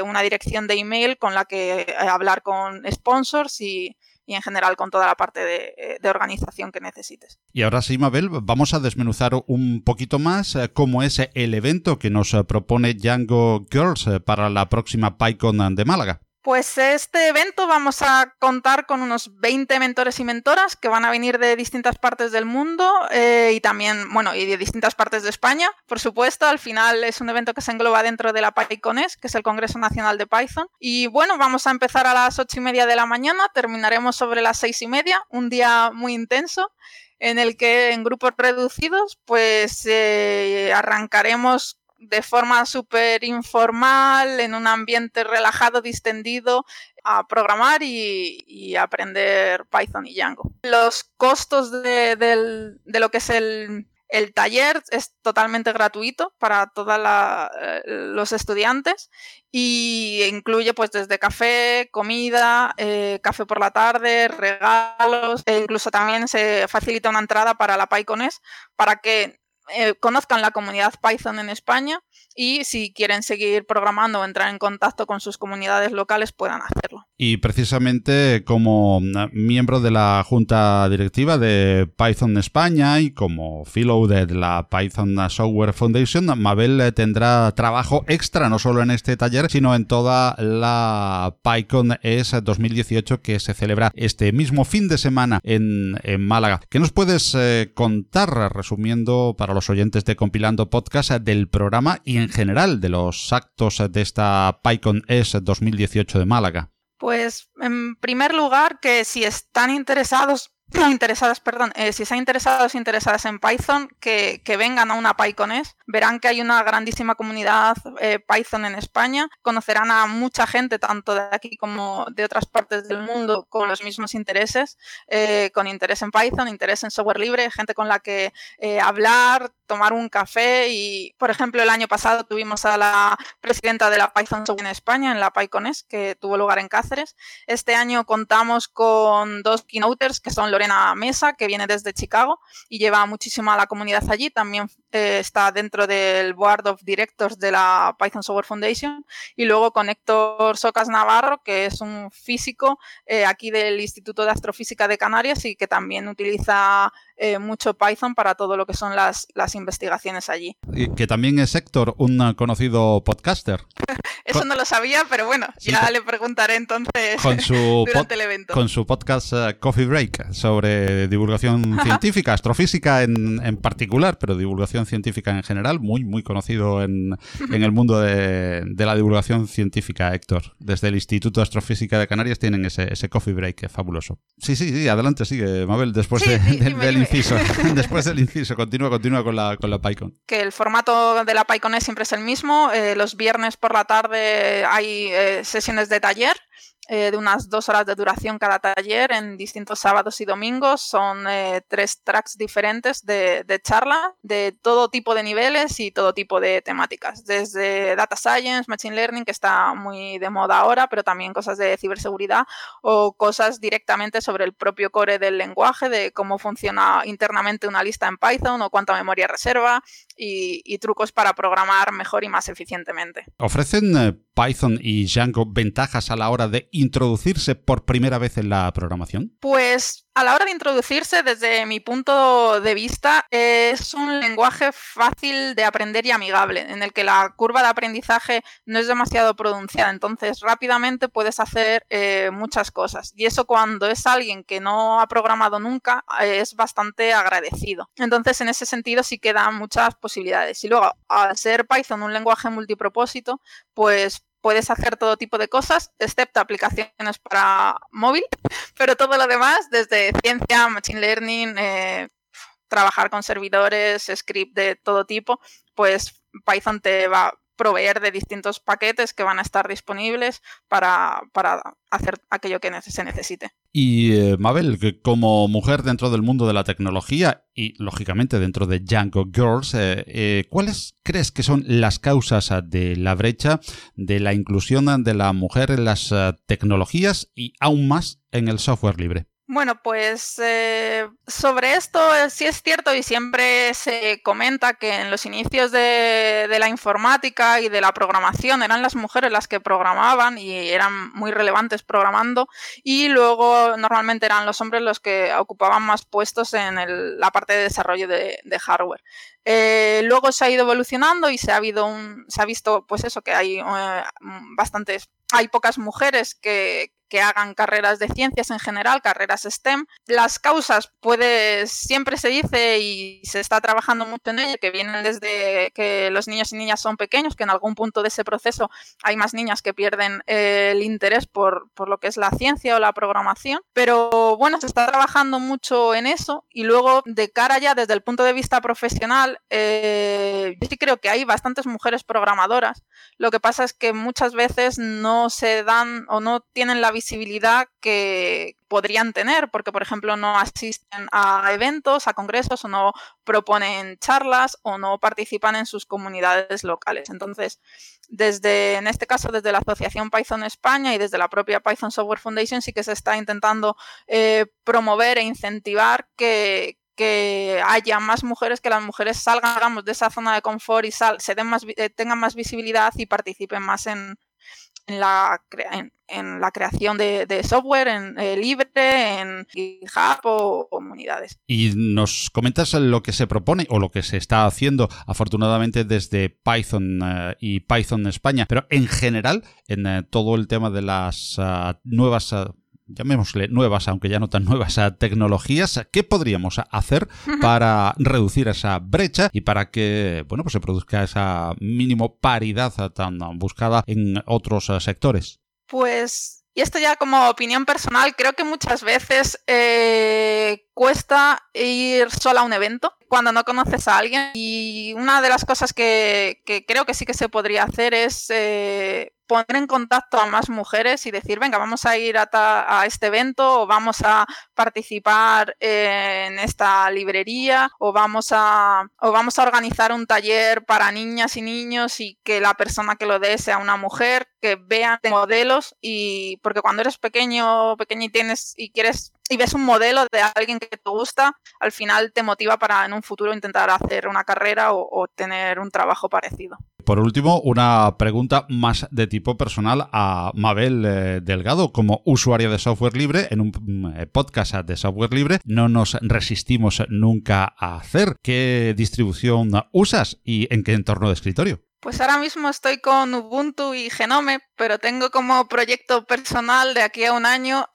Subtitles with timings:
[0.03, 3.97] una dirección de email con la que eh, hablar con sponsors y,
[4.29, 7.39] y en general con toda la parte de, organización que necesites.
[7.51, 11.97] Y ahora sí, Mabel, vamos a desmenuzar un poquito más eh, cómo es el evento
[11.97, 16.21] que nos eh, propone Django Girls eh, para la próxima PyCon de Málaga.
[16.49, 21.11] Pues este evento vamos a contar con unos 20 mentores y mentoras que van a
[21.11, 25.29] venir de distintas partes del mundo eh, y también, bueno, y de distintas partes de
[25.29, 26.47] España, por supuesto.
[26.47, 29.43] Al final es un evento que se engloba dentro de la PyCones, que es el
[29.43, 30.67] Congreso Nacional de Python.
[30.79, 34.41] Y bueno, vamos a empezar a las 8 y media de la mañana, terminaremos sobre
[34.41, 36.71] las 6 y media, un día muy intenso
[37.19, 44.67] en el que en grupos reducidos pues eh, arrancaremos de forma súper informal, en un
[44.67, 46.65] ambiente relajado, distendido,
[47.03, 50.51] a programar y, aprender Python y Django.
[50.63, 53.85] Los costos de, lo que es el,
[54.33, 56.97] taller es totalmente gratuito para todos
[57.61, 59.11] eh, los estudiantes
[59.51, 66.27] y incluye pues desde café, comida, eh, café por la tarde, regalos e incluso también
[66.27, 68.41] se facilita una entrada para la PyCones
[68.75, 69.38] para que
[69.75, 72.01] eh, conozcan la comunidad Python en España
[72.35, 77.08] y si quieren seguir programando o entrar en contacto con sus comunidades locales puedan hacerlo.
[77.21, 79.01] Y precisamente como
[79.33, 85.73] miembro de la junta directiva de Python España y como fellow de la Python Software
[85.73, 91.35] Foundation, Mabel eh, tendrá trabajo extra no solo en este taller, sino en toda la
[91.43, 96.61] PyCon ES 2018 que se celebra este mismo fin de semana en, Málaga.
[96.69, 102.15] ¿Qué nos puedes eh, contar, resumiendo para los oyentes de Compilando Podcast, del programa y
[102.15, 106.71] en general de los actos de esta PyCon ES 2018 de Málaga?
[106.99, 110.51] Pues en primer lugar, que si están interesados
[110.91, 116.19] interesadas, perdón, eh, si están interesados interesadas en Python, que, vengan a una PyConES, verán
[116.19, 121.21] que hay una grandísima comunidad eh, Python en España, conocerán a mucha gente, tanto de
[121.31, 124.77] aquí como de otras partes del mundo, con los mismos intereses,
[125.07, 128.31] eh, con interés en Python, interés en software libre, gente con la que
[128.81, 133.97] hablar, tomar un café y, por ejemplo, el año pasado tuvimos a la presidenta de
[133.97, 137.15] la Python en España, en la PyConES, que tuvo lugar en Cáceres.
[137.45, 142.79] Este año contamos con dos keynoters, que son Lorena Mesa, que viene desde Chicago y
[142.79, 144.29] lleva muchísimo a la comunidad allí.
[144.29, 149.05] También eh, está dentro del Board of Directors de la Python Software Foundation.
[149.35, 154.31] Y luego con Héctor Socas Navarro, que es un físico eh, aquí del Instituto de
[154.31, 158.95] Astrofísica de Canarias y que también utiliza eh, mucho Python para todo lo que son
[158.95, 160.55] las, las investigaciones allí.
[160.73, 163.61] Y que también es Héctor, un conocido podcaster.
[164.25, 167.53] Eso no lo sabía, pero bueno, ya le preguntaré entonces con su
[167.87, 168.53] durante el evento.
[168.53, 174.85] Con su podcast eh, Coffee Break sobre divulgación científica, astrofísica en, en, particular, pero divulgación
[174.85, 177.17] científica en general, muy, muy conocido en,
[177.51, 180.55] en el mundo de, de, la divulgación científica, Héctor.
[180.59, 184.19] Desde el Instituto de Astrofísica de Canarias tienen ese, ese Coffee Break fabuloso.
[184.37, 187.08] Sí, sí, sí, adelante, sigue, Mabel, después sí, de, sí, del, del.
[187.09, 187.35] Inciso.
[187.73, 190.17] después del inciso, continúa, continúa con la, con la PyCon.
[190.25, 192.71] Que el formato de la PyCon es siempre es el mismo.
[192.71, 196.37] Eh, los viernes por la tarde hay eh, sesiones de taller
[196.91, 200.81] eh, de unas dos horas de duración cada taller en distintos sábados y domingos.
[200.81, 206.15] Son eh, tres tracks diferentes de, de, charla de todo tipo de niveles y todo
[206.15, 207.25] tipo de temáticas.
[207.25, 211.77] Desde Data Science, Machine Learning, que está muy de moda ahora, pero también cosas de
[211.77, 212.45] ciberseguridad
[212.81, 218.07] o cosas directamente sobre el propio core del lenguaje, de cómo funciona internamente una lista
[218.07, 219.83] en Python o cuánta memoria reserva
[220.19, 223.25] y, y trucos para programar mejor y más eficientemente.
[223.37, 228.49] ¿Ofrecen eh, Python y Django ventajas a la hora de introducirse por primera vez en
[228.49, 229.35] la programación?
[229.39, 235.55] Pues a la hora de introducirse, desde mi punto de vista, es un lenguaje fácil
[235.55, 239.91] de aprender y amigable, en el que la curva de aprendizaje no es demasiado pronunciada,
[239.91, 243.13] entonces rápidamente puedes hacer eh, muchas cosas.
[243.15, 247.89] Y eso cuando es alguien que no ha programado nunca, eh, es bastante agradecido.
[247.95, 250.61] Entonces, en ese sentido, sí que da muchas posibilidades.
[250.65, 253.39] Y luego, al ser Python un lenguaje multipropósito,
[253.73, 258.23] pues puedes hacer todo tipo de cosas, excepto aplicaciones para móvil,
[258.77, 262.07] pero todo lo demás, desde ciencia, machine learning, eh,
[262.67, 265.39] trabajar con servidores, script de todo tipo,
[265.75, 271.61] pues Python te va proveer de distintos paquetes que van a estar disponibles para, para
[271.91, 273.49] hacer aquello que se necesite.
[273.73, 278.65] Y eh, Mabel, que como mujer dentro del mundo de la tecnología y lógicamente dentro
[278.65, 283.59] de Django Girls, eh, eh, ¿cuáles crees que son las causas de la brecha
[283.95, 286.13] de la inclusión de la mujer en las
[286.45, 289.27] tecnologías y aún más en el software libre?
[289.51, 295.25] Bueno, pues eh, sobre esto sí es cierto y siempre se comenta que en los
[295.25, 300.51] inicios de, la informática y de la programación eran las mujeres las que programaban y
[300.69, 302.47] eran muy relevantes programando
[302.83, 307.53] y luego normalmente eran los hombres los que ocupaban más puestos en el, la parte
[307.53, 309.01] de desarrollo de, de hardware.
[309.51, 313.03] Eh, luego se ha ido evolucionando y se ha, habido un, se ha visto pues
[313.03, 314.03] eso que hay eh,
[314.55, 319.85] bastantes, hay pocas mujeres que, que hagan carreras de ciencias en general, carreras STEM.
[320.05, 325.03] Las causas, puede, siempre se dice y se está trabajando mucho en ello, que vienen
[325.03, 328.69] desde que los niños y niñas son pequeños, que en algún punto de ese proceso
[329.03, 332.75] hay más niñas que pierden eh, el interés por, por, lo que es la ciencia
[332.75, 333.61] o la programación.
[333.73, 338.03] Pero bueno, se está trabajando mucho en eso y luego de cara ya desde el
[338.03, 342.83] punto de vista profesional, eh, yo sí creo que hay bastantes mujeres programadoras.
[343.17, 347.67] Lo que pasa es que muchas veces no se dan o no tienen la visibilidad
[347.79, 353.97] que podrían tener, porque por ejemplo no asisten a eventos, a congresos, o no proponen
[353.97, 357.09] charlas, o no participan en sus comunidades locales.
[357.09, 357.59] Entonces,
[358.09, 362.19] desde, en este caso, desde la Asociación Python España y desde la propia Python Software
[362.19, 363.75] Foundation, sí que se está intentando
[364.07, 369.93] eh, promover e incentivar que, que haya más mujeres, que las mujeres salgan digamos, de
[369.93, 373.63] esa zona de confort y sal, se den más, eh, tengan más visibilidad y participen
[373.63, 374.17] más en,
[374.85, 377.87] en la, creación de, software
[378.17, 381.39] eh, libre, en GitHub o comunidades.
[381.47, 386.29] Y nos comentas lo que se propone o lo que se está haciendo afortunadamente desde
[386.29, 391.75] Python uh, y Python España, pero en general en todo el tema de las uh,
[391.85, 392.33] nuevas
[392.89, 397.07] llamémosle nuevas, aunque ya no tan nuevas, tecnologías, ¿qué podríamos hacer
[397.41, 403.19] para reducir esa brecha y para que, bueno, pues se produzca esa mínimo paridad tan
[403.39, 405.39] buscada en otros sectores?
[405.67, 412.39] Pues, y esto ya como opinión personal, creo que muchas veces eh, cuesta ir sola
[412.39, 414.31] a un evento cuando no conoces a alguien.
[414.33, 419.11] Y una de las cosas que, creo que sí que se podría hacer es eh,
[419.27, 423.61] poner en contacto a más mujeres y decir, venga, vamos a ir a, este evento
[423.61, 430.07] o vamos a participar en esta librería o vamos, a, o vamos a organizar un
[430.07, 434.29] taller para niñas y niños y que la persona que lo dé sea una mujer,
[434.41, 439.53] que vean modelos y porque cuando eres pequeño pequeño y tienes y quieres y ves
[439.53, 443.33] un modelo de alguien que te gusta, al final te motiva para en un futuro
[443.33, 446.57] intentar hacer una carrera o, tener un trabajo parecido.
[446.83, 451.71] Por último, una pregunta más de tipo personal a Mabel eh, Delgado.
[451.71, 456.81] Como usuaria de software libre, en un mm, podcast de software libre, no nos resistimos
[456.89, 458.15] nunca a hacer.
[458.23, 461.61] ¿Qué distribución usas y en qué entorno de escritorio?
[461.81, 467.05] Pues ahora mismo estoy con Ubuntu y Genome, pero tengo como proyecto personal de aquí
[467.05, 467.65] a un año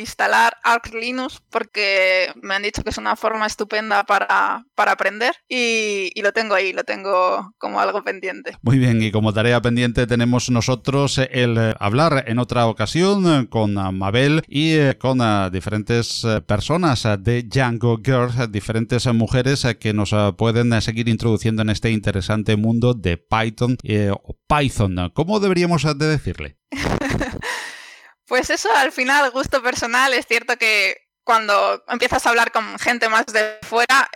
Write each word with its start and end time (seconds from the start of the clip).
instalar 0.00 0.56
Arch 0.64 0.92
Linux 0.92 1.40
porque 1.48 2.32
me 2.42 2.54
han 2.54 2.64
dicho 2.64 2.82
que 2.82 2.90
es 2.90 2.98
una 2.98 3.14
forma 3.14 3.46
estupenda 3.46 4.02
para, 4.02 4.66
aprender 4.76 5.32
y, 5.48 6.10
lo 6.20 6.32
tengo 6.32 6.54
ahí, 6.54 6.72
lo 6.72 6.82
tengo 6.84 7.54
como 7.58 7.80
algo 7.80 8.02
pendiente. 8.02 8.56
Muy 8.62 8.78
bien, 8.78 9.00
y 9.00 9.12
como 9.12 9.32
tarea 9.32 9.60
pendiente 9.62 10.06
tenemos 10.06 10.50
nosotros 10.50 11.18
el 11.18 11.74
hablar 11.78 12.24
en 12.26 12.40
otra 12.40 12.66
ocasión 12.66 13.46
con 13.46 13.74
Mabel 13.96 14.42
y 14.48 14.72
eh, 14.72 14.98
con 14.98 15.20
eh, 15.20 15.50
diferentes 15.52 16.24
eh, 16.24 16.40
personas 16.40 17.06
de 17.20 17.44
Django 17.44 18.00
Girls, 18.04 18.50
diferentes 18.50 19.06
mujeres 19.12 19.66
que 19.78 19.92
nos 19.92 20.14
pueden 20.36 20.80
seguir 20.82 21.08
introduciendo 21.08 21.62
en 21.62 21.70
este 21.70 21.90
interesante 21.90 22.56
mundo 22.56 22.94
de 22.94 23.18
Python 23.18 23.76
eh, 23.82 24.10
o 24.10 24.36
Python. 24.46 25.10
¿Cómo 25.14 25.40
deberíamos 25.40 25.82
de 25.82 26.06
decirle? 26.06 26.58
pues 28.26 28.50
eso 28.50 28.74
al 28.74 28.92
final, 28.92 29.30
gusto 29.30 29.62
personal, 29.62 30.12
es 30.14 30.26
cierto 30.26 30.56
que 30.56 30.96
cuando 31.24 31.82
empiezas 31.88 32.24
a 32.26 32.30
hablar 32.30 32.52
con 32.52 32.78
gente 32.78 33.08
más 33.08 33.26
de 33.26 33.58
fuera, 33.62 34.10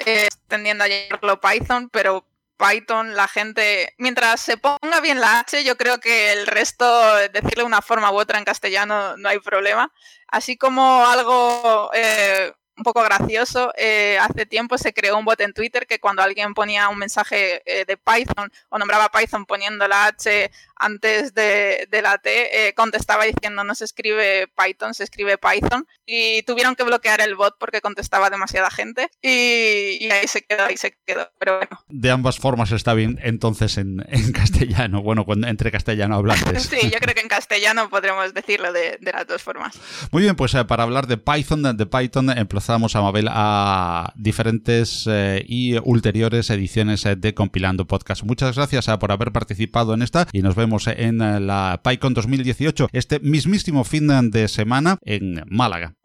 tendiendo 0.46 0.84
a 0.84 0.88
llamarlo 0.88 1.40
Python, 1.40 1.88
pero 1.90 2.26
Python, 2.58 3.14
la 3.14 3.28
gente, 3.28 3.94
mientras 3.98 4.40
se 4.40 4.56
ponga 4.56 5.00
bien 5.00 5.20
la 5.20 5.40
H, 5.40 5.64
yo 5.64 5.76
creo 5.76 6.00
que 6.00 6.32
el 6.32 6.46
resto, 6.46 7.16
decirle 7.32 7.64
una 7.64 7.80
forma 7.80 8.10
u 8.10 8.18
otra 8.18 8.38
en 8.38 8.44
castellano, 8.44 9.16
no 9.16 9.28
hay 9.28 9.38
problema. 9.38 9.92
Así 10.26 10.58
como 10.58 11.06
algo 11.06 11.90
eh, 11.94 12.52
un 12.78 12.84
poco 12.84 13.02
gracioso. 13.02 13.72
Eh, 13.76 14.18
hace 14.20 14.46
tiempo 14.46 14.78
se 14.78 14.94
creó 14.94 15.18
un 15.18 15.24
bot 15.24 15.40
en 15.40 15.52
Twitter 15.52 15.86
que 15.86 15.98
cuando 15.98 16.22
alguien 16.22 16.54
ponía 16.54 16.88
un 16.88 16.98
mensaje 16.98 17.62
eh, 17.66 17.84
de 17.84 17.96
Python 17.96 18.50
o 18.70 18.78
nombraba 18.78 19.10
Python 19.10 19.44
poniendo 19.44 19.86
la 19.86 20.06
H 20.06 20.50
antes 20.78 21.34
de, 21.34 21.88
la 22.02 22.18
T, 22.18 22.68
eh, 22.68 22.74
contestaba 22.74 23.24
diciendo 23.24 23.64
no 23.64 23.74
se 23.74 23.84
escribe 23.84 24.48
Python, 24.56 24.94
se 24.94 25.04
escribe 25.04 25.38
Python. 25.38 25.86
Y 26.06 26.42
tuvieron 26.42 26.74
que 26.74 26.84
bloquear 26.84 27.20
el 27.20 27.34
bot 27.34 27.56
porque 27.58 27.80
contestaba 27.80 28.30
demasiada 28.30 28.70
gente. 28.70 29.10
Y, 29.20 30.10
ahí 30.10 30.26
se 30.26 30.42
quedó, 30.42 30.64
ahí 30.64 30.76
se 30.76 30.96
quedó. 31.06 31.30
Pero 31.38 31.58
bueno. 31.58 31.84
De 31.88 32.10
ambas 32.10 32.38
formas 32.38 32.72
está 32.72 32.94
bien 32.94 33.18
entonces 33.22 33.78
en, 33.78 34.04
castellano, 34.32 35.02
bueno, 35.02 35.26
entre 35.46 35.70
castellano 35.70 36.16
hablantes. 36.16 36.62
sí, 36.70 36.90
yo 36.90 36.98
creo 36.98 37.14
que 37.14 37.20
en 37.20 37.28
castellano 37.28 37.90
podremos 37.90 38.32
decirlo 38.34 38.72
de, 38.72 38.98
las 39.00 39.26
dos 39.26 39.42
formas. 39.42 39.78
Muy 40.12 40.22
bien, 40.22 40.36
pues 40.36 40.54
para 40.66 40.82
hablar 40.82 41.06
de 41.06 41.16
Python, 41.16 41.76
de 41.76 41.86
Python, 41.86 42.30
empezamos 42.30 42.96
a 42.96 43.02
Mabel 43.02 43.28
a 43.30 44.12
diferentes 44.16 45.04
eh, 45.08 45.44
y 45.46 45.76
ulteriores 45.78 46.50
ediciones 46.50 47.04
eh, 47.06 47.16
de 47.16 47.34
Compilando 47.34 47.86
Podcast. 47.86 48.22
Muchas 48.22 48.56
gracias 48.56 48.88
eh, 48.88 48.98
por 48.98 49.12
haber 49.12 49.32
participado 49.32 49.94
en 49.94 50.02
esta 50.02 50.26
y 50.32 50.42
nos 50.42 50.54
vemos 50.54 50.67
en 50.86 51.18
la 51.18 51.80
PyCon 51.82 52.14
2018 52.14 52.88
este 52.92 53.20
mismísimo 53.20 53.84
fin 53.84 54.30
de 54.30 54.48
semana 54.48 54.98
en 55.04 55.42
Málaga. 55.48 55.97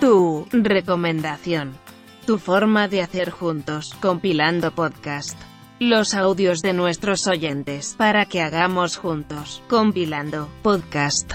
Tu 0.00 0.46
recomendación. 0.52 1.72
Tu 2.26 2.38
forma 2.38 2.88
de 2.88 3.02
hacer 3.02 3.30
juntos, 3.30 3.94
compilando 4.00 4.70
podcast. 4.72 5.38
Los 5.78 6.14
audios 6.14 6.62
de 6.62 6.72
nuestros 6.72 7.26
oyentes 7.26 7.94
para 7.98 8.26
que 8.26 8.40
hagamos 8.42 8.96
juntos, 8.96 9.62
compilando 9.68 10.48
podcast. 10.62 11.32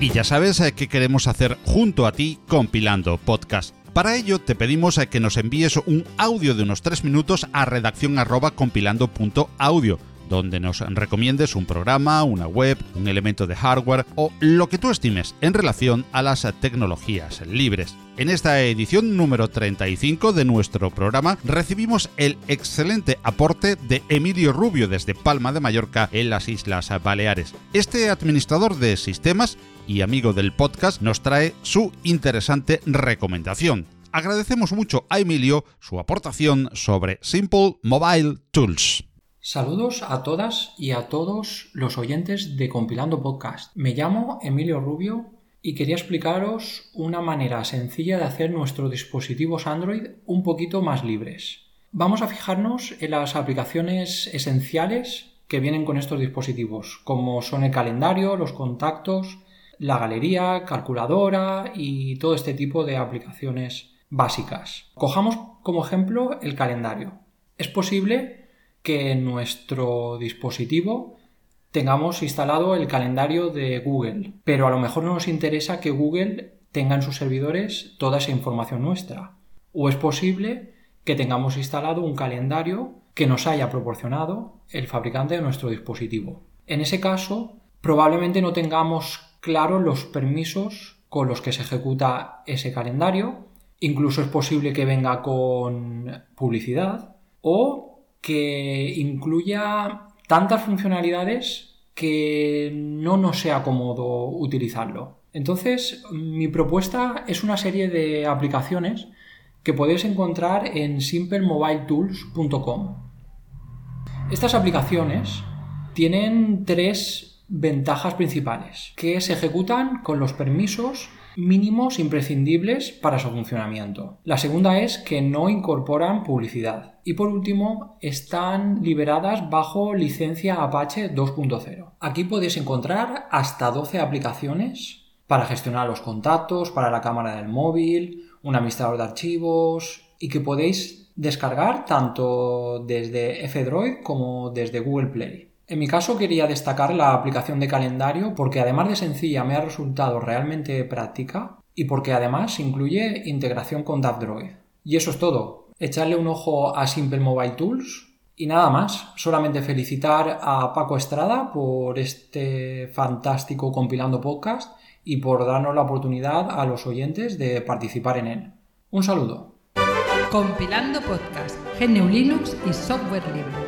Y 0.00 0.08
ya 0.08 0.24
sabes 0.24 0.58
eh, 0.60 0.72
qué 0.72 0.88
queremos 0.88 1.26
hacer 1.26 1.58
junto 1.66 2.06
a 2.06 2.12
ti 2.12 2.38
compilando 2.48 3.18
podcast. 3.18 3.74
Para 3.92 4.16
ello 4.16 4.38
te 4.38 4.54
pedimos 4.54 4.96
eh, 4.96 5.08
que 5.08 5.20
nos 5.20 5.36
envíes 5.36 5.76
un 5.76 6.06
audio 6.16 6.54
de 6.54 6.62
unos 6.62 6.80
3 6.80 7.04
minutos 7.04 7.46
a 7.52 7.66
redacción 7.66 8.16
compilando.audio 8.56 9.98
donde 10.30 10.60
nos 10.60 10.78
recomiendes 10.78 11.56
un 11.56 11.66
programa, 11.66 12.22
una 12.22 12.46
web, 12.46 12.78
un 12.94 13.08
elemento 13.08 13.46
de 13.46 13.56
hardware 13.56 14.06
o 14.14 14.32
lo 14.40 14.68
que 14.68 14.78
tú 14.78 14.88
estimes 14.88 15.34
en 15.42 15.52
relación 15.52 16.06
a 16.12 16.22
las 16.22 16.46
tecnologías 16.60 17.44
libres. 17.46 17.96
En 18.16 18.30
esta 18.30 18.62
edición 18.62 19.16
número 19.16 19.48
35 19.48 20.32
de 20.32 20.44
nuestro 20.44 20.90
programa 20.90 21.36
recibimos 21.42 22.10
el 22.16 22.38
excelente 22.48 23.18
aporte 23.22 23.76
de 23.76 24.02
Emilio 24.08 24.52
Rubio 24.52 24.88
desde 24.88 25.14
Palma 25.14 25.52
de 25.52 25.60
Mallorca 25.60 26.08
en 26.12 26.30
las 26.30 26.48
Islas 26.48 26.90
Baleares. 27.02 27.54
Este 27.72 28.08
administrador 28.08 28.76
de 28.76 28.96
sistemas 28.96 29.58
y 29.86 30.00
amigo 30.00 30.32
del 30.32 30.52
podcast 30.52 31.02
nos 31.02 31.22
trae 31.22 31.54
su 31.62 31.92
interesante 32.04 32.80
recomendación. 32.86 33.86
Agradecemos 34.12 34.72
mucho 34.72 35.06
a 35.08 35.20
Emilio 35.20 35.64
su 35.78 35.98
aportación 35.98 36.70
sobre 36.72 37.18
Simple 37.22 37.76
Mobile 37.82 38.38
Tools. 38.50 39.04
Saludos 39.40 40.02
a 40.06 40.22
todas 40.22 40.74
y 40.76 40.90
a 40.90 41.08
todos 41.08 41.70
los 41.72 41.96
oyentes 41.96 42.56
de 42.56 42.68
Compilando 42.68 43.22
Podcast. 43.22 43.72
Me 43.74 43.94
llamo 43.94 44.38
Emilio 44.42 44.80
Rubio 44.80 45.30
y 45.62 45.74
quería 45.74 45.96
explicaros 45.96 46.90
una 46.94 47.20
manera 47.20 47.64
sencilla 47.64 48.18
de 48.18 48.24
hacer 48.24 48.50
nuestros 48.50 48.90
dispositivos 48.90 49.66
Android 49.66 50.08
un 50.26 50.42
poquito 50.42 50.82
más 50.82 51.04
libres. 51.04 51.70
Vamos 51.92 52.22
a 52.22 52.28
fijarnos 52.28 52.94
en 53.00 53.12
las 53.12 53.34
aplicaciones 53.36 54.28
esenciales 54.32 55.30
que 55.48 55.60
vienen 55.60 55.84
con 55.84 55.98
estos 55.98 56.20
dispositivos, 56.20 57.00
como 57.04 57.42
son 57.42 57.64
el 57.64 57.72
calendario, 57.72 58.36
los 58.36 58.52
contactos, 58.52 59.38
la 59.80 59.98
galería, 59.98 60.64
calculadora 60.66 61.72
y 61.74 62.16
todo 62.16 62.34
este 62.34 62.52
tipo 62.52 62.84
de 62.84 62.98
aplicaciones 62.98 63.94
básicas. 64.10 64.90
Cojamos 64.94 65.38
como 65.62 65.84
ejemplo 65.84 66.38
el 66.42 66.54
calendario. 66.54 67.14
Es 67.56 67.68
posible 67.68 68.50
que 68.82 69.10
en 69.10 69.24
nuestro 69.24 70.18
dispositivo 70.18 71.16
tengamos 71.70 72.22
instalado 72.22 72.74
el 72.74 72.86
calendario 72.88 73.48
de 73.48 73.78
Google, 73.78 74.34
pero 74.44 74.66
a 74.66 74.70
lo 74.70 74.78
mejor 74.78 75.04
no 75.04 75.14
nos 75.14 75.28
interesa 75.28 75.80
que 75.80 75.90
Google 75.90 76.58
tenga 76.72 76.94
en 76.94 77.02
sus 77.02 77.16
servidores 77.16 77.96
toda 77.98 78.18
esa 78.18 78.32
información 78.32 78.82
nuestra. 78.82 79.38
O 79.72 79.88
es 79.88 79.96
posible 79.96 80.74
que 81.04 81.14
tengamos 81.14 81.56
instalado 81.56 82.02
un 82.02 82.16
calendario 82.16 82.96
que 83.14 83.26
nos 83.26 83.46
haya 83.46 83.70
proporcionado 83.70 84.60
el 84.68 84.88
fabricante 84.88 85.36
de 85.36 85.42
nuestro 85.42 85.70
dispositivo. 85.70 86.42
En 86.66 86.82
ese 86.82 87.00
caso, 87.00 87.56
probablemente 87.80 88.42
no 88.42 88.52
tengamos 88.52 89.29
claros 89.40 89.82
los 89.82 90.04
permisos 90.04 90.98
con 91.08 91.28
los 91.28 91.40
que 91.40 91.52
se 91.52 91.62
ejecuta 91.62 92.42
ese 92.46 92.72
calendario. 92.72 93.48
Incluso 93.80 94.20
es 94.22 94.28
posible 94.28 94.72
que 94.72 94.84
venga 94.84 95.22
con 95.22 96.24
publicidad 96.34 97.16
o 97.40 98.02
que 98.20 98.94
incluya 98.96 100.02
tantas 100.28 100.62
funcionalidades 100.62 101.74
que 101.94 102.70
no 102.74 103.16
nos 103.16 103.40
sea 103.40 103.62
cómodo 103.62 104.28
utilizarlo. 104.28 105.20
Entonces, 105.32 106.02
mi 106.12 106.48
propuesta 106.48 107.24
es 107.26 107.42
una 107.42 107.56
serie 107.56 107.88
de 107.88 108.26
aplicaciones 108.26 109.08
que 109.62 109.74
podéis 109.74 110.04
encontrar 110.04 110.76
en 110.76 111.00
simplemobiletools.com. 111.00 112.96
Estas 114.30 114.54
aplicaciones 114.54 115.42
tienen 115.94 116.64
tres 116.64 117.29
ventajas 117.50 118.14
principales, 118.14 118.92
que 118.96 119.20
se 119.20 119.32
ejecutan 119.32 120.02
con 120.02 120.20
los 120.20 120.32
permisos 120.32 121.10
mínimos 121.36 121.98
imprescindibles 121.98 122.92
para 122.92 123.18
su 123.18 123.28
funcionamiento. 123.28 124.18
La 124.24 124.38
segunda 124.38 124.78
es 124.78 124.98
que 124.98 125.20
no 125.20 125.48
incorporan 125.48 126.22
publicidad. 126.22 127.00
Y 127.04 127.14
por 127.14 127.28
último, 127.28 127.98
están 128.00 128.82
liberadas 128.82 129.50
bajo 129.50 129.94
licencia 129.94 130.62
Apache 130.62 131.12
2.0. 131.12 131.92
Aquí 131.98 132.24
podéis 132.24 132.56
encontrar 132.56 133.26
hasta 133.30 133.70
12 133.70 133.98
aplicaciones 133.98 135.02
para 135.26 135.46
gestionar 135.46 135.88
los 135.88 136.00
contactos, 136.00 136.70
para 136.70 136.90
la 136.90 137.00
cámara 137.00 137.36
del 137.36 137.48
móvil, 137.48 138.28
un 138.42 138.54
administrador 138.54 138.96
de 138.96 139.04
archivos 139.04 140.02
y 140.18 140.28
que 140.28 140.40
podéis 140.40 141.12
descargar 141.16 141.84
tanto 141.84 142.84
desde 142.86 143.44
F-Droid 143.44 144.02
como 144.02 144.50
desde 144.50 144.80
Google 144.80 145.08
Play. 145.08 145.49
En 145.70 145.78
mi 145.78 145.86
caso 145.86 146.18
quería 146.18 146.48
destacar 146.48 146.92
la 146.92 147.14
aplicación 147.14 147.60
de 147.60 147.68
calendario 147.68 148.34
porque 148.34 148.58
además 148.58 148.88
de 148.88 148.96
sencilla 148.96 149.44
me 149.44 149.54
ha 149.54 149.60
resultado 149.60 150.18
realmente 150.18 150.82
práctica 150.82 151.58
y 151.76 151.84
porque 151.84 152.12
además 152.12 152.58
incluye 152.58 153.22
integración 153.26 153.84
con 153.84 154.00
DAVdroid. 154.00 154.50
Y 154.82 154.96
eso 154.96 155.12
es 155.12 155.20
todo. 155.20 155.68
Echarle 155.78 156.16
un 156.16 156.26
ojo 156.26 156.76
a 156.76 156.88
Simple 156.88 157.20
Mobile 157.20 157.52
Tools 157.52 158.18
y 158.34 158.48
nada 158.48 158.68
más. 158.68 159.12
Solamente 159.14 159.62
felicitar 159.62 160.40
a 160.42 160.72
Paco 160.74 160.96
Estrada 160.96 161.52
por 161.52 162.00
este 162.00 162.88
fantástico 162.88 163.70
compilando 163.70 164.20
podcast 164.20 164.76
y 165.04 165.18
por 165.18 165.46
darnos 165.46 165.76
la 165.76 165.82
oportunidad 165.82 166.50
a 166.50 166.66
los 166.66 166.84
oyentes 166.88 167.38
de 167.38 167.60
participar 167.60 168.18
en 168.18 168.26
él. 168.26 168.52
Un 168.90 169.04
saludo. 169.04 169.54
Compilando 170.32 171.00
podcast, 171.00 171.56
GNU 171.78 172.08
Linux 172.08 172.56
y 172.68 172.72
software 172.72 173.22
libre. 173.28 173.59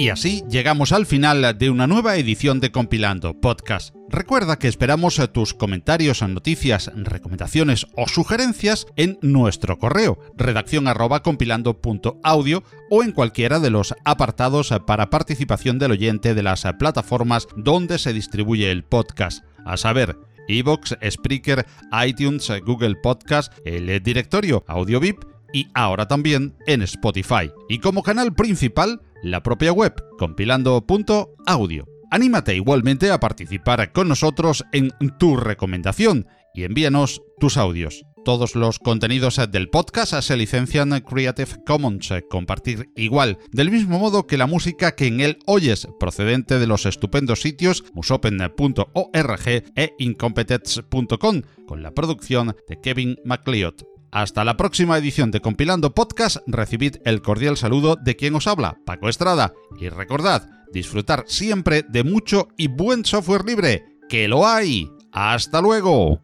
Y 0.00 0.08
así 0.08 0.42
llegamos 0.48 0.92
al 0.92 1.04
final 1.04 1.58
de 1.58 1.68
una 1.68 1.86
nueva 1.86 2.16
edición 2.16 2.58
de 2.58 2.72
Compilando 2.72 3.38
Podcast. 3.38 3.94
Recuerda 4.08 4.58
que 4.58 4.66
esperamos 4.66 5.20
tus 5.30 5.52
comentarios, 5.52 6.22
noticias, 6.22 6.90
recomendaciones 6.94 7.86
o 7.98 8.08
sugerencias 8.08 8.86
en 8.96 9.18
nuestro 9.20 9.78
correo 9.78 10.18
redacción 10.38 10.86
compilando.audio 11.22 12.64
o 12.88 13.02
en 13.02 13.12
cualquiera 13.12 13.60
de 13.60 13.68
los 13.68 13.94
apartados 14.06 14.72
para 14.86 15.10
participación 15.10 15.78
del 15.78 15.90
oyente 15.90 16.32
de 16.32 16.44
las 16.44 16.64
plataformas 16.78 17.46
donde 17.54 17.98
se 17.98 18.14
distribuye 18.14 18.70
el 18.70 18.84
podcast, 18.84 19.44
a 19.66 19.76
saber, 19.76 20.16
Evox, 20.48 20.96
Spreaker, 21.10 21.66
iTunes, 22.06 22.50
Google 22.64 22.96
Podcast, 23.02 23.52
el 23.66 24.02
directorio 24.02 24.64
AudioVip 24.66 25.24
y 25.52 25.68
ahora 25.74 26.08
también 26.08 26.54
en 26.66 26.80
Spotify. 26.80 27.50
Y 27.68 27.80
como 27.80 28.02
canal 28.02 28.34
principal, 28.34 29.02
la 29.22 29.42
propia 29.42 29.72
web 29.72 29.94
compilando.audio. 30.18 31.86
Anímate 32.10 32.56
igualmente 32.56 33.10
a 33.10 33.20
participar 33.20 33.92
con 33.92 34.08
nosotros 34.08 34.64
en 34.72 34.90
tu 35.18 35.36
recomendación 35.36 36.26
y 36.54 36.64
envíanos 36.64 37.22
tus 37.38 37.56
audios. 37.56 38.04
Todos 38.24 38.54
los 38.54 38.78
contenidos 38.78 39.40
del 39.50 39.70
podcast 39.70 40.12
se 40.20 40.36
licencian 40.36 41.00
Creative 41.00 41.64
Commons, 41.64 42.12
compartir 42.28 42.90
igual, 42.94 43.38
del 43.50 43.70
mismo 43.70 43.98
modo 43.98 44.26
que 44.26 44.36
la 44.36 44.46
música 44.46 44.94
que 44.94 45.06
en 45.06 45.20
él 45.20 45.38
oyes, 45.46 45.88
procedente 45.98 46.58
de 46.58 46.66
los 46.66 46.84
estupendos 46.84 47.40
sitios 47.40 47.82
musopen.org 47.94 49.48
e 49.48 49.94
incompetence.com, 49.98 51.42
con 51.66 51.82
la 51.82 51.92
producción 51.92 52.54
de 52.68 52.80
Kevin 52.80 53.16
MacLeod. 53.24 53.89
Hasta 54.12 54.44
la 54.44 54.56
próxima 54.56 54.98
edición 54.98 55.30
de 55.30 55.40
Compilando 55.40 55.94
Podcast, 55.94 56.38
recibid 56.46 56.96
el 57.04 57.22
cordial 57.22 57.56
saludo 57.56 57.94
de 57.94 58.16
quien 58.16 58.34
os 58.34 58.48
habla, 58.48 58.78
Paco 58.84 59.08
Estrada, 59.08 59.54
y 59.78 59.88
recordad, 59.88 60.48
disfrutar 60.72 61.24
siempre 61.28 61.84
de 61.88 62.02
mucho 62.02 62.48
y 62.56 62.66
buen 62.66 63.04
software 63.04 63.44
libre, 63.44 63.84
que 64.08 64.26
lo 64.26 64.48
hay. 64.48 64.90
¡Hasta 65.12 65.60
luego! 65.60 66.22